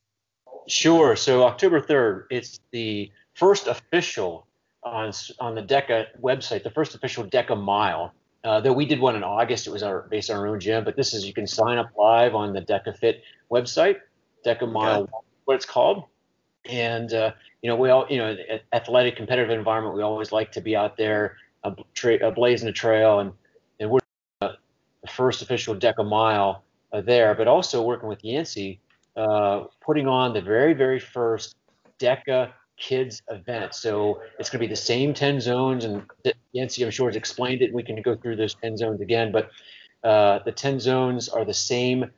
Sure. 0.68 1.16
So 1.16 1.44
October 1.44 1.80
3rd, 1.80 2.24
it's 2.30 2.60
the 2.70 3.10
first 3.34 3.66
official 3.66 4.45
on 4.86 5.12
on 5.40 5.54
the 5.54 5.62
DEKA 5.62 6.06
website, 6.20 6.62
the 6.62 6.70
first 6.70 6.94
official 6.94 7.24
DEKA 7.24 7.56
Mile. 7.60 8.12
Uh, 8.44 8.60
though 8.60 8.72
we 8.72 8.86
did 8.86 9.00
one 9.00 9.16
in 9.16 9.24
August, 9.24 9.66
it 9.66 9.70
was 9.70 9.82
our 9.82 10.02
based 10.02 10.30
on 10.30 10.36
our 10.36 10.46
own 10.46 10.60
gym. 10.60 10.84
But 10.84 10.96
this 10.96 11.14
is 11.14 11.26
you 11.26 11.32
can 11.32 11.46
sign 11.46 11.78
up 11.78 11.88
live 11.98 12.34
on 12.34 12.52
the 12.52 12.60
DEKA 12.60 12.96
Fit 12.96 13.22
website, 13.50 13.96
DEKA 14.44 14.70
Mile, 14.70 15.02
okay. 15.02 15.12
what 15.44 15.54
it's 15.54 15.66
called. 15.66 16.04
And 16.68 17.12
uh, 17.12 17.32
you 17.62 17.68
know, 17.68 17.76
we 17.76 17.90
all, 17.90 18.06
you 18.08 18.18
know, 18.18 18.36
athletic 18.72 19.16
competitive 19.16 19.50
environment, 19.50 19.96
we 19.96 20.02
always 20.02 20.32
like 20.32 20.52
to 20.52 20.60
be 20.60 20.76
out 20.76 20.96
there, 20.96 21.36
uh, 21.64 21.72
tra- 21.94 22.30
blazing 22.30 22.68
a 22.68 22.72
trail, 22.72 23.18
and 23.18 23.32
and 23.80 23.90
we're 23.90 23.98
uh, 24.40 24.52
the 25.02 25.08
first 25.08 25.42
official 25.42 25.74
DEKA 25.74 26.08
Mile 26.08 26.62
uh, 26.92 27.00
there, 27.00 27.34
but 27.34 27.48
also 27.48 27.82
working 27.82 28.08
with 28.08 28.24
Yancy, 28.24 28.80
uh, 29.16 29.64
putting 29.84 30.06
on 30.06 30.32
the 30.32 30.40
very 30.40 30.74
very 30.74 31.00
first 31.00 31.56
DEKA 31.98 32.52
kids 32.76 33.22
event. 33.30 33.74
So 33.74 34.20
it's 34.38 34.50
going 34.50 34.60
to 34.60 34.66
be 34.66 34.70
the 34.70 34.76
same 34.76 35.14
10 35.14 35.40
zones, 35.40 35.84
and 35.84 36.02
Yancy, 36.52 36.84
I'm 36.84 36.90
sure, 36.90 37.08
has 37.08 37.16
explained 37.16 37.62
it. 37.62 37.72
We 37.72 37.82
can 37.82 38.00
go 38.02 38.16
through 38.16 38.36
those 38.36 38.54
10 38.54 38.76
zones 38.76 39.00
again, 39.00 39.32
but 39.32 39.50
uh, 40.04 40.40
the 40.44 40.52
10 40.52 40.80
zones 40.80 41.28
are 41.28 41.44
the 41.44 41.54
same 41.54 42.10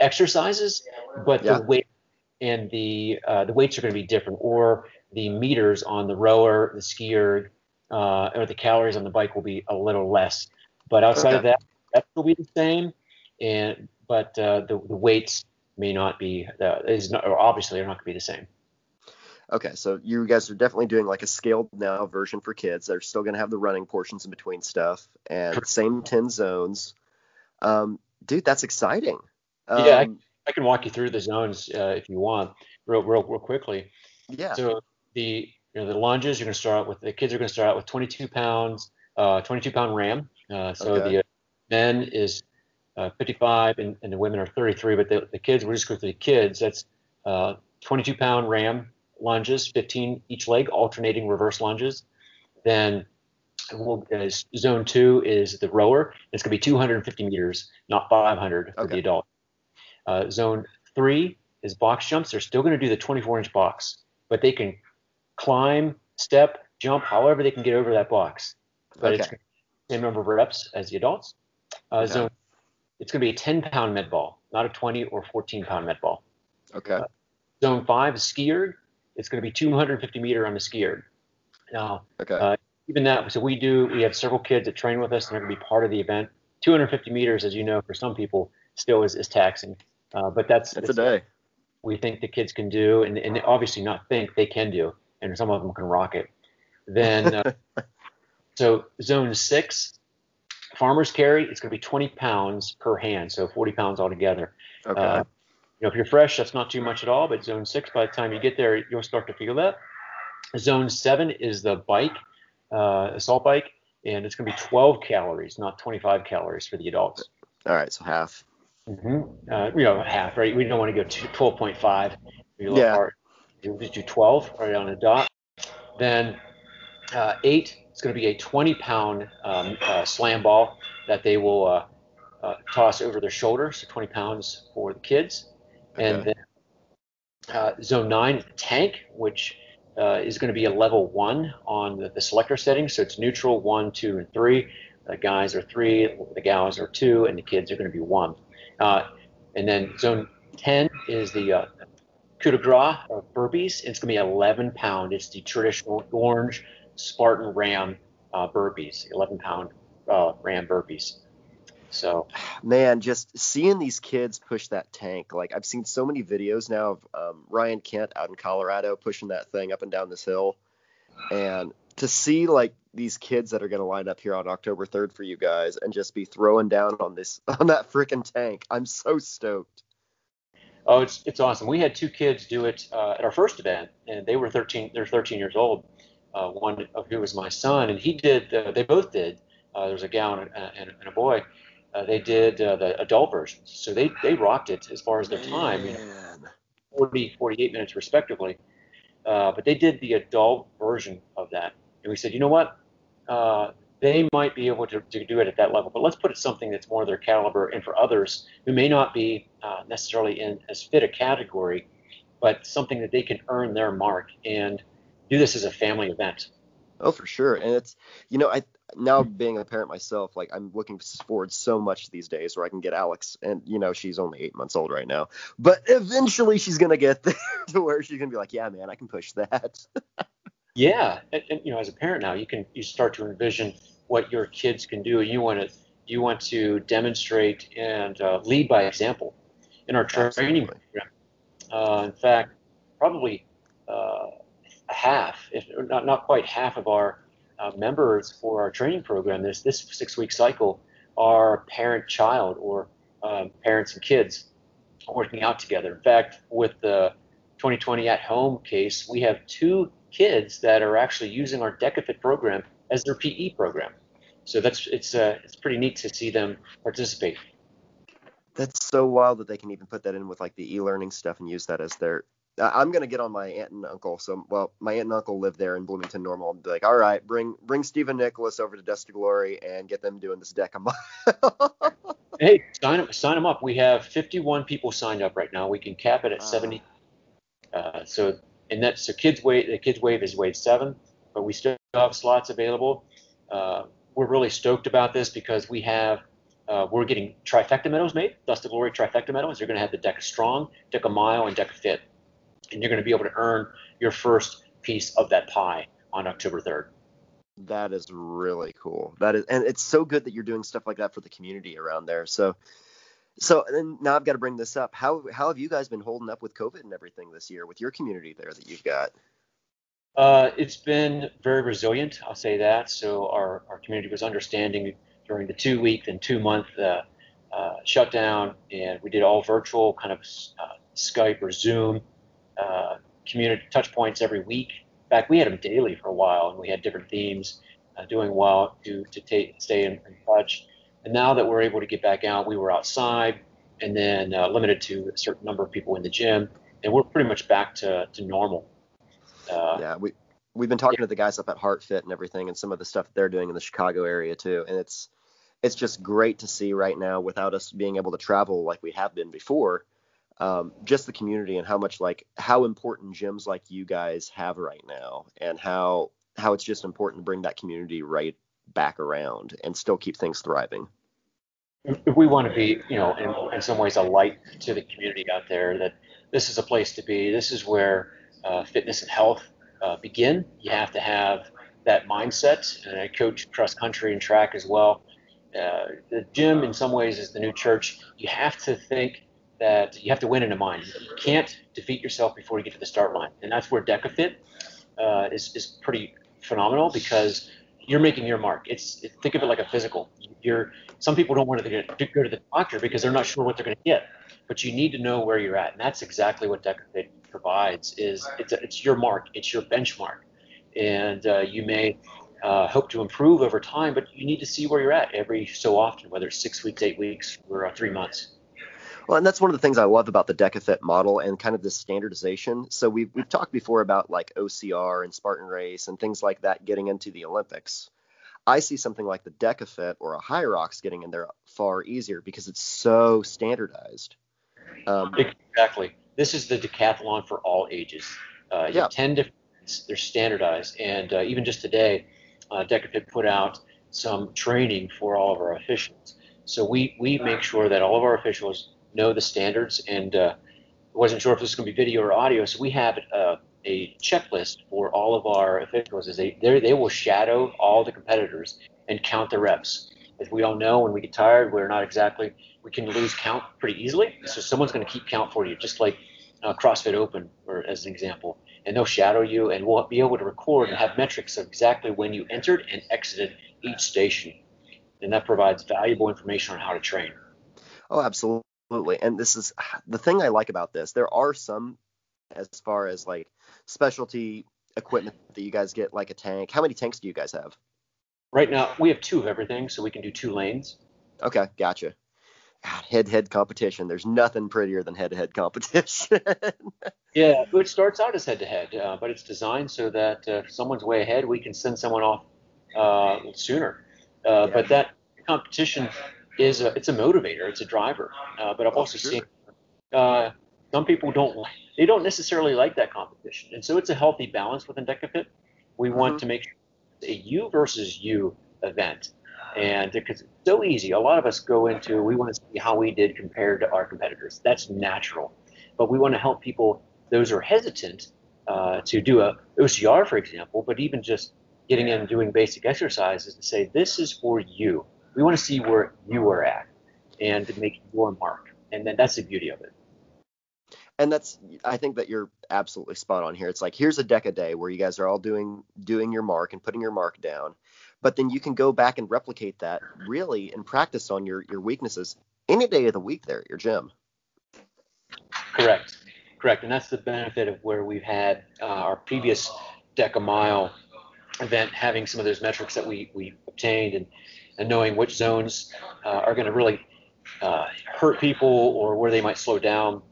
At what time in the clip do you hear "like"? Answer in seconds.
21.06-21.22, 165.32-165.54, 172.46-172.74, 220.36-220.50, 228.36-228.52, 270.40-270.54, 276.70-276.84, 310.86-310.98, 358.64-358.82, 362.00-362.26, 363.46-363.62, 399.46-399.58, 424.10-424.32, 426.22-426.42, 429.06-429.24, 465.80-465.96, 480.28-480.48, 483.06-483.28, 485.94-486.10, 512.54-512.76, 543.60-543.74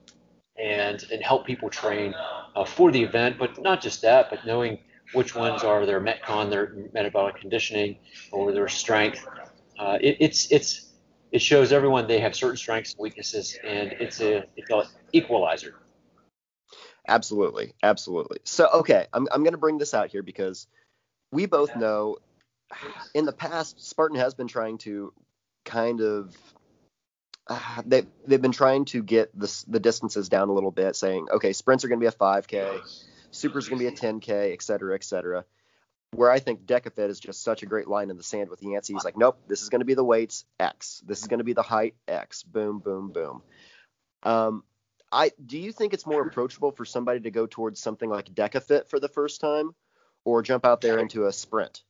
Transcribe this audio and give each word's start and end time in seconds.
and, 0.59 1.05
and 1.12 1.22
help 1.22 1.47
people 1.47 1.68
train 1.68 2.14
uh, 2.55 2.64
for 2.64 2.90
the 2.90 3.03
event. 3.03 3.38
But 3.38 3.61
not 3.61 3.80
just 3.80 4.03
that, 4.03 4.30
but 4.30 4.47
knowing 4.47 4.78
which 5.12 5.34
ones 5.34 5.62
are 5.62 5.86
their 5.86 6.01
metcon, 6.01 6.51
their 6.51 6.74
metabolic 6.92 7.36
conditioning, 7.36 7.99
or 8.32 8.53
their 8.53 8.68
strength. 8.68 9.26
Uh, 9.78 9.99
it, 10.01 10.16
it's 10.20 10.51
it's 10.51 10.86
it 11.32 11.40
shows 11.40 11.72
everyone 11.72 12.07
they 12.07 12.20
have 12.20 12.34
certain 12.34 12.57
strengths 12.57 12.92
and 12.92 13.01
weaknesses, 13.01 13.59
and 13.64 13.92
it's 13.92 14.20
a 14.20 14.44
it's 14.57 14.70
an 14.70 14.84
equalizer. 15.12 15.74
Absolutely, 17.09 17.74
absolutely. 17.82 18.38
So 18.44 18.68
okay, 18.74 19.07
I'm 19.12 19.28
I'm 19.32 19.42
going 19.42 19.53
to 19.53 19.59
bring 19.59 19.78
this 19.78 19.94
out 19.94 20.11
here 20.11 20.22
because 20.22 20.66
we 21.32 21.47
both 21.47 21.74
know 21.76 22.16
in 23.14 23.25
the 23.25 23.33
past 23.33 23.81
Spartan 23.81 24.19
has 24.19 24.35
been 24.35 24.49
trying 24.49 24.79
to 24.79 25.12
kind 25.64 26.01
of 26.01 26.37
uh, 27.49 27.83
they 27.85 28.03
they've 28.27 28.43
been 28.43 28.53
trying 28.53 28.85
to 28.87 29.03
get 29.03 29.37
the 29.39 29.64
the 29.69 29.81
distances 29.81 30.29
down 30.29 30.49
a 30.49 30.53
little 30.53 30.71
bit, 30.71 30.97
saying 30.97 31.29
okay, 31.31 31.53
sprints 31.53 31.85
are 31.85 31.89
going 31.89 32.01
to 32.01 32.05
be 32.05 32.09
a 32.09 32.12
5K, 32.12 32.81
supers 33.31 33.67
are 33.67 33.71
going 33.71 33.85
to 33.85 33.91
be 33.91 33.95
a 33.95 34.12
10K, 34.12 34.53
et 34.53 34.62
cetera, 34.62 34.95
et 34.95 35.05
cetera. 35.05 35.45
Where 36.12 36.31
I 36.31 36.39
think 36.39 36.67
DekaFit 36.67 37.11
is 37.11 37.21
just 37.21 37.43
such 37.43 37.62
a 37.62 37.67
great 37.67 37.89
line 37.89 38.11
in 38.11 38.17
the 38.17 38.23
sand 38.23 38.49
with 38.49 38.62
Yancy. 38.62 38.95
He's 38.95 39.05
like, 39.05 39.17
nope, 39.17 39.39
this 39.49 39.62
is 39.62 39.69
going 39.69 39.81
to 39.81 39.85
be 39.85 39.95
the 39.95 40.05
weights 40.05 40.45
X. 40.59 41.03
This 41.05 41.21
is 41.21 41.27
going 41.27 41.39
to 41.39 41.45
be 41.45 41.53
the 41.53 41.62
height 41.62 41.95
X. 42.09 42.43
Boom, 42.43 42.79
boom, 42.79 43.12
boom. 43.12 43.43
Um, 44.23 44.64
I 45.12 45.31
do 45.45 45.59
you 45.59 45.73
think 45.73 45.95
it's 45.95 46.07
more 46.07 46.27
approachable 46.27 46.73
for 46.73 46.85
somebody 46.85 47.21
to 47.21 47.31
go 47.31 47.47
towards 47.47 47.81
something 47.81 48.09
like 48.09 48.35
DekaFit 48.35 48.89
for 48.89 48.99
the 48.99 49.09
first 49.09 49.41
time, 49.41 49.75
or 50.25 50.43
jump 50.43 50.64
out 50.64 50.81
there 50.81 50.99
into 50.99 51.27
a 51.27 51.33
sprint? 51.33 51.83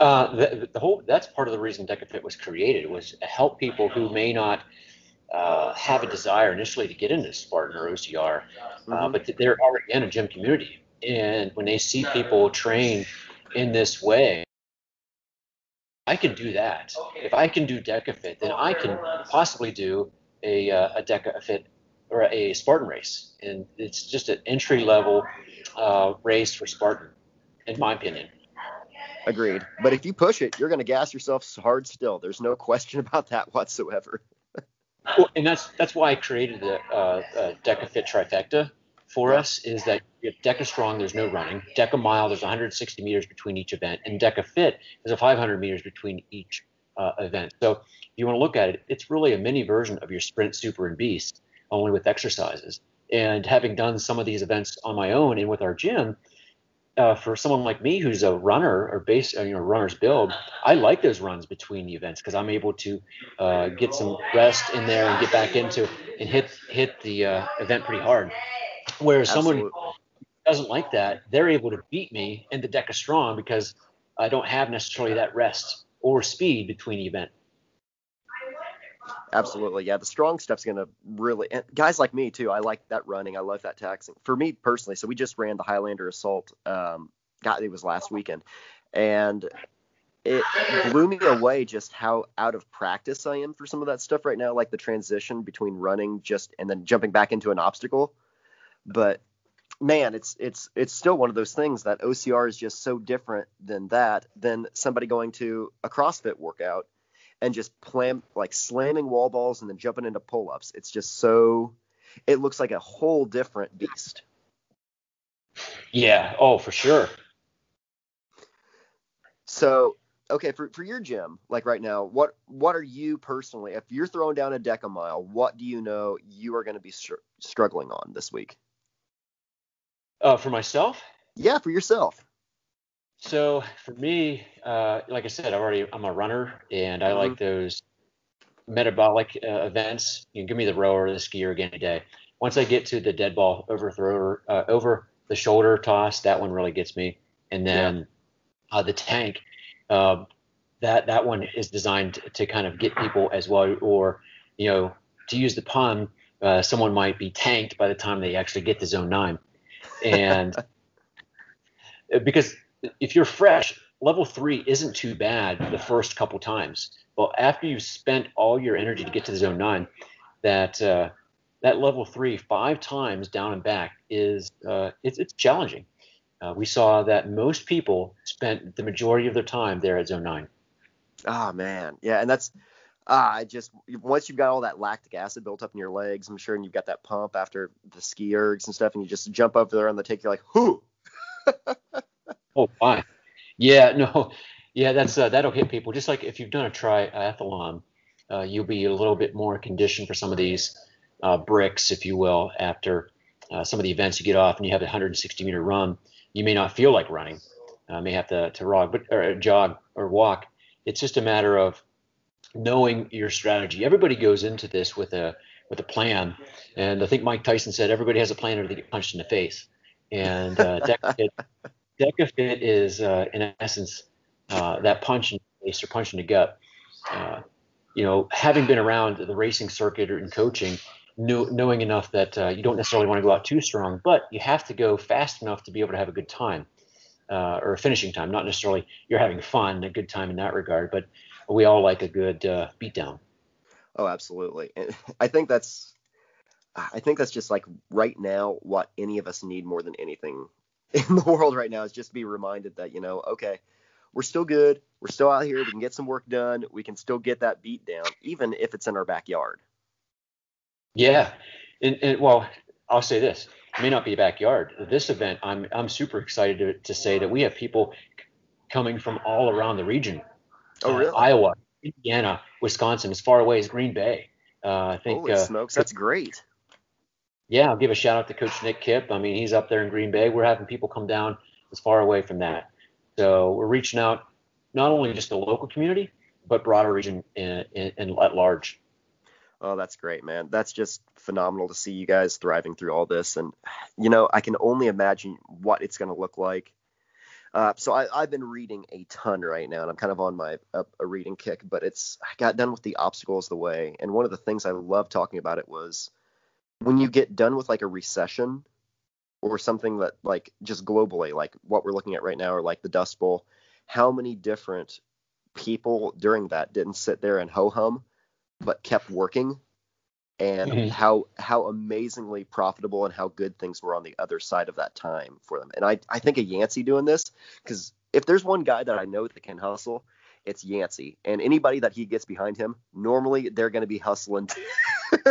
Uh, 0.00 0.34
the, 0.34 0.68
the, 0.72 0.78
whole 0.78 1.02
that's 1.06 1.28
part 1.28 1.46
of 1.46 1.52
the 1.52 1.58
reason 1.58 1.86
DekaFit 1.86 2.22
was 2.22 2.34
created 2.34 2.90
was 2.90 3.12
to 3.12 3.26
help 3.26 3.60
people 3.60 3.88
who 3.88 4.12
may 4.12 4.32
not 4.32 4.60
uh, 5.32 5.72
have 5.74 6.02
a 6.02 6.06
desire 6.06 6.52
initially 6.52 6.88
to 6.88 6.94
get 6.94 7.10
into 7.10 7.32
Spartan 7.32 7.76
or 7.76 7.90
OCR, 7.90 8.42
uh, 8.42 8.90
mm-hmm. 8.90 9.12
but 9.12 9.30
they're 9.38 9.56
already 9.60 9.84
in 9.90 10.02
a 10.02 10.10
gym 10.10 10.26
community, 10.28 10.80
and 11.06 11.52
when 11.54 11.66
they 11.66 11.78
see 11.78 12.04
people 12.12 12.50
train 12.50 13.06
in 13.54 13.72
this 13.72 14.02
way, 14.02 14.44
I 16.06 16.16
can 16.16 16.34
do 16.34 16.52
that. 16.52 16.94
If 17.16 17.32
I 17.32 17.48
can 17.48 17.66
do 17.66 17.80
DekaFit, 17.80 18.38
then 18.40 18.52
I 18.52 18.74
can 18.74 18.98
possibly 19.30 19.70
do 19.70 20.10
a, 20.42 20.70
uh, 20.70 20.88
a 20.96 21.02
DekaFit 21.02 21.64
or 22.10 22.24
a 22.24 22.52
Spartan 22.52 22.88
race, 22.88 23.32
and 23.42 23.66
it's 23.78 24.04
just 24.06 24.28
an 24.28 24.38
entry 24.44 24.84
level 24.84 25.24
uh, 25.76 26.14
race 26.22 26.52
for 26.54 26.66
Spartan, 26.66 27.08
in 27.66 27.78
my 27.78 27.94
opinion. 27.94 28.28
Agreed. 29.26 29.66
But 29.82 29.92
if 29.92 30.04
you 30.04 30.12
push 30.12 30.42
it, 30.42 30.58
you're 30.58 30.68
going 30.68 30.78
to 30.78 30.84
gas 30.84 31.14
yourself 31.14 31.48
hard 31.56 31.86
still. 31.86 32.18
There's 32.18 32.40
no 32.40 32.56
question 32.56 33.00
about 33.06 33.28
that 33.30 33.52
whatsoever. 33.54 34.20
well, 35.18 35.30
and 35.36 35.46
that's 35.46 35.68
that's 35.78 35.94
why 35.94 36.10
I 36.10 36.14
created 36.14 36.60
the 36.60 36.78
uh, 36.92 37.22
uh, 37.36 37.54
DekaFit 37.64 38.06
trifecta 38.06 38.70
for 39.06 39.34
us. 39.34 39.60
Is 39.64 39.84
that 39.84 40.02
DEKA 40.42 40.66
Strong, 40.66 40.98
there's 40.98 41.14
no 41.14 41.30
running. 41.30 41.62
DEKA 41.76 42.00
Mile, 42.00 42.28
there's 42.28 42.42
160 42.42 43.02
meters 43.02 43.26
between 43.26 43.56
each 43.56 43.72
event, 43.72 44.00
and 44.04 44.20
Deka 44.20 44.44
Fit 44.44 44.78
is 45.04 45.12
a 45.12 45.16
500 45.16 45.58
meters 45.58 45.82
between 45.82 46.22
each 46.30 46.64
uh, 46.96 47.12
event. 47.18 47.54
So 47.62 47.72
if 47.72 47.78
you 48.16 48.26
want 48.26 48.36
to 48.36 48.40
look 48.40 48.56
at 48.56 48.68
it, 48.70 48.82
it's 48.88 49.10
really 49.10 49.32
a 49.34 49.38
mini 49.38 49.62
version 49.62 49.98
of 49.98 50.10
your 50.10 50.20
Sprint, 50.20 50.54
Super, 50.54 50.86
and 50.86 50.96
Beast, 50.96 51.42
only 51.70 51.90
with 51.90 52.06
exercises. 52.06 52.80
And 53.12 53.44
having 53.44 53.74
done 53.74 53.98
some 53.98 54.18
of 54.18 54.26
these 54.26 54.42
events 54.42 54.78
on 54.84 54.96
my 54.96 55.12
own 55.12 55.38
and 55.38 55.48
with 55.48 55.62
our 55.62 55.74
gym, 55.74 56.16
uh, 56.96 57.14
for 57.14 57.34
someone 57.34 57.64
like 57.64 57.82
me 57.82 57.98
who's 57.98 58.22
a 58.22 58.34
runner 58.34 58.88
or 58.88 59.00
base, 59.00 59.36
uh, 59.36 59.42
you 59.42 59.52
know, 59.52 59.60
runner's 59.60 59.94
build, 59.94 60.32
I 60.64 60.74
like 60.74 61.02
those 61.02 61.20
runs 61.20 61.46
between 61.46 61.86
the 61.86 61.94
events 61.94 62.20
because 62.20 62.34
I'm 62.34 62.48
able 62.48 62.72
to 62.74 63.00
uh, 63.38 63.68
get 63.70 63.94
some 63.94 64.16
rest 64.34 64.72
in 64.74 64.86
there 64.86 65.06
and 65.08 65.20
get 65.20 65.32
back 65.32 65.56
into 65.56 65.88
and 66.20 66.28
hit 66.28 66.50
hit 66.68 67.00
the 67.02 67.26
uh, 67.26 67.46
event 67.60 67.84
pretty 67.84 68.02
hard. 68.02 68.30
Whereas 69.00 69.30
Absolutely. 69.30 69.62
someone 69.62 69.72
doesn't 70.46 70.68
like 70.68 70.90
that, 70.92 71.22
they're 71.30 71.48
able 71.48 71.70
to 71.70 71.78
beat 71.90 72.12
me 72.12 72.46
in 72.50 72.60
the 72.60 72.68
DEKA 72.68 72.94
Strong 72.94 73.36
because 73.36 73.74
I 74.18 74.28
don't 74.28 74.46
have 74.46 74.70
necessarily 74.70 75.14
that 75.14 75.34
rest 75.34 75.86
or 76.00 76.22
speed 76.22 76.68
between 76.68 76.98
the 76.98 77.06
event. 77.06 77.30
Absolutely, 79.34 79.84
yeah. 79.84 79.96
The 79.96 80.06
strong 80.06 80.38
stuff's 80.38 80.64
gonna 80.64 80.86
really 81.04 81.48
guys 81.74 81.98
like 81.98 82.14
me 82.14 82.30
too. 82.30 82.50
I 82.50 82.60
like 82.60 82.86
that 82.88 83.06
running. 83.06 83.36
I 83.36 83.40
love 83.40 83.62
that 83.62 83.76
taxing. 83.76 84.14
For 84.24 84.36
me 84.36 84.52
personally, 84.52 84.96
so 84.96 85.08
we 85.08 85.14
just 85.14 85.36
ran 85.38 85.56
the 85.56 85.62
Highlander 85.62 86.08
Assault. 86.08 86.52
Um, 86.64 87.10
God, 87.42 87.62
it 87.62 87.70
was 87.70 87.84
last 87.84 88.10
weekend, 88.10 88.42
and 88.92 89.48
it 90.24 90.42
blew 90.90 91.06
me 91.06 91.18
away 91.20 91.64
just 91.64 91.92
how 91.92 92.24
out 92.38 92.54
of 92.54 92.70
practice 92.70 93.26
I 93.26 93.36
am 93.36 93.54
for 93.54 93.66
some 93.66 93.82
of 93.82 93.86
that 93.86 94.00
stuff 94.00 94.24
right 94.24 94.38
now, 94.38 94.54
like 94.54 94.70
the 94.70 94.76
transition 94.76 95.42
between 95.42 95.74
running 95.74 96.22
just 96.22 96.54
and 96.58 96.70
then 96.70 96.84
jumping 96.84 97.10
back 97.10 97.32
into 97.32 97.50
an 97.50 97.58
obstacle. 97.58 98.14
But 98.86 99.20
man, 99.80 100.14
it's 100.14 100.36
it's 100.38 100.70
it's 100.74 100.92
still 100.92 101.16
one 101.16 101.28
of 101.28 101.34
those 101.34 101.52
things 101.52 101.82
that 101.82 102.00
OCR 102.00 102.48
is 102.48 102.56
just 102.56 102.82
so 102.82 102.98
different 102.98 103.48
than 103.62 103.88
that 103.88 104.26
than 104.36 104.66
somebody 104.72 105.06
going 105.06 105.32
to 105.32 105.72
a 105.82 105.90
CrossFit 105.90 106.38
workout 106.38 106.86
and 107.40 107.54
just 107.54 107.78
plan 107.80 108.22
like 108.34 108.52
slamming 108.52 109.08
wall 109.08 109.30
balls 109.30 109.60
and 109.60 109.70
then 109.70 109.76
jumping 109.76 110.04
into 110.04 110.20
pull 110.20 110.50
ups. 110.50 110.72
It's 110.74 110.90
just 110.90 111.18
so 111.18 111.74
it 112.26 112.40
looks 112.40 112.60
like 112.60 112.70
a 112.70 112.78
whole 112.78 113.24
different 113.24 113.76
beast. 113.76 114.22
Yeah. 115.92 116.34
Oh, 116.38 116.58
for 116.58 116.72
sure. 116.72 117.08
So 119.46 119.96
okay, 120.30 120.52
for, 120.52 120.68
for 120.70 120.82
your 120.82 121.00
gym, 121.00 121.38
like 121.48 121.66
right 121.66 121.80
now, 121.80 122.04
what 122.04 122.36
what 122.46 122.76
are 122.76 122.82
you 122.82 123.18
personally, 123.18 123.72
if 123.72 123.84
you're 123.88 124.06
throwing 124.06 124.34
down 124.34 124.52
a 124.52 124.58
DEKA 124.58 124.90
Mile, 124.90 125.22
what 125.22 125.56
do 125.56 125.64
you 125.64 125.80
know 125.80 126.18
you 126.24 126.54
are 126.56 126.64
going 126.64 126.76
to 126.76 126.80
be 126.80 126.90
str- 126.90 127.14
struggling 127.40 127.90
on 127.90 128.12
this 128.14 128.32
week? 128.32 128.56
Uh, 130.20 130.36
for 130.36 130.50
myself? 130.50 131.02
Yeah, 131.36 131.58
for 131.58 131.70
yourself. 131.70 132.24
So 133.26 133.64
for 133.82 133.94
me, 133.94 134.46
uh, 134.64 135.00
like 135.08 135.24
I 135.24 135.28
said, 135.28 135.54
i 135.54 135.56
already 135.56 135.86
I'm 135.94 136.04
a 136.04 136.12
runner, 136.12 136.60
and 136.70 137.02
I 137.02 137.08
mm-hmm. 137.08 137.18
like 137.18 137.38
those 137.38 137.82
metabolic 138.68 139.38
uh, 139.42 139.62
events. 139.62 140.26
You 140.34 140.42
can 140.42 140.46
give 140.46 140.58
me 140.58 140.66
the 140.66 140.74
rower, 140.74 141.10
the 141.10 141.16
skier 141.16 141.50
again 141.50 141.70
today. 141.70 142.02
Once 142.40 142.58
I 142.58 142.64
get 142.64 142.84
to 142.86 143.00
the 143.00 143.14
dead 143.14 143.34
ball 143.34 143.64
overthrow, 143.70 144.36
uh, 144.46 144.64
over 144.68 145.08
the 145.28 145.34
shoulder 145.34 145.78
toss, 145.78 146.20
that 146.20 146.38
one 146.38 146.50
really 146.50 146.70
gets 146.70 146.96
me. 146.96 147.16
And 147.50 147.66
then 147.66 148.06
yeah. 148.70 148.78
uh, 148.78 148.82
the 148.82 148.92
tank, 148.92 149.40
uh, 149.88 150.24
that 150.80 151.06
that 151.06 151.24
one 151.24 151.44
is 151.56 151.70
designed 151.70 152.18
to 152.34 152.44
kind 152.44 152.66
of 152.66 152.78
get 152.78 152.94
people 152.94 153.30
as 153.32 153.48
well, 153.48 153.74
or 153.80 154.20
you 154.58 154.68
know, 154.68 154.94
to 155.28 155.38
use 155.38 155.54
the 155.54 155.62
pun, 155.62 156.08
uh, 156.42 156.60
someone 156.60 156.92
might 156.92 157.18
be 157.18 157.30
tanked 157.30 157.78
by 157.78 157.88
the 157.88 157.94
time 157.94 158.20
they 158.20 158.36
actually 158.36 158.60
get 158.60 158.80
to 158.80 158.86
zone 158.86 159.08
nine, 159.08 159.38
and 160.04 160.54
because 162.24 162.54
if 163.00 163.14
you're 163.14 163.24
fresh, 163.24 163.78
level 164.00 164.24
three 164.24 164.62
isn't 164.66 164.94
too 164.94 165.14
bad 165.14 165.72
the 165.72 165.78
first 165.78 166.16
couple 166.16 166.38
times. 166.38 166.90
But 167.16 167.32
after 167.38 167.66
you've 167.66 167.82
spent 167.82 168.28
all 168.36 168.60
your 168.60 168.76
energy 168.76 169.04
to 169.04 169.10
get 169.10 169.24
to 169.26 169.32
the 169.32 169.38
zone 169.38 169.58
nine, 169.58 169.86
that 170.42 170.80
uh, 170.82 171.10
that 171.62 171.78
level 171.78 172.04
three 172.04 172.36
five 172.36 172.80
times 172.80 173.28
down 173.28 173.52
and 173.52 173.62
back 173.62 173.92
is 174.10 174.50
uh, 174.68 174.90
it's, 175.02 175.18
it's 175.18 175.32
challenging. 175.32 175.86
Uh, 176.42 176.52
we 176.54 176.66
saw 176.66 177.02
that 177.04 177.30
most 177.30 177.66
people 177.66 178.14
spent 178.24 178.76
the 178.76 178.82
majority 178.82 179.26
of 179.28 179.34
their 179.34 179.42
time 179.42 179.80
there 179.80 179.96
at 179.96 180.08
zone 180.08 180.24
nine. 180.24 180.48
Oh 181.26 181.52
man, 181.52 181.96
yeah, 182.02 182.20
and 182.20 182.28
that's 182.28 182.50
ah, 183.06 183.34
I 183.34 183.44
just 183.44 183.70
once 184.02 184.28
you've 184.28 184.38
got 184.38 184.50
all 184.50 184.62
that 184.62 184.80
lactic 184.80 185.14
acid 185.14 185.44
built 185.44 185.62
up 185.62 185.72
in 185.72 185.78
your 185.78 185.90
legs, 185.90 186.28
I'm 186.28 186.36
sure, 186.36 186.54
and 186.54 186.64
you've 186.64 186.74
got 186.74 186.86
that 186.86 187.02
pump 187.02 187.36
after 187.36 187.70
the 187.94 188.02
ski 188.02 188.32
ergs 188.32 188.66
and 188.66 188.74
stuff, 188.74 188.94
and 188.94 189.02
you 189.04 189.08
just 189.08 189.30
jump 189.30 189.56
over 189.56 189.74
there 189.74 189.88
on 189.88 189.96
the 189.96 190.02
take, 190.02 190.22
you're 190.22 190.32
like, 190.32 190.54
whoo. 190.54 190.82
Oh, 192.56 192.68
fine. 192.78 193.04
Yeah, 193.58 193.92
no, 193.96 194.32
Yeah, 194.74 194.92
that's 194.92 195.16
uh, 195.16 195.28
that'll 195.28 195.52
hit 195.52 195.68
people. 195.70 195.92
Just 195.92 196.08
like 196.08 196.24
if 196.24 196.40
you've 196.40 196.50
done 196.50 196.66
a 196.66 196.70
triathlon, 196.70 197.82
uh, 198.30 198.40
you'll 198.42 198.64
be 198.64 198.84
a 198.84 198.92
little 198.92 199.14
bit 199.14 199.34
more 199.34 199.58
conditioned 199.58 200.08
for 200.08 200.14
some 200.14 200.32
of 200.32 200.36
these 200.36 200.76
uh, 201.22 201.36
bricks, 201.38 201.92
if 201.92 202.04
you 202.04 202.16
will, 202.16 202.50
after 202.58 203.10
uh, 203.52 203.62
some 203.62 203.78
of 203.78 203.84
the 203.84 203.90
events 203.90 204.18
you 204.18 204.26
get 204.26 204.36
off 204.36 204.56
and 204.56 204.66
you 204.66 204.72
have 204.72 204.82
a 204.82 204.86
160 204.86 205.44
meter 205.44 205.62
run. 205.62 205.96
You 206.32 206.42
may 206.42 206.54
not 206.54 206.72
feel 206.72 206.92
like 206.92 207.08
running, 207.08 207.40
uh, 207.88 208.00
may 208.00 208.12
have 208.12 208.26
to 208.28 208.50
to 208.50 208.66
rog, 208.66 208.90
but 208.90 209.02
or 209.12 209.36
jog 209.36 209.76
or 209.94 210.08
walk. 210.08 210.46
It's 210.84 211.00
just 211.00 211.16
a 211.16 211.22
matter 211.22 211.56
of 211.56 211.80
knowing 212.54 213.08
your 213.12 213.30
strategy. 213.30 213.84
Everybody 213.84 214.16
goes 214.16 214.42
into 214.42 214.66
this 214.66 214.96
with 214.96 215.12
a 215.12 215.36
with 215.70 215.78
a 215.78 215.84
plan, 215.84 216.34
and 216.76 217.00
I 217.02 217.06
think 217.06 217.22
Mike 217.22 217.44
Tyson 217.44 217.72
said 217.72 217.90
everybody 217.90 218.18
has 218.18 218.32
a 218.32 218.34
plan 218.34 218.58
or 218.58 218.66
they 218.66 218.74
get 218.74 218.90
punched 218.90 219.14
in 219.14 219.18
the 219.18 219.24
face. 219.24 219.66
And 220.10 220.58
uh, 220.58 220.80
DekaFit, 222.00 222.58
is 222.60 223.00
uh, 223.00 223.26
in 223.32 223.52
essence 223.60 224.04
uh, 224.50 224.80
that 224.80 225.02
punch 225.02 225.32
in 225.32 225.38
the 225.38 225.66
face 225.66 225.82
or 225.82 225.86
punch 225.86 226.12
in 226.12 226.18
the 226.18 226.22
gut. 226.22 226.58
Uh, 227.10 227.40
you 227.94 228.02
know, 228.02 228.28
having 228.32 228.66
been 228.66 228.78
around 228.78 229.18
the 229.18 229.34
racing 229.34 229.68
circuit 229.68 230.10
and 230.10 230.32
coaching, 230.32 230.78
know, 231.16 231.44
knowing 231.44 231.80
enough 231.80 232.10
that 232.12 232.36
uh, 232.36 232.48
you 232.48 232.62
don't 232.62 232.76
necessarily 232.76 233.06
want 233.06 233.18
to 233.18 233.22
go 233.22 233.30
out 233.30 233.44
too 233.44 233.60
strong, 233.60 234.00
but 234.04 234.22
you 234.32 234.40
have 234.40 234.64
to 234.64 234.74
go 234.74 234.96
fast 234.96 235.42
enough 235.42 235.62
to 235.64 235.70
be 235.70 235.80
able 235.80 235.92
to 235.92 235.98
have 235.98 236.08
a 236.08 236.12
good 236.12 236.28
time 236.28 236.66
uh, 237.30 237.60
or 237.62 237.72
a 237.72 237.78
finishing 237.78 238.12
time. 238.12 238.30
Not 238.30 238.44
necessarily 238.44 238.86
you're 239.08 239.20
having 239.20 239.40
fun, 239.40 239.84
a 239.84 239.90
good 239.90 240.08
time 240.08 240.30
in 240.30 240.36
that 240.36 240.54
regard, 240.54 240.90
but 240.90 241.04
we 241.48 241.64
all 241.64 241.82
like 241.82 242.02
a 242.02 242.08
good 242.08 242.44
uh, 242.44 242.68
beatdown. 242.80 243.20
Oh, 243.96 244.06
absolutely. 244.06 244.72
I 245.20 245.28
think 245.28 245.48
that's 245.48 245.92
I 246.74 246.98
think 246.98 247.18
that's 247.18 247.30
just 247.30 247.50
like 247.50 247.64
right 247.90 248.18
now 248.18 248.56
what 248.62 248.90
any 248.98 249.18
of 249.18 249.28
us 249.28 249.44
need 249.44 249.64
more 249.64 249.82
than 249.82 249.94
anything 249.98 250.48
in 250.94 251.16
the 251.16 251.24
world 251.24 251.54
right 251.56 251.70
now 251.70 251.82
is 251.82 251.92
just 251.92 252.10
to 252.10 252.14
be 252.14 252.24
reminded 252.24 252.76
that 252.76 252.94
you 252.94 253.00
know 253.00 253.22
okay 253.26 253.58
we're 254.14 254.22
still 254.22 254.44
good. 254.44 254.80
We're 255.00 255.10
still 255.10 255.30
out 255.30 255.44
here. 255.44 255.58
We 255.58 255.70
can 255.70 255.80
get 255.80 255.92
some 255.92 256.06
work 256.06 256.24
done. 256.28 256.64
We 256.70 256.82
can 256.82 256.96
still 256.96 257.18
get 257.18 257.40
that 257.40 257.60
beat 257.60 257.84
down, 257.84 258.04
even 258.22 258.54
if 258.54 258.72
it's 258.72 258.86
in 258.86 258.96
our 258.96 259.04
backyard. 259.04 259.60
Yeah, 260.94 261.32
and, 261.82 261.98
and 262.00 262.20
well, 262.20 262.48
I'll 262.88 263.02
say 263.02 263.18
this: 263.20 263.48
it 263.76 263.82
may 263.82 263.90
not 263.90 264.04
be 264.04 264.14
a 264.14 264.16
backyard. 264.16 264.72
This 264.88 265.10
event, 265.10 265.40
I'm 265.42 265.66
I'm 265.72 265.88
super 265.88 266.18
excited 266.18 266.58
to, 266.58 266.74
to 266.74 266.94
say 266.94 267.18
that 267.18 267.28
we 267.28 267.42
have 267.42 267.56
people 267.56 267.92
coming 268.70 268.98
from 268.98 269.18
all 269.26 269.50
around 269.50 269.76
the 269.76 269.84
region. 269.84 270.22
Oh, 270.84 270.96
really? 270.96 271.10
Uh, 271.10 271.16
Iowa, 271.16 271.54
Indiana, 271.82 272.40
Wisconsin, 272.62 273.10
as 273.10 273.20
far 273.20 273.40
away 273.40 273.58
as 273.58 273.68
Green 273.68 273.92
Bay. 273.92 274.30
Uh, 274.64 274.86
I 274.86 275.00
think. 275.02 275.18
Holy 275.18 275.32
uh, 275.32 275.36
smokes, 275.36 275.74
that's 275.74 275.92
great. 275.92 276.42
Yeah, 277.54 277.68
I'll 277.68 277.76
give 277.76 277.92
a 277.92 277.94
shout 277.94 278.16
out 278.16 278.26
to 278.26 278.34
Coach 278.34 278.64
Nick 278.64 278.80
Kipp. 278.80 279.12
I 279.12 279.18
mean, 279.18 279.36
he's 279.36 279.52
up 279.52 279.68
there 279.68 279.84
in 279.84 279.88
Green 279.88 280.10
Bay. 280.10 280.28
We're 280.28 280.42
having 280.42 280.66
people 280.66 280.88
come 280.88 281.06
down 281.06 281.38
as 281.70 281.78
far 281.78 282.00
away 282.00 282.20
from 282.20 282.40
that. 282.40 282.68
So 283.16 283.52
we're 283.52 283.68
reaching 283.68 284.00
out 284.00 284.24
not 284.72 284.90
only 284.90 285.12
just 285.12 285.28
the 285.28 285.36
local 285.36 285.68
community, 285.68 286.10
but 286.48 286.64
broader 286.64 286.92
region 286.92 287.22
and, 287.36 287.64
at 287.76 288.34
large. 288.34 288.80
Oh, 289.60 289.76
that's 289.76 289.94
great, 289.94 290.24
man. 290.24 290.48
That's 290.50 290.72
just 290.72 291.00
phenomenal 291.14 291.68
to 291.68 291.74
see 291.74 291.92
you 291.92 292.06
guys 292.06 292.38
thriving 292.38 292.74
through 292.74 292.90
all 292.90 293.06
this. 293.06 293.36
And, 293.36 293.52
you 293.96 294.10
know, 294.10 294.28
I 294.32 294.40
can 294.40 294.56
only 294.58 294.88
imagine 294.88 295.38
what 295.46 295.80
it's 295.80 295.96
going 295.96 296.12
to 296.12 296.20
look 296.20 296.36
like. 296.36 296.72
Uh, 297.54 297.74
so 297.76 297.92
I, 297.92 298.08
have 298.12 298.32
been 298.32 298.42
reading 298.42 298.84
a 298.90 299.06
ton 299.08 299.42
right 299.42 299.70
now, 299.70 299.82
and 299.82 299.90
I'm 299.90 299.96
kind 299.96 300.10
of 300.10 300.18
on 300.18 300.34
my 300.34 300.58
a, 300.72 300.86
a 300.98 301.06
reading 301.06 301.36
kick. 301.36 301.60
But 301.62 301.84
it's 301.84 302.18
I 302.20 302.34
got 302.36 302.56
done 302.56 302.72
with 302.72 302.82
the 302.82 302.96
obstacles 302.96 303.48
the 303.48 303.54
way, 303.54 303.94
and 304.00 304.10
one 304.10 304.24
of 304.24 304.32
the 304.32 304.36
things 304.36 304.66
I 304.66 304.72
love 304.72 305.08
talking 305.08 305.38
about 305.38 305.58
it 305.58 305.68
was 305.68 306.10
when 306.84 306.98
you 306.98 307.08
get 307.08 307.34
done 307.34 307.56
with 307.56 307.68
like 307.68 307.82
a 307.82 307.86
recession 307.86 308.64
or 309.40 309.58
something 309.58 309.98
that 309.98 310.14
like 310.22 310.52
just 310.62 310.84
globally, 310.84 311.34
like 311.34 311.54
what 311.66 311.84
we're 311.84 311.92
looking 311.92 312.14
at 312.14 312.22
right 312.22 312.38
now, 312.38 312.54
or 312.54 312.62
like 312.62 312.82
the 312.82 312.88
Dust 312.88 313.18
Bowl, 313.18 313.44
how 313.86 314.10
many 314.10 314.34
different 314.34 315.00
people 315.54 316.14
during 316.18 316.48
that 316.48 316.72
didn't 316.72 316.96
sit 316.96 317.20
there 317.20 317.38
and 317.38 317.50
ho 317.50 317.70
hum, 317.70 318.04
but 318.60 318.82
kept 318.82 319.10
working, 319.10 319.58
and 320.38 320.70
mm-hmm. 320.70 320.88
how 320.88 321.26
how 321.38 321.68
amazingly 321.68 322.44
profitable 322.44 323.04
and 323.04 323.14
how 323.14 323.28
good 323.28 323.58
things 323.58 323.82
were 323.82 323.94
on 323.94 324.02
the 324.02 324.14
other 324.18 324.40
side 324.40 324.68
of 324.68 324.76
that 324.76 324.94
time 324.94 325.36
for 325.42 325.58
them. 325.58 325.70
And 325.74 325.84
I 325.84 325.98
I 326.08 326.18
think 326.18 326.38
of 326.38 326.44
Yancy 326.44 326.82
doing 326.82 327.04
this 327.04 327.30
because 327.62 327.92
if 328.12 328.26
there's 328.26 328.44
one 328.44 328.62
guy 328.62 328.84
that 328.84 328.98
I 328.98 329.04
know 329.04 329.26
that 329.26 329.42
can 329.42 329.58
hustle, 329.58 330.04
it's 330.44 330.64
Yancy. 330.64 331.18
And 331.24 331.40
anybody 331.40 331.80
that 331.80 331.92
he 331.92 332.04
gets 332.04 332.24
behind 332.24 332.56
him, 332.56 332.76
normally 332.94 333.48
they're 333.48 333.70
going 333.70 333.82
to 333.82 333.86
be 333.86 333.98
hustling. 333.98 334.48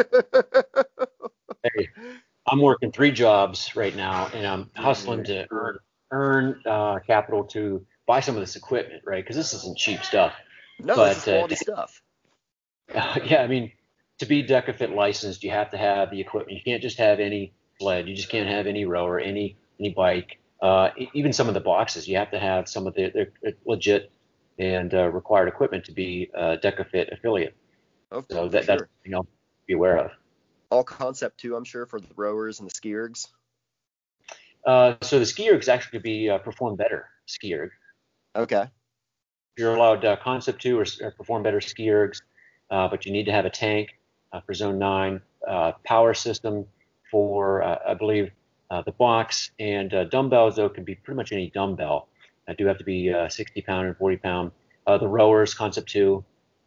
I'm 2.54 2.62
working 2.62 2.92
three 2.92 3.10
jobs 3.10 3.76
right 3.76 3.96
now, 3.96 4.28
and 4.28 4.46
I'm 4.46 4.70
hustling 4.76 5.24
to 5.24 5.48
earn 5.50 5.80
earn 6.12 6.62
uh, 6.68 7.00
capital 7.00 7.46
to 7.46 7.84
buy 8.06 8.20
some 8.20 8.36
of 8.36 8.42
this 8.42 8.56
equipment, 8.56 9.02
right? 9.08 9.24
Because 9.24 9.36
this 9.36 9.56
isn't 9.56 9.76
cheap 9.76 10.04
stuff. 10.04 10.36
No, 10.80 10.96
but, 10.96 11.10
this 11.10 11.18
is 11.18 11.24
quality 11.24 11.56
uh, 11.56 11.58
stuff. 11.58 12.02
Uh, 12.94 13.20
yeah, 13.26 13.42
I 13.42 13.48
mean, 13.48 13.72
to 14.20 14.28
be 14.28 14.44
DekaFit 14.44 14.94
licensed, 14.94 15.44
you 15.44 15.50
have 15.50 15.72
to 15.72 15.78
have 15.78 16.12
the 16.12 16.22
equipment. 16.22 16.56
You 16.56 16.64
can't 16.64 16.84
just 16.84 17.00
have 17.00 17.20
any 17.20 17.54
sled. 17.80 18.08
You 18.08 18.16
just 18.16 18.30
can't 18.30 18.48
have 18.48 18.68
any 18.68 18.86
rower, 18.86 19.20
any 19.20 19.58
any 19.80 19.90
bike. 19.90 20.40
Uh, 20.62 20.92
even 21.14 21.34
some 21.34 21.48
of 21.48 21.56
the 21.56 21.60
boxes, 21.60 22.08
you 22.08 22.18
have 22.18 22.30
to 22.30 22.40
have 22.40 22.70
some 22.70 22.86
of 22.86 22.94
the 22.94 23.32
legit 23.66 24.12
and 24.60 24.94
uh, 24.94 25.10
required 25.10 25.48
equipment 25.48 25.86
to 25.86 25.92
be 25.92 26.30
a 26.36 26.56
DekaFit 26.58 27.12
affiliate. 27.12 27.56
Oh, 28.12 28.24
so 28.30 28.48
that, 28.48 28.66
sure. 28.66 28.78
that's 28.78 28.92
you 29.06 29.10
know 29.10 29.26
be 29.66 29.74
aware 29.74 29.98
of 29.98 30.12
all 30.74 30.84
Concept2, 30.84 31.56
I'm 31.56 31.64
sure, 31.64 31.86
for 31.86 32.00
the 32.00 32.08
rowers 32.16 32.60
and 32.60 32.68
the 32.68 32.74
ski 32.74 32.94
ergs. 32.94 33.28
Uh, 34.66 34.96
so 35.02 35.20
the 35.20 35.26
ski 35.26 35.50
ergs 35.52 35.68
actually 35.68 35.92
could 35.92 36.04
be 36.04 36.30
uh, 36.30 36.40
perform 36.40 36.76
better 36.76 37.10
ski 37.28 37.54
erg. 37.54 37.70
Okay. 38.36 38.66
You're 39.56 39.76
allowed 39.76 40.04
uh, 40.04 40.16
concept 40.16 40.62
two 40.64 40.80
or, 40.80 40.86
or, 41.02 41.12
perform 41.12 41.44
better 41.44 41.62
ski 41.62 41.88
ergs, 41.88 42.22
uh, 42.72 42.88
but 42.88 43.06
you 43.06 43.12
need 43.12 43.26
to 43.26 43.32
have 43.32 43.46
a 43.46 43.52
tank 43.52 44.00
uh, 44.32 44.42
for 44.42 44.54
zone 44.56 44.80
nine, 44.80 45.22
uh, 45.48 45.74
power 45.86 46.16
system 46.16 46.66
for 47.12 47.64
I 47.64 47.94
believe 47.94 48.32
the 48.86 48.92
box, 48.92 49.52
and 49.60 49.94
dumbbells 50.10 50.56
though 50.56 50.68
can 50.68 50.84
be 50.84 50.96
pretty 50.96 51.16
much 51.16 51.32
any 51.32 51.52
dumbbell. 51.52 52.08
I 52.48 52.54
do 52.54 52.66
have 52.66 52.80
to 52.80 52.84
be 52.84 53.14
60 53.30 53.62
pound 53.62 53.86
and 53.86 53.96
40 53.96 54.18
pound. 54.18 54.52
the 54.88 55.08
rowers 55.08 55.54
concept 55.54 55.90
two, 55.90 56.26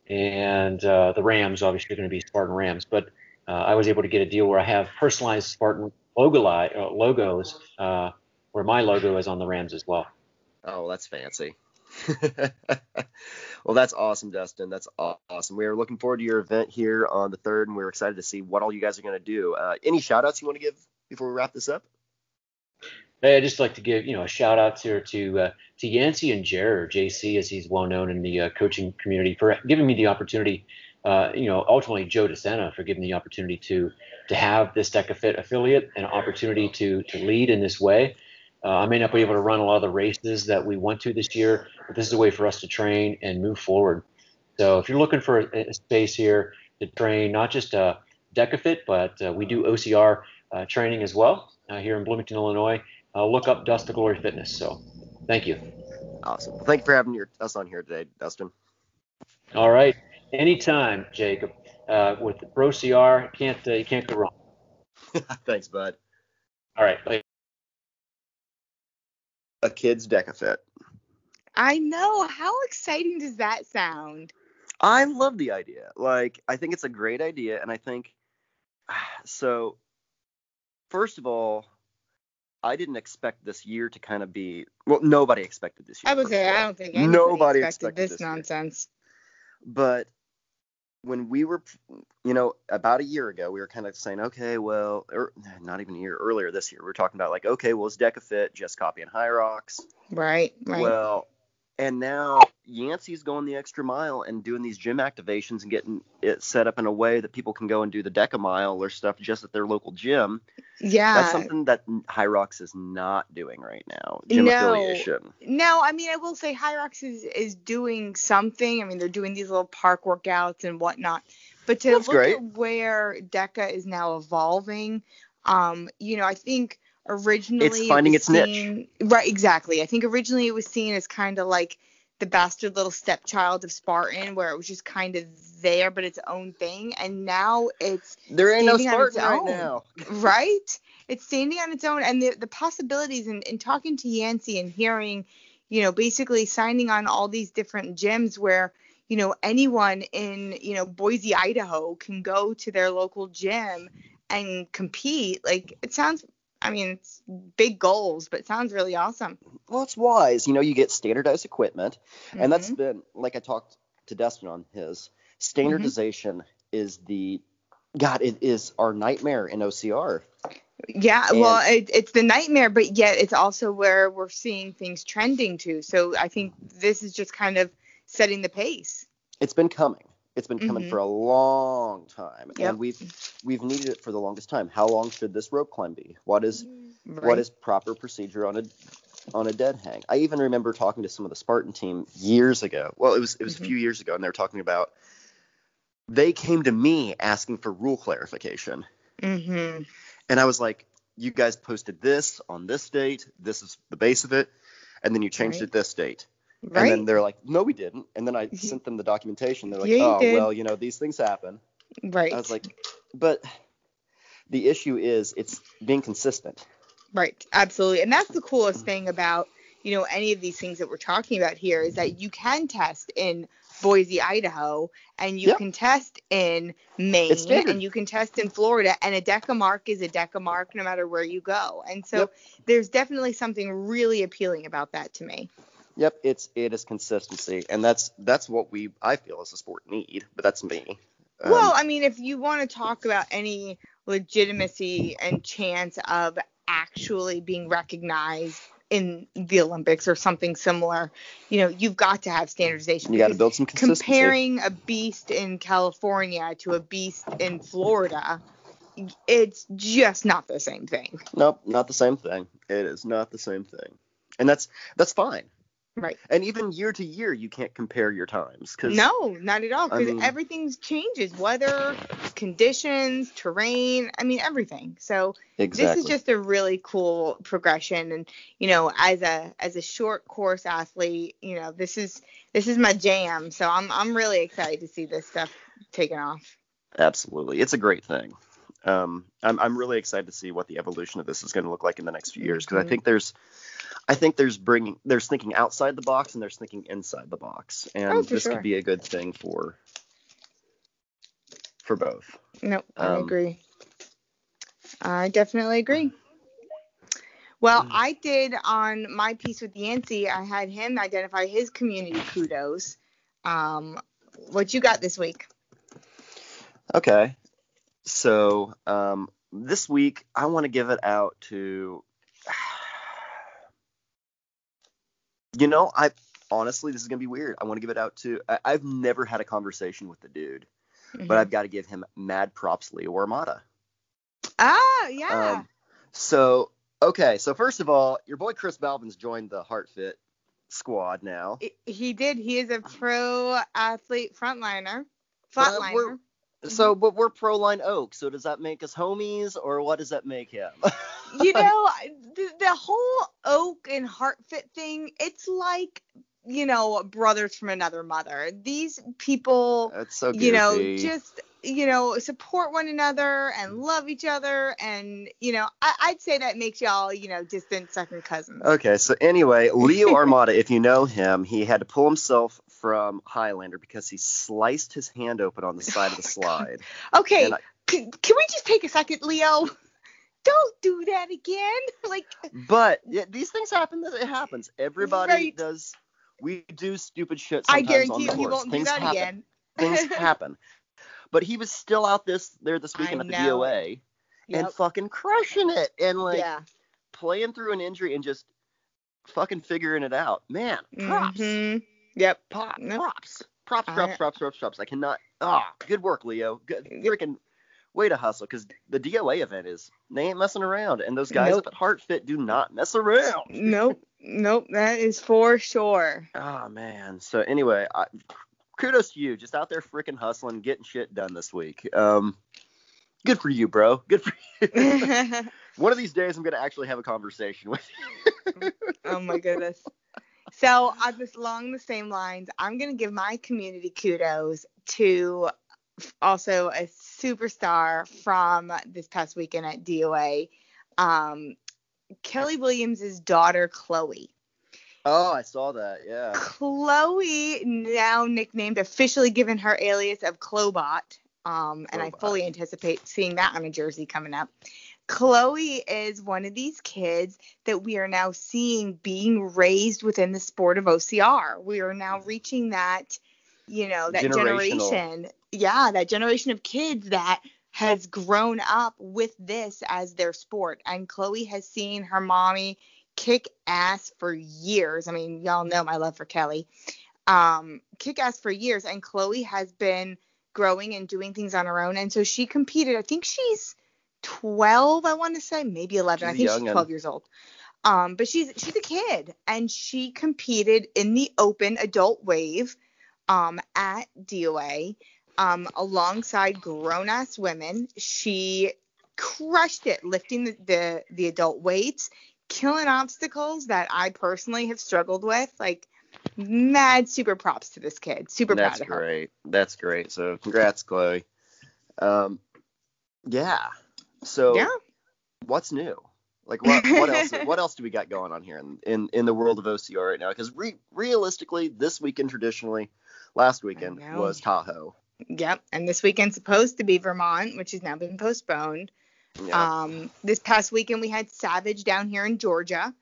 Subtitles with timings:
[0.08, 3.08] and the rams obviously are going to be Spartan rams, but
[3.48, 6.90] uh, I was able to get a deal where I have personalized Spartan logo uh,
[6.92, 8.10] logos uh,
[8.52, 10.06] where my logo is on the Rams as well.
[10.64, 11.54] Oh, that's fancy.
[13.64, 14.70] well, that's awesome, Dustin.
[14.70, 15.56] That's awesome.
[15.56, 18.22] We are looking forward to your event here on the third, and we're excited to
[18.22, 19.54] see what all you guys are going to do.
[19.54, 20.74] Uh, any shout outs you want to give
[21.08, 21.84] before we wrap this up?
[23.22, 25.86] Hey, I'd just like to give you know a shout out here to uh, to
[25.86, 29.86] Yancy and Jared, JC, as he's well known in the uh, coaching community, for giving
[29.86, 30.66] me the opportunity
[31.06, 33.92] uh, you know, ultimately Joe DeSena for giving the opportunity to
[34.28, 38.16] to have this DekaFit affiliate and an opportunity to to lead in this way.
[38.64, 40.76] Uh, I may not be able to run a lot of the races that we
[40.76, 43.56] want to this year, but this is a way for us to train and move
[43.56, 44.02] forward.
[44.58, 47.98] So if you're looking for a, a space here to train, not just uh,
[48.34, 52.82] DekaFit, but uh, we do OCR uh, training as well uh, here in Bloomington, Illinois.
[53.14, 54.50] Uh, look up Dust to Glory Fitness.
[54.50, 54.80] So
[55.28, 55.56] thank you.
[56.24, 56.54] Awesome.
[56.54, 58.50] Well, thank you for having your, us on here today, Dustin.
[59.54, 59.94] All right
[60.32, 61.52] anytime, Jacob.
[61.88, 64.32] Uh, with Bro CR, can't uh, you can't go wrong.
[65.46, 65.94] Thanks, bud.
[66.76, 67.02] All right.
[67.04, 67.22] Bye.
[69.62, 70.56] A kid's DekaFit.
[71.54, 72.26] I know.
[72.26, 74.32] How exciting does that sound?
[74.80, 75.90] I love the idea.
[75.96, 78.12] Like, I think it's a great idea, and I think
[79.24, 79.78] so.
[80.90, 81.66] First of all,
[82.62, 85.00] I didn't expect this year to kind of be well.
[85.02, 86.12] Nobody expected this year.
[86.12, 88.88] I would say I don't think nobody expected, expected this, this nonsense.
[89.64, 90.08] But
[91.02, 91.62] when we were,
[92.24, 95.80] you know, about a year ago, we were kind of saying, okay, well, or not
[95.80, 98.54] even a year earlier this year, we were talking about like, okay, well, it's DekaFit
[98.54, 99.80] just copying Hyrox?
[100.10, 100.82] Right, right.
[100.82, 101.28] Well,
[101.78, 106.42] and now Yancy's going the extra mile and doing these gym activations and getting it
[106.42, 108.88] set up in a way that people can go and do the DEKA mile or
[108.88, 110.40] stuff just at their local gym.
[110.80, 111.14] Yeah.
[111.14, 114.22] That's something that Hyrox is not doing right now.
[114.28, 114.72] Gym No.
[114.72, 115.32] affiliation.
[115.40, 118.82] No, I mean I will say Hyrox is is doing something.
[118.82, 121.22] I mean they're doing these little park workouts and whatnot.
[121.66, 122.36] But to That's look great.
[122.36, 125.02] at where DEKA is now evolving,
[125.44, 126.78] um, you know, I think
[127.08, 128.88] originally It's finding was its niche.
[129.02, 129.82] Right, exactly.
[129.82, 131.78] I think originally it was seen as kind of like
[132.18, 135.24] the bastard little stepchild of Spartan, where it was just kind of
[135.60, 139.46] there but its own thing, and now it's There ain't no Spartan right own.
[139.46, 139.82] now.
[140.10, 140.80] right?
[141.08, 144.70] It's standing on its own, and the the possibilities in, in talking to Yancy and
[144.70, 145.24] hearing,
[145.68, 148.72] you know, basically signing on all these different gyms where
[149.08, 153.88] you know anyone in you know Boise, Idaho can go to their local gym
[154.30, 155.44] and compete.
[155.44, 156.24] Like it sounds,
[156.66, 157.22] I mean, it's
[157.56, 159.38] big goals, but it sounds really awesome.
[159.68, 160.46] Well, it's wise.
[160.46, 161.98] You know, you get standardized equipment,
[162.36, 162.74] and that's mm-hmm.
[162.76, 163.76] been like I talked
[164.06, 165.10] to Dustin on his mm-hmm.
[165.38, 167.40] standardization is the
[167.96, 168.22] God.
[168.22, 170.22] It is our nightmare in OCR.
[170.88, 175.56] Yeah, well, it, it's the nightmare, but yet it's also where we're seeing things trending
[175.58, 175.82] to.
[175.82, 176.80] So I think mm-hmm.
[176.80, 177.70] this is just kind of
[178.04, 179.06] setting the pace.
[179.40, 180.05] It's been coming.
[180.36, 180.90] It's been coming Mhm.
[180.90, 182.68] for a long time, Yep.
[182.68, 183.00] and we've
[183.42, 184.68] we've needed it for the longest time.
[184.68, 186.16] How long should this rope climb be?
[186.24, 186.66] What is
[187.06, 187.38] what Right.
[187.38, 188.62] is proper procedure on a
[189.34, 190.02] on a dead hang?
[190.08, 192.92] I even remember talking to some of the Spartan team years ago.
[192.96, 193.60] Well, it was it was Mhm.
[193.60, 194.92] a few years ago, and they were talking about.
[196.08, 198.86] They came to me asking for rule clarification.
[199.22, 199.82] Mm-hmm.
[200.28, 200.86] And I was like,
[201.16, 203.26] you guys posted this on this date.
[203.40, 204.48] This is the base of it.
[205.02, 205.68] And then you changed Right.
[205.68, 206.26] it this date.
[206.62, 206.82] Right.
[206.82, 208.06] And then they're like, no, we didn't.
[208.16, 209.70] And then I sent them the documentation.
[209.70, 210.34] They're like, Yeah, oh, did.
[210.34, 211.60] well, you know, these things happen.
[212.02, 212.32] right.
[212.32, 212.66] I was like,
[213.14, 213.44] but
[214.50, 216.64] the issue is it's being consistent.
[217.12, 218.02] Right, absolutely.
[218.02, 218.86] And that's the coolest mm-hmm.
[218.86, 219.48] thing about,
[219.82, 222.68] you know, any of these things that we're talking about here is that you can
[222.68, 223.46] test in
[223.82, 225.58] Boise, Idaho, and you Yep.
[225.58, 230.08] can test in Maine, and you can test in Florida, and a dekamark is a
[230.08, 231.84] dekamark no matter where you go.
[231.88, 232.32] And so Yep.
[232.66, 235.50] there's definitely something really appealing about that to me.
[235.96, 239.82] Yep, it's it is consistency, and that's that's what we I feel as a sport
[239.88, 240.26] need.
[240.34, 240.98] But that's me.
[241.42, 246.38] Um, well, I mean, if you want to talk about any legitimacy and chance of
[246.68, 248.60] actually being recognized
[248.90, 251.10] in the Olympics or something similar,
[251.50, 253.12] you know, you've got to have standardization.
[253.12, 254.12] you got to build some consistency.
[254.12, 258.40] comparing a beast in California to a beast in Florida,
[259.26, 261.18] it's just not the same thing.
[261.34, 262.46] Nope, not the same thing.
[262.68, 263.98] It is not the same thing,
[264.38, 265.44] and that's that's fine.
[265.96, 266.18] Right.
[266.28, 269.86] And even year to year, you can't compare your times because No, not at all.
[269.90, 271.96] I Because mean- everything changes weather,
[272.34, 274.10] conditions, terrain.
[274.18, 274.98] I mean, everything.
[275.00, 276.02] So exactly.
[276.02, 278.28] this is just a really cool progression and
[278.58, 282.20] you know as a as a short course athlete you know this is
[282.52, 285.52] this is my jam so i'm i'm really excited to see this stuff
[285.92, 286.56] taken off
[286.98, 288.34] absolutely it's a great thing.
[288.84, 291.70] Um, I'm I'm really excited to see what the evolution of this is going to
[291.70, 292.86] look like in the next few years because Mhm.
[292.86, 293.34] I think there's
[294.08, 297.88] I think there's bringing there's thinking outside the box and there's thinking inside the box,
[297.94, 298.52] and Oh, this sure.
[298.52, 299.76] could be a good thing for
[301.84, 302.38] for both.
[302.62, 303.58] no i Um, agree
[305.02, 306.12] i definitely agree
[307.60, 307.90] well Mm.
[307.90, 312.96] i did on my piece with yancy i had him identify his community kudos
[313.44, 313.98] um
[314.50, 315.46] what you got this week
[316.94, 317.36] Okay.
[318.04, 322.04] So um, this week, I want to give it out to.
[325.58, 326.10] You know, I
[326.50, 327.56] honestly, this is gonna be weird.
[327.60, 328.40] I want to give it out to.
[328.48, 330.66] I, I've never had a conversation with the dude,
[331.14, 331.26] Mm-hmm.
[331.28, 333.62] but I've got to give him mad props, Leo Armada.
[334.58, 335.68] ah yeah Um,
[336.12, 336.70] so
[337.02, 340.14] okay, so first of all, your boy Chris Balvin's joined the HeartFit
[340.68, 341.58] squad now.
[341.86, 342.38] He- did.
[342.38, 345.04] He is a pro athlete frontliner.
[345.54, 346.18] We're- Flatliner.
[346.64, 347.00] So, mm-hmm.
[347.00, 348.14] but we're pro line Oak.
[348.14, 350.70] So does that make us homies, or what does that make him?
[351.40, 351.88] you know,
[352.34, 356.02] the, the whole Oak and Heartfit thing, it's like,
[356.44, 358.50] you know, brothers from another mother.
[358.62, 363.82] These people, That's so you know, just, you know, support one another and mm.
[363.82, 364.74] love each other.
[364.80, 368.62] And, you know, I, I'd say that makes y'all, you know, distant second cousins.
[368.62, 373.22] Okay, so anyway, Leo Armada, if you know him, he had to pull himself from
[373.24, 376.80] Highlander because he sliced his hand open on the side of the slide.
[377.14, 377.52] Okay.
[377.52, 379.68] I- can, can we just take a second, Leo?
[380.44, 381.80] Don't do that again.
[382.08, 382.24] Like,
[382.68, 384.02] But yeah, these things happen.
[384.06, 384.70] It happens.
[384.78, 385.56] Everybody Right.
[385.56, 385.92] does.
[386.40, 389.16] We do stupid shit I guarantee you he won't do things that happen.
[389.16, 389.42] again.
[389.76, 390.56] Things happen.
[391.32, 394.00] But he was still out this there this weekend I at the know DOA
[394.50, 396.60] and fucking crushing it and like yeah.
[397.12, 398.46] playing through an injury and just
[399.28, 400.42] fucking figuring it out.
[400.48, 401.40] Man, props.
[401.40, 401.82] Mhm.
[402.16, 402.40] Yep.
[402.50, 403.00] Pop, Nope.
[403.00, 403.42] props.
[403.66, 404.80] Props, I- props, props, props, props.
[404.80, 405.18] I cannot.
[405.40, 406.60] Ah, good work, Leo.
[406.66, 407.36] Good, freaking
[407.94, 411.50] way to hustle because the DOA event is they ain't messing around, and those guys
[411.52, 411.66] Nope.
[411.66, 413.44] up at HeartFit do not mess around.
[413.50, 414.02] Nope.
[414.20, 414.66] Nope.
[414.70, 416.28] That is for sure.
[416.34, 417.20] Oh man.
[417.20, 418.04] So anyway, I,
[418.78, 421.88] kudos to you, just out there freaking hustling, getting shit done this week.
[421.94, 422.36] Um,
[423.26, 424.02] good for you, bro.
[424.08, 425.42] Good for you.
[425.76, 427.86] One of these days, I'm gonna actually have a conversation with
[428.62, 428.72] you.
[429.04, 429.82] oh my goodness.
[430.52, 435.50] So on this along the same lines, I'm gonna give my community kudos to
[436.20, 440.48] also a superstar from this past weekend at DOA,
[440.98, 441.56] um,
[442.22, 444.30] Kelly Williams' daughter Chloe.
[445.04, 446.00] Oh, I saw that.
[446.06, 446.32] Yeah.
[446.34, 453.36] Chloe, now nicknamed, officially given her alias of Clobot, um, and I fully anticipate seeing
[453.36, 454.48] that on a jersey coming up.
[455.06, 460.40] Chloe is one of these kids that we are now seeing being raised within the
[460.40, 461.62] sport of OCR.
[461.62, 463.18] We are now reaching that,
[463.66, 465.28] you know, that generation.
[465.52, 470.80] Yeah, that generation of kids that has grown up with this as their sport.
[470.86, 472.78] And Chloe has seen her mommy
[473.16, 475.08] kick ass for years.
[475.08, 476.66] I mean, y'all know my love for Kelly.
[477.26, 478.84] Um, kick ass for years.
[478.84, 480.16] And Chloe has been
[480.52, 481.96] growing and doing things on her own.
[481.96, 482.96] And so she competed.
[482.96, 483.74] I think she's
[484.26, 486.28] 12, I want to say, maybe 11.
[486.28, 487.22] I think she's and- 12 years old.
[487.84, 492.74] Um, but she's she's a kid and she competed in the open adult wave
[493.28, 494.96] um, at DOA
[495.38, 497.86] um, alongside grown ass women.
[497.96, 498.72] She
[499.16, 502.10] crushed it lifting the, the the adult weights,
[502.48, 505.52] killing obstacles that I personally have struggled with.
[505.60, 505.86] Like
[506.36, 508.32] mad super props to this kid.
[508.32, 509.00] Super That's proud of her.
[509.00, 509.30] great.
[509.44, 510.10] That's great.
[510.10, 511.24] So congrats, Chloe.
[512.02, 512.40] Um,
[513.28, 513.68] yeah.
[514.26, 514.68] So Yeah.
[515.46, 515.96] what's new?
[516.46, 519.24] Like what what else what else do we got going on here in in, in
[519.26, 520.28] the world of OCR right now?
[520.28, 522.90] Because re- realistically, this weekend traditionally,
[523.34, 524.94] last weekend was Tahoe.
[525.28, 525.62] Yep.
[525.72, 528.92] And this weekend's supposed to be Vermont, which has now been postponed.
[529.42, 529.82] Yeah.
[529.82, 532.94] Um, this past weekend we had Savage down here in Georgia.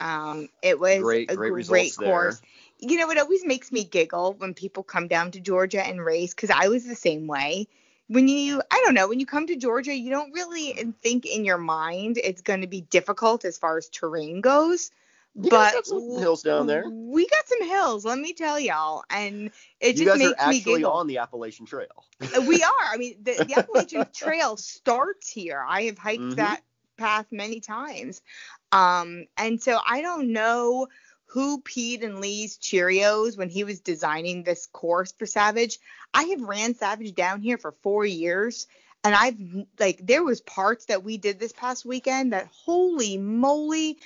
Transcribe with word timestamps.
Um, 0.00 0.48
it 0.62 0.78
was 0.78 1.02
Great- 1.02 1.30
a 1.30 1.36
great 1.36 1.50
great 1.50 1.52
results 1.52 1.96
there. 1.96 2.08
course. 2.08 2.42
You 2.80 2.98
know, 2.98 3.10
it 3.10 3.18
always 3.18 3.44
makes 3.44 3.72
me 3.72 3.84
giggle 3.84 4.34
when 4.34 4.52
people 4.54 4.82
come 4.82 5.08
down 5.08 5.30
to 5.32 5.40
Georgia 5.40 5.84
and 5.84 6.04
race 6.04 6.34
because 6.34 6.50
I 6.50 6.68
was 6.68 6.84
the 6.86 6.96
same 6.96 7.26
way. 7.26 7.68
When 8.08 8.28
you, 8.28 8.60
I 8.70 8.82
don't 8.84 8.94
know, 8.94 9.08
when 9.08 9.20
you 9.20 9.26
come 9.26 9.46
to 9.46 9.56
Georgia, 9.56 9.94
you 9.94 10.10
don't 10.10 10.32
really 10.32 10.72
think 11.02 11.26
in 11.26 11.44
your 11.44 11.58
mind 11.58 12.18
it's 12.22 12.42
going 12.42 12.60
to 12.62 12.66
be 12.66 12.82
difficult 12.82 13.44
as 13.44 13.58
far 13.58 13.76
as 13.78 13.88
terrain 13.88 14.40
goes. 14.40 14.90
You 15.42 15.50
but 15.50 15.72
got 15.72 15.86
some 15.86 16.18
hills 16.18 16.42
down 16.42 16.66
there. 16.66 16.84
We 16.84 17.26
got 17.26 17.48
some 17.48 17.66
hills, 17.68 18.04
let 18.04 18.18
me 18.18 18.32
tell 18.32 18.58
y'all, 18.58 19.04
and 19.10 19.50
it 19.80 19.96
you 19.96 19.96
just 19.96 20.14
guys 20.14 20.22
are 20.24 20.34
makes 20.34 20.44
me 20.46 20.60
actually 20.60 20.60
giggle. 20.60 20.92
on 20.98 21.06
the 21.06 21.18
Appalachian 21.18 21.66
Trail. 21.66 22.04
we 22.46 22.62
are. 22.62 22.70
I 22.92 22.96
mean, 22.96 23.16
the, 23.22 23.42
the 23.46 23.54
Appalachian 23.54 24.06
Trail 24.12 24.56
starts 24.56 25.28
here. 25.30 25.64
I 25.66 25.82
have 25.84 25.98
hiked 25.98 26.36
Mhm. 26.36 26.36
that 26.36 26.60
path 26.96 27.26
many 27.30 27.60
times. 27.60 28.22
Um, 28.72 29.26
and 29.36 29.60
so 29.60 29.78
I 29.86 30.02
don't 30.02 30.32
know 30.32 30.88
who 31.26 31.60
peed 31.60 32.02
in 32.02 32.20
Lee's 32.20 32.58
Cheerios 32.58 33.36
when 33.36 33.48
he 33.48 33.64
was 33.64 33.80
designing 33.80 34.42
this 34.42 34.66
course 34.66 35.12
for 35.12 35.26
Savage. 35.26 35.78
I 36.12 36.24
have 36.24 36.42
ran 36.42 36.74
Savage 36.74 37.14
down 37.14 37.40
here 37.40 37.58
for 37.58 37.72
four 37.82 38.04
years. 38.04 38.66
And 39.02 39.14
I've 39.14 39.36
like 39.78 40.00
there 40.02 40.24
was 40.24 40.40
parts 40.40 40.86
that 40.86 41.04
we 41.04 41.18
did 41.18 41.38
this 41.38 41.52
past 41.52 41.84
weekend 41.84 42.32
that 42.32 42.48
holy 42.64 43.18
moly, 43.18 43.98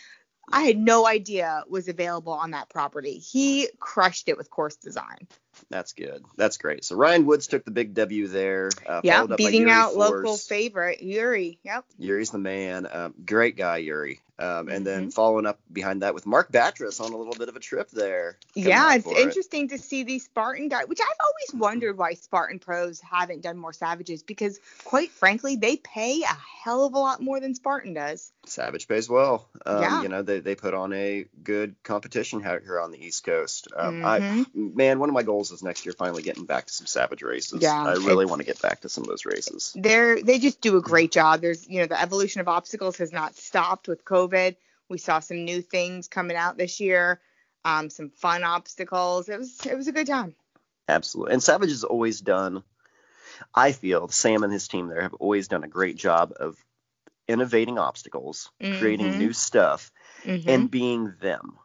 I 0.51 0.63
had 0.63 0.77
no 0.77 1.07
idea 1.07 1.63
was 1.69 1.87
available 1.89 2.33
on 2.33 2.51
that 2.51 2.69
property. 2.69 3.19
He 3.19 3.69
crushed 3.79 4.29
it 4.29 4.37
with 4.37 4.51
course 4.51 4.75
design. 4.75 5.29
That's 5.71 5.93
good. 5.93 6.25
That's 6.37 6.57
great. 6.57 6.85
So 6.85 6.97
Ryan 6.97 7.27
Woods 7.27 7.47
took 7.47 7.65
the 7.65 7.71
big 7.71 7.95
W 7.95 8.27
there. 8.27 8.71
Uh, 8.87 9.03
Yeah, 9.05 9.17
followed 9.19 9.33
up 9.33 9.39
by 9.39 9.51
beating 9.51 9.71
out 9.71 9.95
local 9.95 10.37
favorite 10.37 11.03
Yuri. 11.03 11.61
Yep. 11.63 11.85
Yuri's 11.99 12.31
the 12.31 12.39
man. 12.39 12.89
Um, 12.91 13.15
great 13.25 13.57
guy, 13.57 13.79
Yuri. 13.79 14.21
Um, 14.39 14.69
and 14.69 14.69
Mm-hmm. 14.69 14.85
then 14.85 15.11
following 15.11 15.47
up 15.47 15.59
behind 15.73 16.03
that 16.03 16.15
with 16.15 16.25
Mark 16.27 16.53
Batres 16.53 17.01
on 17.01 17.13
a 17.13 17.17
little 17.17 17.35
bit 17.35 17.49
of 17.49 17.57
a 17.57 17.61
trip 17.61 17.91
there. 17.91 18.39
Yeah, 18.55 18.95
it's 18.95 19.05
for 19.05 19.15
it. 19.19 19.23
interesting 19.23 19.69
to 19.71 19.79
see 19.79 20.05
these 20.05 20.25
Spartan 20.25 20.69
guys, 20.69 20.87
which 20.87 21.01
I've 21.01 21.17
always 21.25 21.61
wondered 21.61 21.99
why 21.99 22.15
Spartan 22.15 22.59
pros 22.61 23.01
haven't 23.01 23.43
done 23.43 23.57
more 23.59 23.73
Savages 23.73 24.23
because, 24.23 24.61
quite 24.85 25.11
frankly, 25.11 25.57
they 25.57 25.77
pay 25.77 26.23
a 26.23 26.37
hell 26.63 26.87
of 26.87 26.95
a 26.95 26.99
lot 26.99 27.21
more 27.21 27.41
than 27.41 27.55
Spartan 27.55 27.95
does. 27.95 28.31
Savage 28.47 28.87
pays 28.89 29.09
well. 29.09 29.49
Um, 29.67 29.83
Yeah. 29.83 30.03
You 30.03 30.09
know, 30.09 30.23
they, 30.23 30.41
they 30.41 30.55
put 30.55 30.73
on 30.75 30.93
a 30.93 31.27
good 31.43 31.75
competition 31.83 32.45
out 32.45 32.63
here 32.63 32.81
on 32.81 32.93
the 32.93 33.05
East 33.05 33.25
Coast. 33.25 33.69
Um, 33.77 34.05
I, 34.05 34.21
Mhm. 34.21 34.75
man, 34.75 34.99
one 35.01 35.09
of 35.09 35.15
my 35.15 35.23
goals 35.25 35.51
is 35.51 35.63
next 35.63 35.85
year 35.85 35.93
finally 35.99 36.23
getting 36.23 36.45
back 36.45 36.67
to 36.67 36.73
some 36.73 36.87
Savage 36.87 37.23
races. 37.23 37.61
Yeah, 37.63 37.83
I 37.83 37.95
really 37.95 38.25
want 38.27 38.41
to 38.41 38.47
get 38.47 38.61
back 38.63 38.83
to 38.83 38.89
some 38.89 39.03
of 39.05 39.09
those 39.09 39.25
races. 39.25 39.73
They're 39.75 40.23
they 40.23 40.39
just 40.39 40.61
do 40.61 40.77
a 40.77 40.81
great 40.81 41.11
job. 41.13 41.41
There's 41.41 41.69
you 41.69 41.81
know 41.81 41.87
the 41.87 42.01
evolution 42.01 42.41
of 42.41 42.49
obstacles 42.49 42.97
has 42.99 43.13
not 43.13 43.35
stopped 43.37 43.89
with 43.89 44.05
COVID. 44.05 44.28
We 44.89 44.99
saw 44.99 45.21
some 45.21 45.45
new 45.45 45.61
things 45.61 46.09
coming 46.09 46.37
out 46.37 46.57
this 46.57 46.81
year, 46.81 47.21
um, 47.65 47.91
some 47.91 48.11
fun 48.11 48.45
obstacles. 48.45 49.29
It 49.29 49.39
was 49.39 49.67
it 49.67 49.77
was 49.77 49.89
a 49.89 49.93
good 49.93 50.07
time. 50.07 50.35
Absolutely. 50.89 51.35
And 51.35 51.43
Savage 51.43 51.69
has 51.71 51.85
always 51.85 52.21
done, 52.23 52.63
I 53.55 53.73
feel, 53.73 54.09
Sam 54.09 54.43
and 54.43 54.53
his 54.53 54.69
team 54.69 54.89
there 54.89 55.03
have 55.03 55.13
always 55.15 55.49
done 55.49 55.65
a 55.65 55.69
great 55.69 55.97
job 55.97 56.33
of 56.41 56.57
innovating 57.27 57.79
obstacles, 57.79 58.51
creating 58.59 59.13
Mhm. 59.13 59.19
new 59.19 59.33
stuff, 59.35 59.93
Mhm. 60.25 60.47
and 60.49 60.71
being 60.71 61.15
them. 61.21 61.59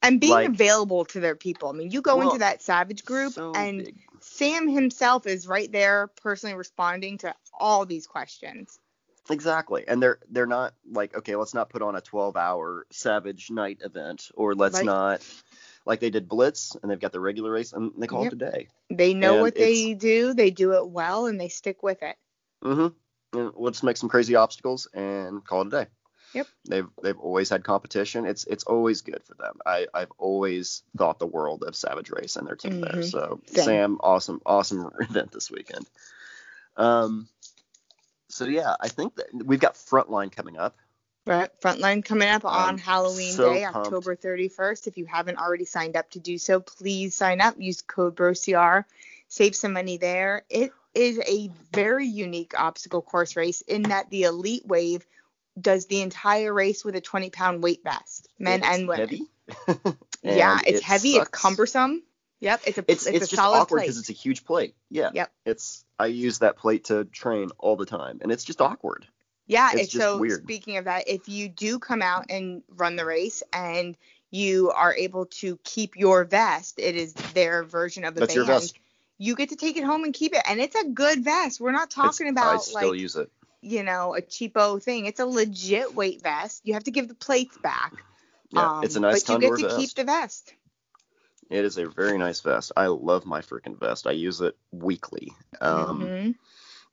and 0.00 0.20
being 0.20 0.32
like- 0.32 0.48
available 0.48 1.04
to 1.06 1.18
their 1.18 1.34
people. 1.34 1.68
I 1.68 1.72
mean, 1.72 1.90
you 1.90 2.02
go 2.02 2.16
Well, 2.16 2.28
into 2.28 2.38
that 2.38 2.62
Savage 2.62 3.04
group 3.04 3.32
so 3.32 3.52
and 3.52 3.84
big. 3.84 3.98
Sam 4.20 4.68
himself 4.68 5.26
is 5.26 5.48
right 5.48 5.70
there 5.72 6.06
personally 6.22 6.54
responding 6.54 7.18
to 7.18 7.34
all 7.52 7.84
these 7.84 8.06
questions. 8.06 8.78
Exactly. 9.30 9.84
And 9.86 10.02
they're 10.02 10.18
they're 10.30 10.46
not 10.46 10.74
like, 10.90 11.16
okay, 11.16 11.36
let's 11.36 11.54
not 11.54 11.68
put 11.70 11.82
on 11.82 11.94
a 11.96 12.00
12-hour 12.00 12.86
Savage 12.90 13.50
night 13.50 13.78
event 13.84 14.30
or 14.34 14.54
let's 14.54 14.76
Right. 14.76 14.86
not 14.86 15.20
like 15.84 16.00
they 16.00 16.10
did 16.10 16.28
Blitz 16.28 16.76
and 16.82 16.90
they've 16.90 17.00
got 17.00 17.12
the 17.12 17.20
regular 17.20 17.50
race 17.50 17.72
and 17.72 17.92
they 17.98 18.06
call 18.06 18.24
Yep. 18.24 18.32
it 18.32 18.42
a 18.42 18.50
day. 18.50 18.68
They 18.90 19.14
know 19.14 19.34
And 19.34 19.42
what 19.42 19.54
they 19.54 19.94
do, 19.94 20.34
they 20.34 20.50
do 20.50 20.72
it 20.74 20.88
well, 20.88 21.26
and 21.26 21.40
they 21.40 21.48
stick 21.48 21.82
with 21.82 22.02
it. 22.02 22.16
Mm-hmm. 22.64 23.38
And 23.38 23.52
let's 23.56 23.82
make 23.82 23.96
some 23.98 24.08
crazy 24.08 24.34
obstacles 24.34 24.86
and 24.94 25.44
call 25.44 25.62
it 25.62 25.66
a 25.68 25.70
day. 25.70 25.86
Yep. 26.34 26.46
They've 26.68 26.86
they've 27.02 27.18
always 27.18 27.48
had 27.48 27.64
competition. 27.64 28.26
It's 28.26 28.44
it's 28.44 28.64
always 28.64 29.00
good 29.02 29.22
for 29.24 29.34
them. 29.34 29.58
I 29.64 29.86
I've 29.94 30.12
always 30.18 30.82
thought 30.96 31.18
the 31.18 31.26
world 31.26 31.64
of 31.64 31.74
Savage 31.76 32.10
Race 32.10 32.36
and 32.36 32.46
their 32.46 32.56
team 32.56 32.80
there. 32.82 32.92
Mhm. 33.00 33.10
So 33.10 33.40
Same. 33.46 33.64
Sam, 33.64 33.98
awesome 34.00 34.40
awesome 34.44 34.90
event 35.00 35.32
this 35.32 35.50
weekend. 35.50 35.86
Um. 36.76 37.28
So 38.38 38.44
yeah, 38.44 38.76
I 38.80 38.86
think 38.86 39.16
that 39.16 39.26
we've 39.32 39.58
got 39.58 39.74
Frontline 39.74 40.30
coming 40.30 40.56
up. 40.56 40.76
Right. 41.26 41.50
Frontline 41.60 42.04
coming 42.04 42.28
up 42.28 42.44
on 42.44 42.68
I'm 42.68 42.78
Halloween 42.78 43.32
so 43.32 43.52
Day, 43.52 43.64
pumped. 43.64 43.88
October 43.88 44.14
31st. 44.14 44.86
If 44.86 44.96
you 44.96 45.06
haven't 45.06 45.38
already 45.38 45.64
signed 45.64 45.96
up 45.96 46.08
to 46.10 46.20
do 46.20 46.38
so, 46.38 46.60
please 46.60 47.16
sign 47.16 47.40
up. 47.40 47.56
Use 47.58 47.82
code 47.82 48.14
BROCR. 48.14 48.84
Save 49.26 49.56
some 49.56 49.72
money 49.72 49.96
there. 49.96 50.44
It 50.48 50.70
is 50.94 51.18
a 51.18 51.50
very 51.72 52.06
unique 52.06 52.54
obstacle 52.58 53.02
course 53.02 53.34
race 53.34 53.60
in 53.62 53.82
that 53.82 54.08
the 54.10 54.22
Elite 54.22 54.66
Wave 54.66 55.04
does 55.60 55.86
the 55.86 56.00
entire 56.02 56.54
race 56.54 56.84
with 56.84 56.94
a 56.94 57.00
20 57.00 57.30
pound 57.30 57.60
weight 57.60 57.82
vest, 57.82 58.28
men 58.38 58.60
It's 58.60 58.68
and 58.68 58.88
women. 58.88 59.08
Heavy. 59.08 59.96
yeah, 60.22 60.60
it's 60.64 60.78
it 60.78 60.84
heavy. 60.84 61.14
sucks. 61.14 61.28
It's 61.28 61.42
cumbersome. 61.42 62.04
Yep, 62.40 62.60
it's 62.66 62.78
a 62.78 62.84
It's 62.86 63.06
it's, 63.06 63.06
it's, 63.06 63.16
a 63.16 63.20
just 63.30 63.34
solid 63.34 63.58
awkward 63.58 63.80
because 63.80 63.98
it's 63.98 64.10
a 64.10 64.14
huge 64.14 64.44
plate. 64.44 64.74
Yeah. 64.90 65.10
Yep. 65.12 65.32
It's 65.46 65.84
I 65.98 66.06
use 66.06 66.38
that 66.40 66.56
plate 66.56 66.84
to 66.84 67.04
train 67.04 67.50
all 67.58 67.76
the 67.76 67.86
time, 67.86 68.18
and 68.22 68.30
it's 68.30 68.44
just 68.44 68.60
awkward. 68.60 69.06
Yeah, 69.46 69.70
It's 69.72 69.82
it's 69.84 69.92
just 69.92 70.04
so 70.04 70.18
weird. 70.18 70.42
speaking 70.42 70.76
of 70.76 70.84
that, 70.84 71.08
if 71.08 71.28
you 71.28 71.48
do 71.48 71.78
come 71.78 72.02
out 72.02 72.26
and 72.30 72.62
run 72.68 72.96
the 72.96 73.04
race 73.06 73.42
and 73.52 73.96
you 74.30 74.70
are 74.70 74.94
able 74.94 75.24
to 75.26 75.58
keep 75.64 75.96
your 75.96 76.24
vest, 76.24 76.78
it 76.78 76.94
is 76.96 77.14
their 77.14 77.64
version 77.64 78.04
of 78.04 78.14
the 78.14 78.20
That's 78.20 78.34
band. 78.34 78.46
your 78.46 78.54
vest. 78.58 78.78
You 79.16 79.34
get 79.34 79.48
to 79.48 79.56
take 79.56 79.76
it 79.78 79.84
home 79.84 80.04
and 80.04 80.12
keep 80.14 80.34
it, 80.34 80.42
and 80.46 80.60
it's 80.60 80.76
a 80.76 80.84
good 80.84 81.24
vest. 81.24 81.60
We're 81.60 81.72
not 81.72 81.88
It's- 81.88 81.94
talking 81.94 82.26
I 82.26 82.30
about 82.30 82.62
still 82.62 82.90
like 82.90 83.00
use 83.00 83.16
it. 83.16 83.30
you 83.62 83.82
know 83.82 84.14
a 84.14 84.20
cheapo 84.20 84.80
thing. 84.82 85.06
It's 85.06 85.18
a 85.18 85.26
legit 85.26 85.94
weight 85.94 86.22
vest. 86.22 86.60
You 86.64 86.74
have 86.74 86.84
to 86.84 86.90
give 86.92 87.08
the 87.08 87.14
plates 87.14 87.56
back. 87.58 87.94
Yeah, 88.50 88.78
um, 88.78 88.84
it's 88.84 88.96
a 88.96 89.00
nice 89.00 89.24
but 89.24 89.32
you 89.32 89.40
get 89.50 89.58
to 89.58 89.66
vest. 89.66 89.76
keep 89.78 89.90
the 89.94 90.04
vest. 90.04 90.52
It 91.50 91.64
is 91.64 91.78
a 91.78 91.88
very 91.88 92.18
nice 92.18 92.40
vest. 92.40 92.72
I 92.76 92.86
love 92.88 93.24
my 93.24 93.40
freaking 93.40 93.78
vest. 93.78 94.06
I 94.06 94.10
use 94.12 94.40
it 94.40 94.56
weekly. 94.70 95.32
Um, 95.60 96.00
Mhm. 96.02 96.34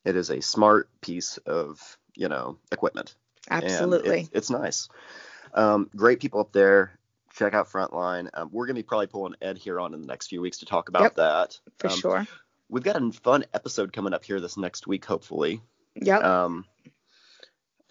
It 0.06 0.16
is 0.16 0.30
a 0.30 0.42
smart 0.42 0.90
piece 1.02 1.38
of 1.40 1.98
you 2.16 2.30
know 2.30 2.58
equipment. 2.72 3.16
Absolutely. 3.50 4.22
it- 4.22 4.30
it's 4.32 4.50
nice. 4.50 4.88
Um, 5.54 5.90
great 5.96 6.20
people 6.20 6.40
up 6.40 6.52
there. 6.52 6.98
Check 7.34 7.54
out 7.54 7.68
Frontline. 7.70 8.30
Um, 8.34 8.50
we're 8.52 8.66
gonna 8.66 8.76
be 8.76 8.84
probably 8.84 9.08
pulling 9.08 9.36
Ed 9.42 9.58
here 9.58 9.80
on 9.80 9.94
in 9.94 10.02
the 10.02 10.08
next 10.08 10.28
few 10.28 10.42
weeks 10.42 10.60
to 10.60 10.66
talk 10.66 10.88
about 10.90 11.02
Yep. 11.04 11.16
that. 11.16 11.60
for 11.80 11.88
Um, 11.90 11.98
sure. 11.98 12.28
We've 12.70 12.84
got 12.84 12.96
a 13.02 13.12
fun 13.12 13.46
episode 13.54 13.92
coming 13.94 14.14
up 14.14 14.24
here 14.26 14.40
this 14.40 14.58
next 14.58 14.88
week, 14.88 15.06
hopefully. 15.06 15.62
Yep. 15.96 16.24
Um, 16.24 16.66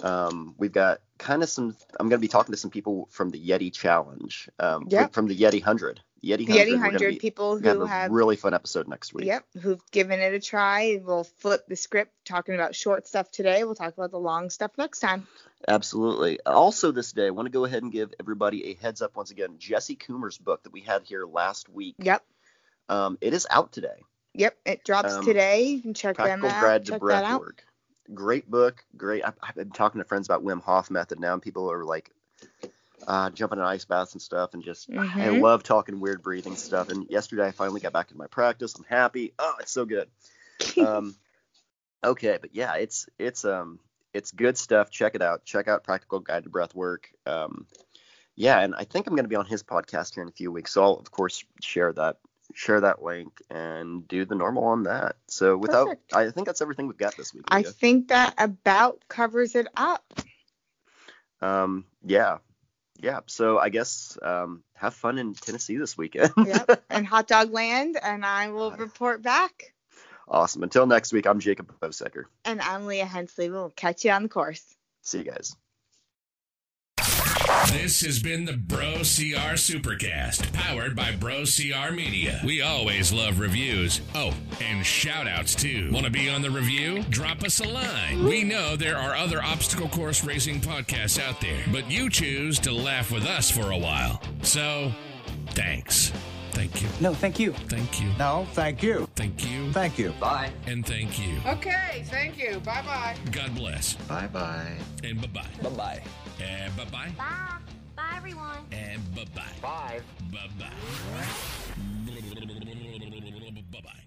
um, 0.02 0.54
we've 0.58 0.72
got 0.72 1.00
kind 1.18 1.42
of 1.42 1.48
some. 1.48 1.76
I'm 2.00 2.08
going 2.08 2.18
to 2.20 2.24
be 2.24 2.28
talking 2.28 2.52
to 2.52 2.56
some 2.58 2.70
people 2.70 3.08
from 3.10 3.30
the 3.30 3.38
Yeti 3.48 3.72
Challenge. 3.72 4.48
Um, 4.58 4.86
Yep. 4.88 5.12
From 5.12 5.26
the 5.28 5.36
Yeti 5.38 5.62
Hundred. 5.62 6.00
Yeti 6.24 6.48
Hundred. 6.48 6.68
Yeti 6.68 6.78
Hundred 6.78 7.18
people 7.18 7.56
we 7.59 7.66
have 7.66 7.76
who 7.76 7.82
a 7.82 7.88
have 7.88 8.10
really 8.10 8.36
fun 8.36 8.55
episode 8.55 8.88
next 8.88 9.12
week. 9.14 9.26
Yep, 9.26 9.44
who've 9.60 9.90
given 9.90 10.20
it 10.20 10.34
a 10.34 10.40
try. 10.40 11.01
We'll 11.02 11.24
flip 11.24 11.66
the 11.68 11.76
script 11.76 12.12
talking 12.24 12.55
about 12.55 12.74
short 12.74 13.06
stuff 13.06 13.30
today. 13.30 13.64
We'll 13.64 13.74
talk 13.74 13.94
about 13.94 14.10
the 14.10 14.18
long 14.18 14.51
stuff 14.51 14.72
next 14.78 15.01
time. 15.01 15.26
Absolutely. 15.66 16.40
Also, 16.44 16.92
this 16.92 17.12
day, 17.12 17.26
I 17.26 17.30
want 17.30 17.46
to 17.46 17.51
go 17.52 17.64
ahead 17.64 17.82
and 17.82 17.90
give 17.92 18.12
everybody 18.20 18.70
a 18.70 18.74
heads 18.74 19.02
up 19.02 19.16
once 19.16 19.30
again. 19.30 19.56
Jesse 19.59 19.96
Coomer's 19.96 20.38
book 20.38 20.62
that 20.64 20.72
we 20.72 20.80
had 20.80 21.02
here 21.05 21.24
last 21.24 21.68
week. 21.68 21.94
Yep. 21.98 22.22
Um, 22.88 23.18
it 23.20 23.32
is 23.32 23.46
out 23.51 23.72
today. 23.72 24.02
Yep, 24.34 24.56
it 24.66 24.84
drops 24.84 25.14
Um, 25.14 25.24
today. 25.24 25.64
You 25.64 25.82
can 25.82 25.94
check 25.94 26.16
them 26.16 26.44
out. 26.44 26.84
Check 26.84 27.01
that 27.01 27.24
out. 27.24 27.40
Work. 27.40 27.64
Great 28.12 28.51
book. 28.51 28.84
Great. 28.96 29.24
I've, 29.24 29.38
I've 29.42 29.55
been 29.55 29.70
talking 29.70 30.01
to 30.01 30.05
friends 30.05 30.26
about 30.26 30.44
Wim 30.44 30.60
Hof 30.60 30.90
method 30.90 31.18
now, 31.20 31.32
and 31.32 31.40
people 31.40 31.70
are 31.70 31.84
like 31.84 32.10
uh, 33.06 33.31
jumping 33.31 33.59
in 33.59 33.64
ice 33.64 33.85
baths 33.85 34.12
and 34.12 34.22
stuff, 34.22 34.55
and 34.55 34.62
just 34.62 34.89
I 34.90 35.28
Mhm. 35.28 35.40
love 35.43 35.62
talking 35.62 36.01
weird 36.01 36.22
breathing 36.22 36.56
stuff. 36.56 36.89
And 36.89 37.06
yesterday, 37.10 37.47
I 37.47 37.51
finally 37.52 37.81
got 37.81 37.93
back 37.93 38.10
in 38.10 38.16
my 38.18 38.26
practice. 38.26 38.74
I'm 38.76 38.85
happy. 38.85 39.32
Oh, 39.39 39.55
it's 39.60 39.72
so 39.72 39.85
good. 39.85 40.09
um, 40.81 41.14
okay, 42.02 42.39
but 42.40 42.55
yeah, 42.55 42.74
it's 42.74 43.09
it's 43.18 43.44
um 43.44 43.78
it's 44.12 44.31
good 44.31 44.56
stuff. 44.56 44.90
Check 44.90 45.14
it 45.14 45.22
out. 45.22 45.44
Check 45.44 45.68
out 45.68 45.85
Practical 45.85 46.20
Guide 46.20 46.44
to 46.44 46.51
Breath 46.51 46.74
Work. 46.74 47.10
Um, 47.26 47.66
yeah, 48.36 48.60
and 48.60 48.74
I 48.74 48.85
think 48.85 49.06
I'm 49.06 49.14
going 49.14 49.24
to 49.24 49.28
be 49.28 49.36
on 49.36 49.47
his 49.47 49.62
podcast 49.62 50.14
here 50.14 50.22
in 50.22 50.28
a 50.28 50.32
few 50.32 50.51
weeks, 50.52 50.72
so 50.72 50.82
I'll 50.82 50.94
of 50.94 51.10
course 51.10 51.44
share 51.60 51.93
that 51.94 52.18
share 52.52 52.81
that 52.82 53.02
link 53.02 53.40
and 53.51 54.06
do 54.06 54.24
the 54.24 54.35
normal 54.35 54.64
on 54.64 54.85
that. 54.85 55.16
So 55.28 55.56
without, 55.56 55.86
Perfect. 55.86 56.14
I 56.14 56.31
think 56.31 56.47
that's 56.47 56.60
everything 56.60 56.86
we've 56.86 56.97
got 56.97 57.16
this 57.16 57.32
week. 57.35 57.44
I 57.48 57.62
think 57.62 58.09
that 58.09 58.35
about 58.39 59.02
covers 59.09 59.55
it 59.55 59.66
up. 59.76 60.05
um, 61.40 61.85
yeah, 62.05 62.39
yeah. 63.00 63.20
So 63.26 63.58
I 63.58 63.68
guess 63.68 64.18
um, 64.22 64.62
have 64.74 64.94
fun 64.94 65.18
in 65.18 65.34
Tennessee 65.34 65.76
this 65.76 65.96
weekend. 65.96 66.32
Yep, 66.36 66.84
and 66.90 67.06
Hot 67.14 67.26
Dog 67.26 67.52
Land, 67.52 67.98
and 68.02 68.24
I 68.24 68.48
will 68.48 68.72
report 68.72 69.22
back. 69.22 69.72
awesome. 70.28 70.62
Until 70.62 70.86
next 70.86 71.12
week, 71.12 71.26
I'm 71.26 71.40
Jacob 71.40 71.72
Bosecker. 71.80 72.24
And 72.44 72.60
I'm 72.60 72.86
Leah 72.86 73.06
Hensley. 73.06 73.50
We'll 73.50 73.70
catch 73.70 74.04
you 74.04 74.10
on 74.10 74.24
the 74.24 74.28
course. 74.28 74.62
See 75.02 75.18
you 75.18 75.24
guys. 75.24 75.56
This 77.72 78.02
has 78.02 78.18
been 78.22 78.44
the 78.44 78.52
Bro 78.56 78.98
CR 78.98 79.54
Supercast, 79.56 80.52
powered 80.52 80.94
by 80.94 81.12
Bro 81.12 81.44
CR 81.44 81.92
Media. 81.92 82.40
We 82.44 82.62
always 82.62 83.12
love 83.12 83.38
reviews. 83.40 84.00
Oh, 84.14 84.34
and 84.60 84.84
shout 84.84 85.26
outs 85.26 85.54
too. 85.54 85.90
Want 85.92 86.04
to 86.04 86.12
be 86.12 86.28
on 86.28 86.42
the 86.42 86.50
review? 86.50 87.02
Drop 87.10 87.42
us 87.42 87.60
a 87.60 87.68
line. 87.68 88.24
We 88.24 88.44
know 88.44 88.76
there 88.76 88.96
are 88.96 89.14
other 89.14 89.42
obstacle 89.42 89.88
course 89.88 90.24
racing 90.24 90.60
podcasts 90.60 91.20
out 91.20 91.40
there, 91.40 91.62
but 91.72 91.90
you 91.90 92.10
choose 92.10 92.58
to 92.60 92.72
laugh 92.72 93.10
with 93.10 93.24
us 93.24 93.50
for 93.50 93.70
a 93.70 93.78
while. 93.78 94.20
So, 94.42 94.92
thanks. 95.50 96.12
Thank 96.50 96.82
you. 96.82 96.88
No, 97.00 97.14
thank 97.14 97.38
you. 97.38 97.52
Thank 97.52 98.00
you. 98.00 98.10
No, 98.18 98.46
thank 98.52 98.82
you. 98.82 99.08
Thank 99.16 99.44
you. 99.44 99.72
Thank 99.72 99.98
you. 99.98 100.10
Bye. 100.20 100.50
And 100.66 100.86
thank 100.86 101.18
you. 101.18 101.38
Okay, 101.46 102.04
thank 102.06 102.38
you. 102.38 102.60
Bye 102.60 102.82
bye. 102.82 103.16
God 103.32 103.54
bless. 103.54 103.94
Bye 103.94 104.28
bye. 104.28 104.76
And 105.02 105.20
bye 105.20 105.28
bye. 105.28 105.46
Bye 105.62 105.70
bye. 105.70 106.02
Eh, 106.40 106.66
and 106.66 106.77
bye 106.77 106.85
bye. 106.85 107.12
Bye. 107.16 107.59
Bye, 107.97 108.16
everyone. 108.16 108.66
Eh, 108.73 108.94
and 108.94 109.15
bye 109.15 109.24
bye. 109.35 109.43
Bye. 109.62 110.01
Bye 110.32 110.48
bye. 110.59 110.70
Bye 113.73 113.81
bye. 113.82 114.03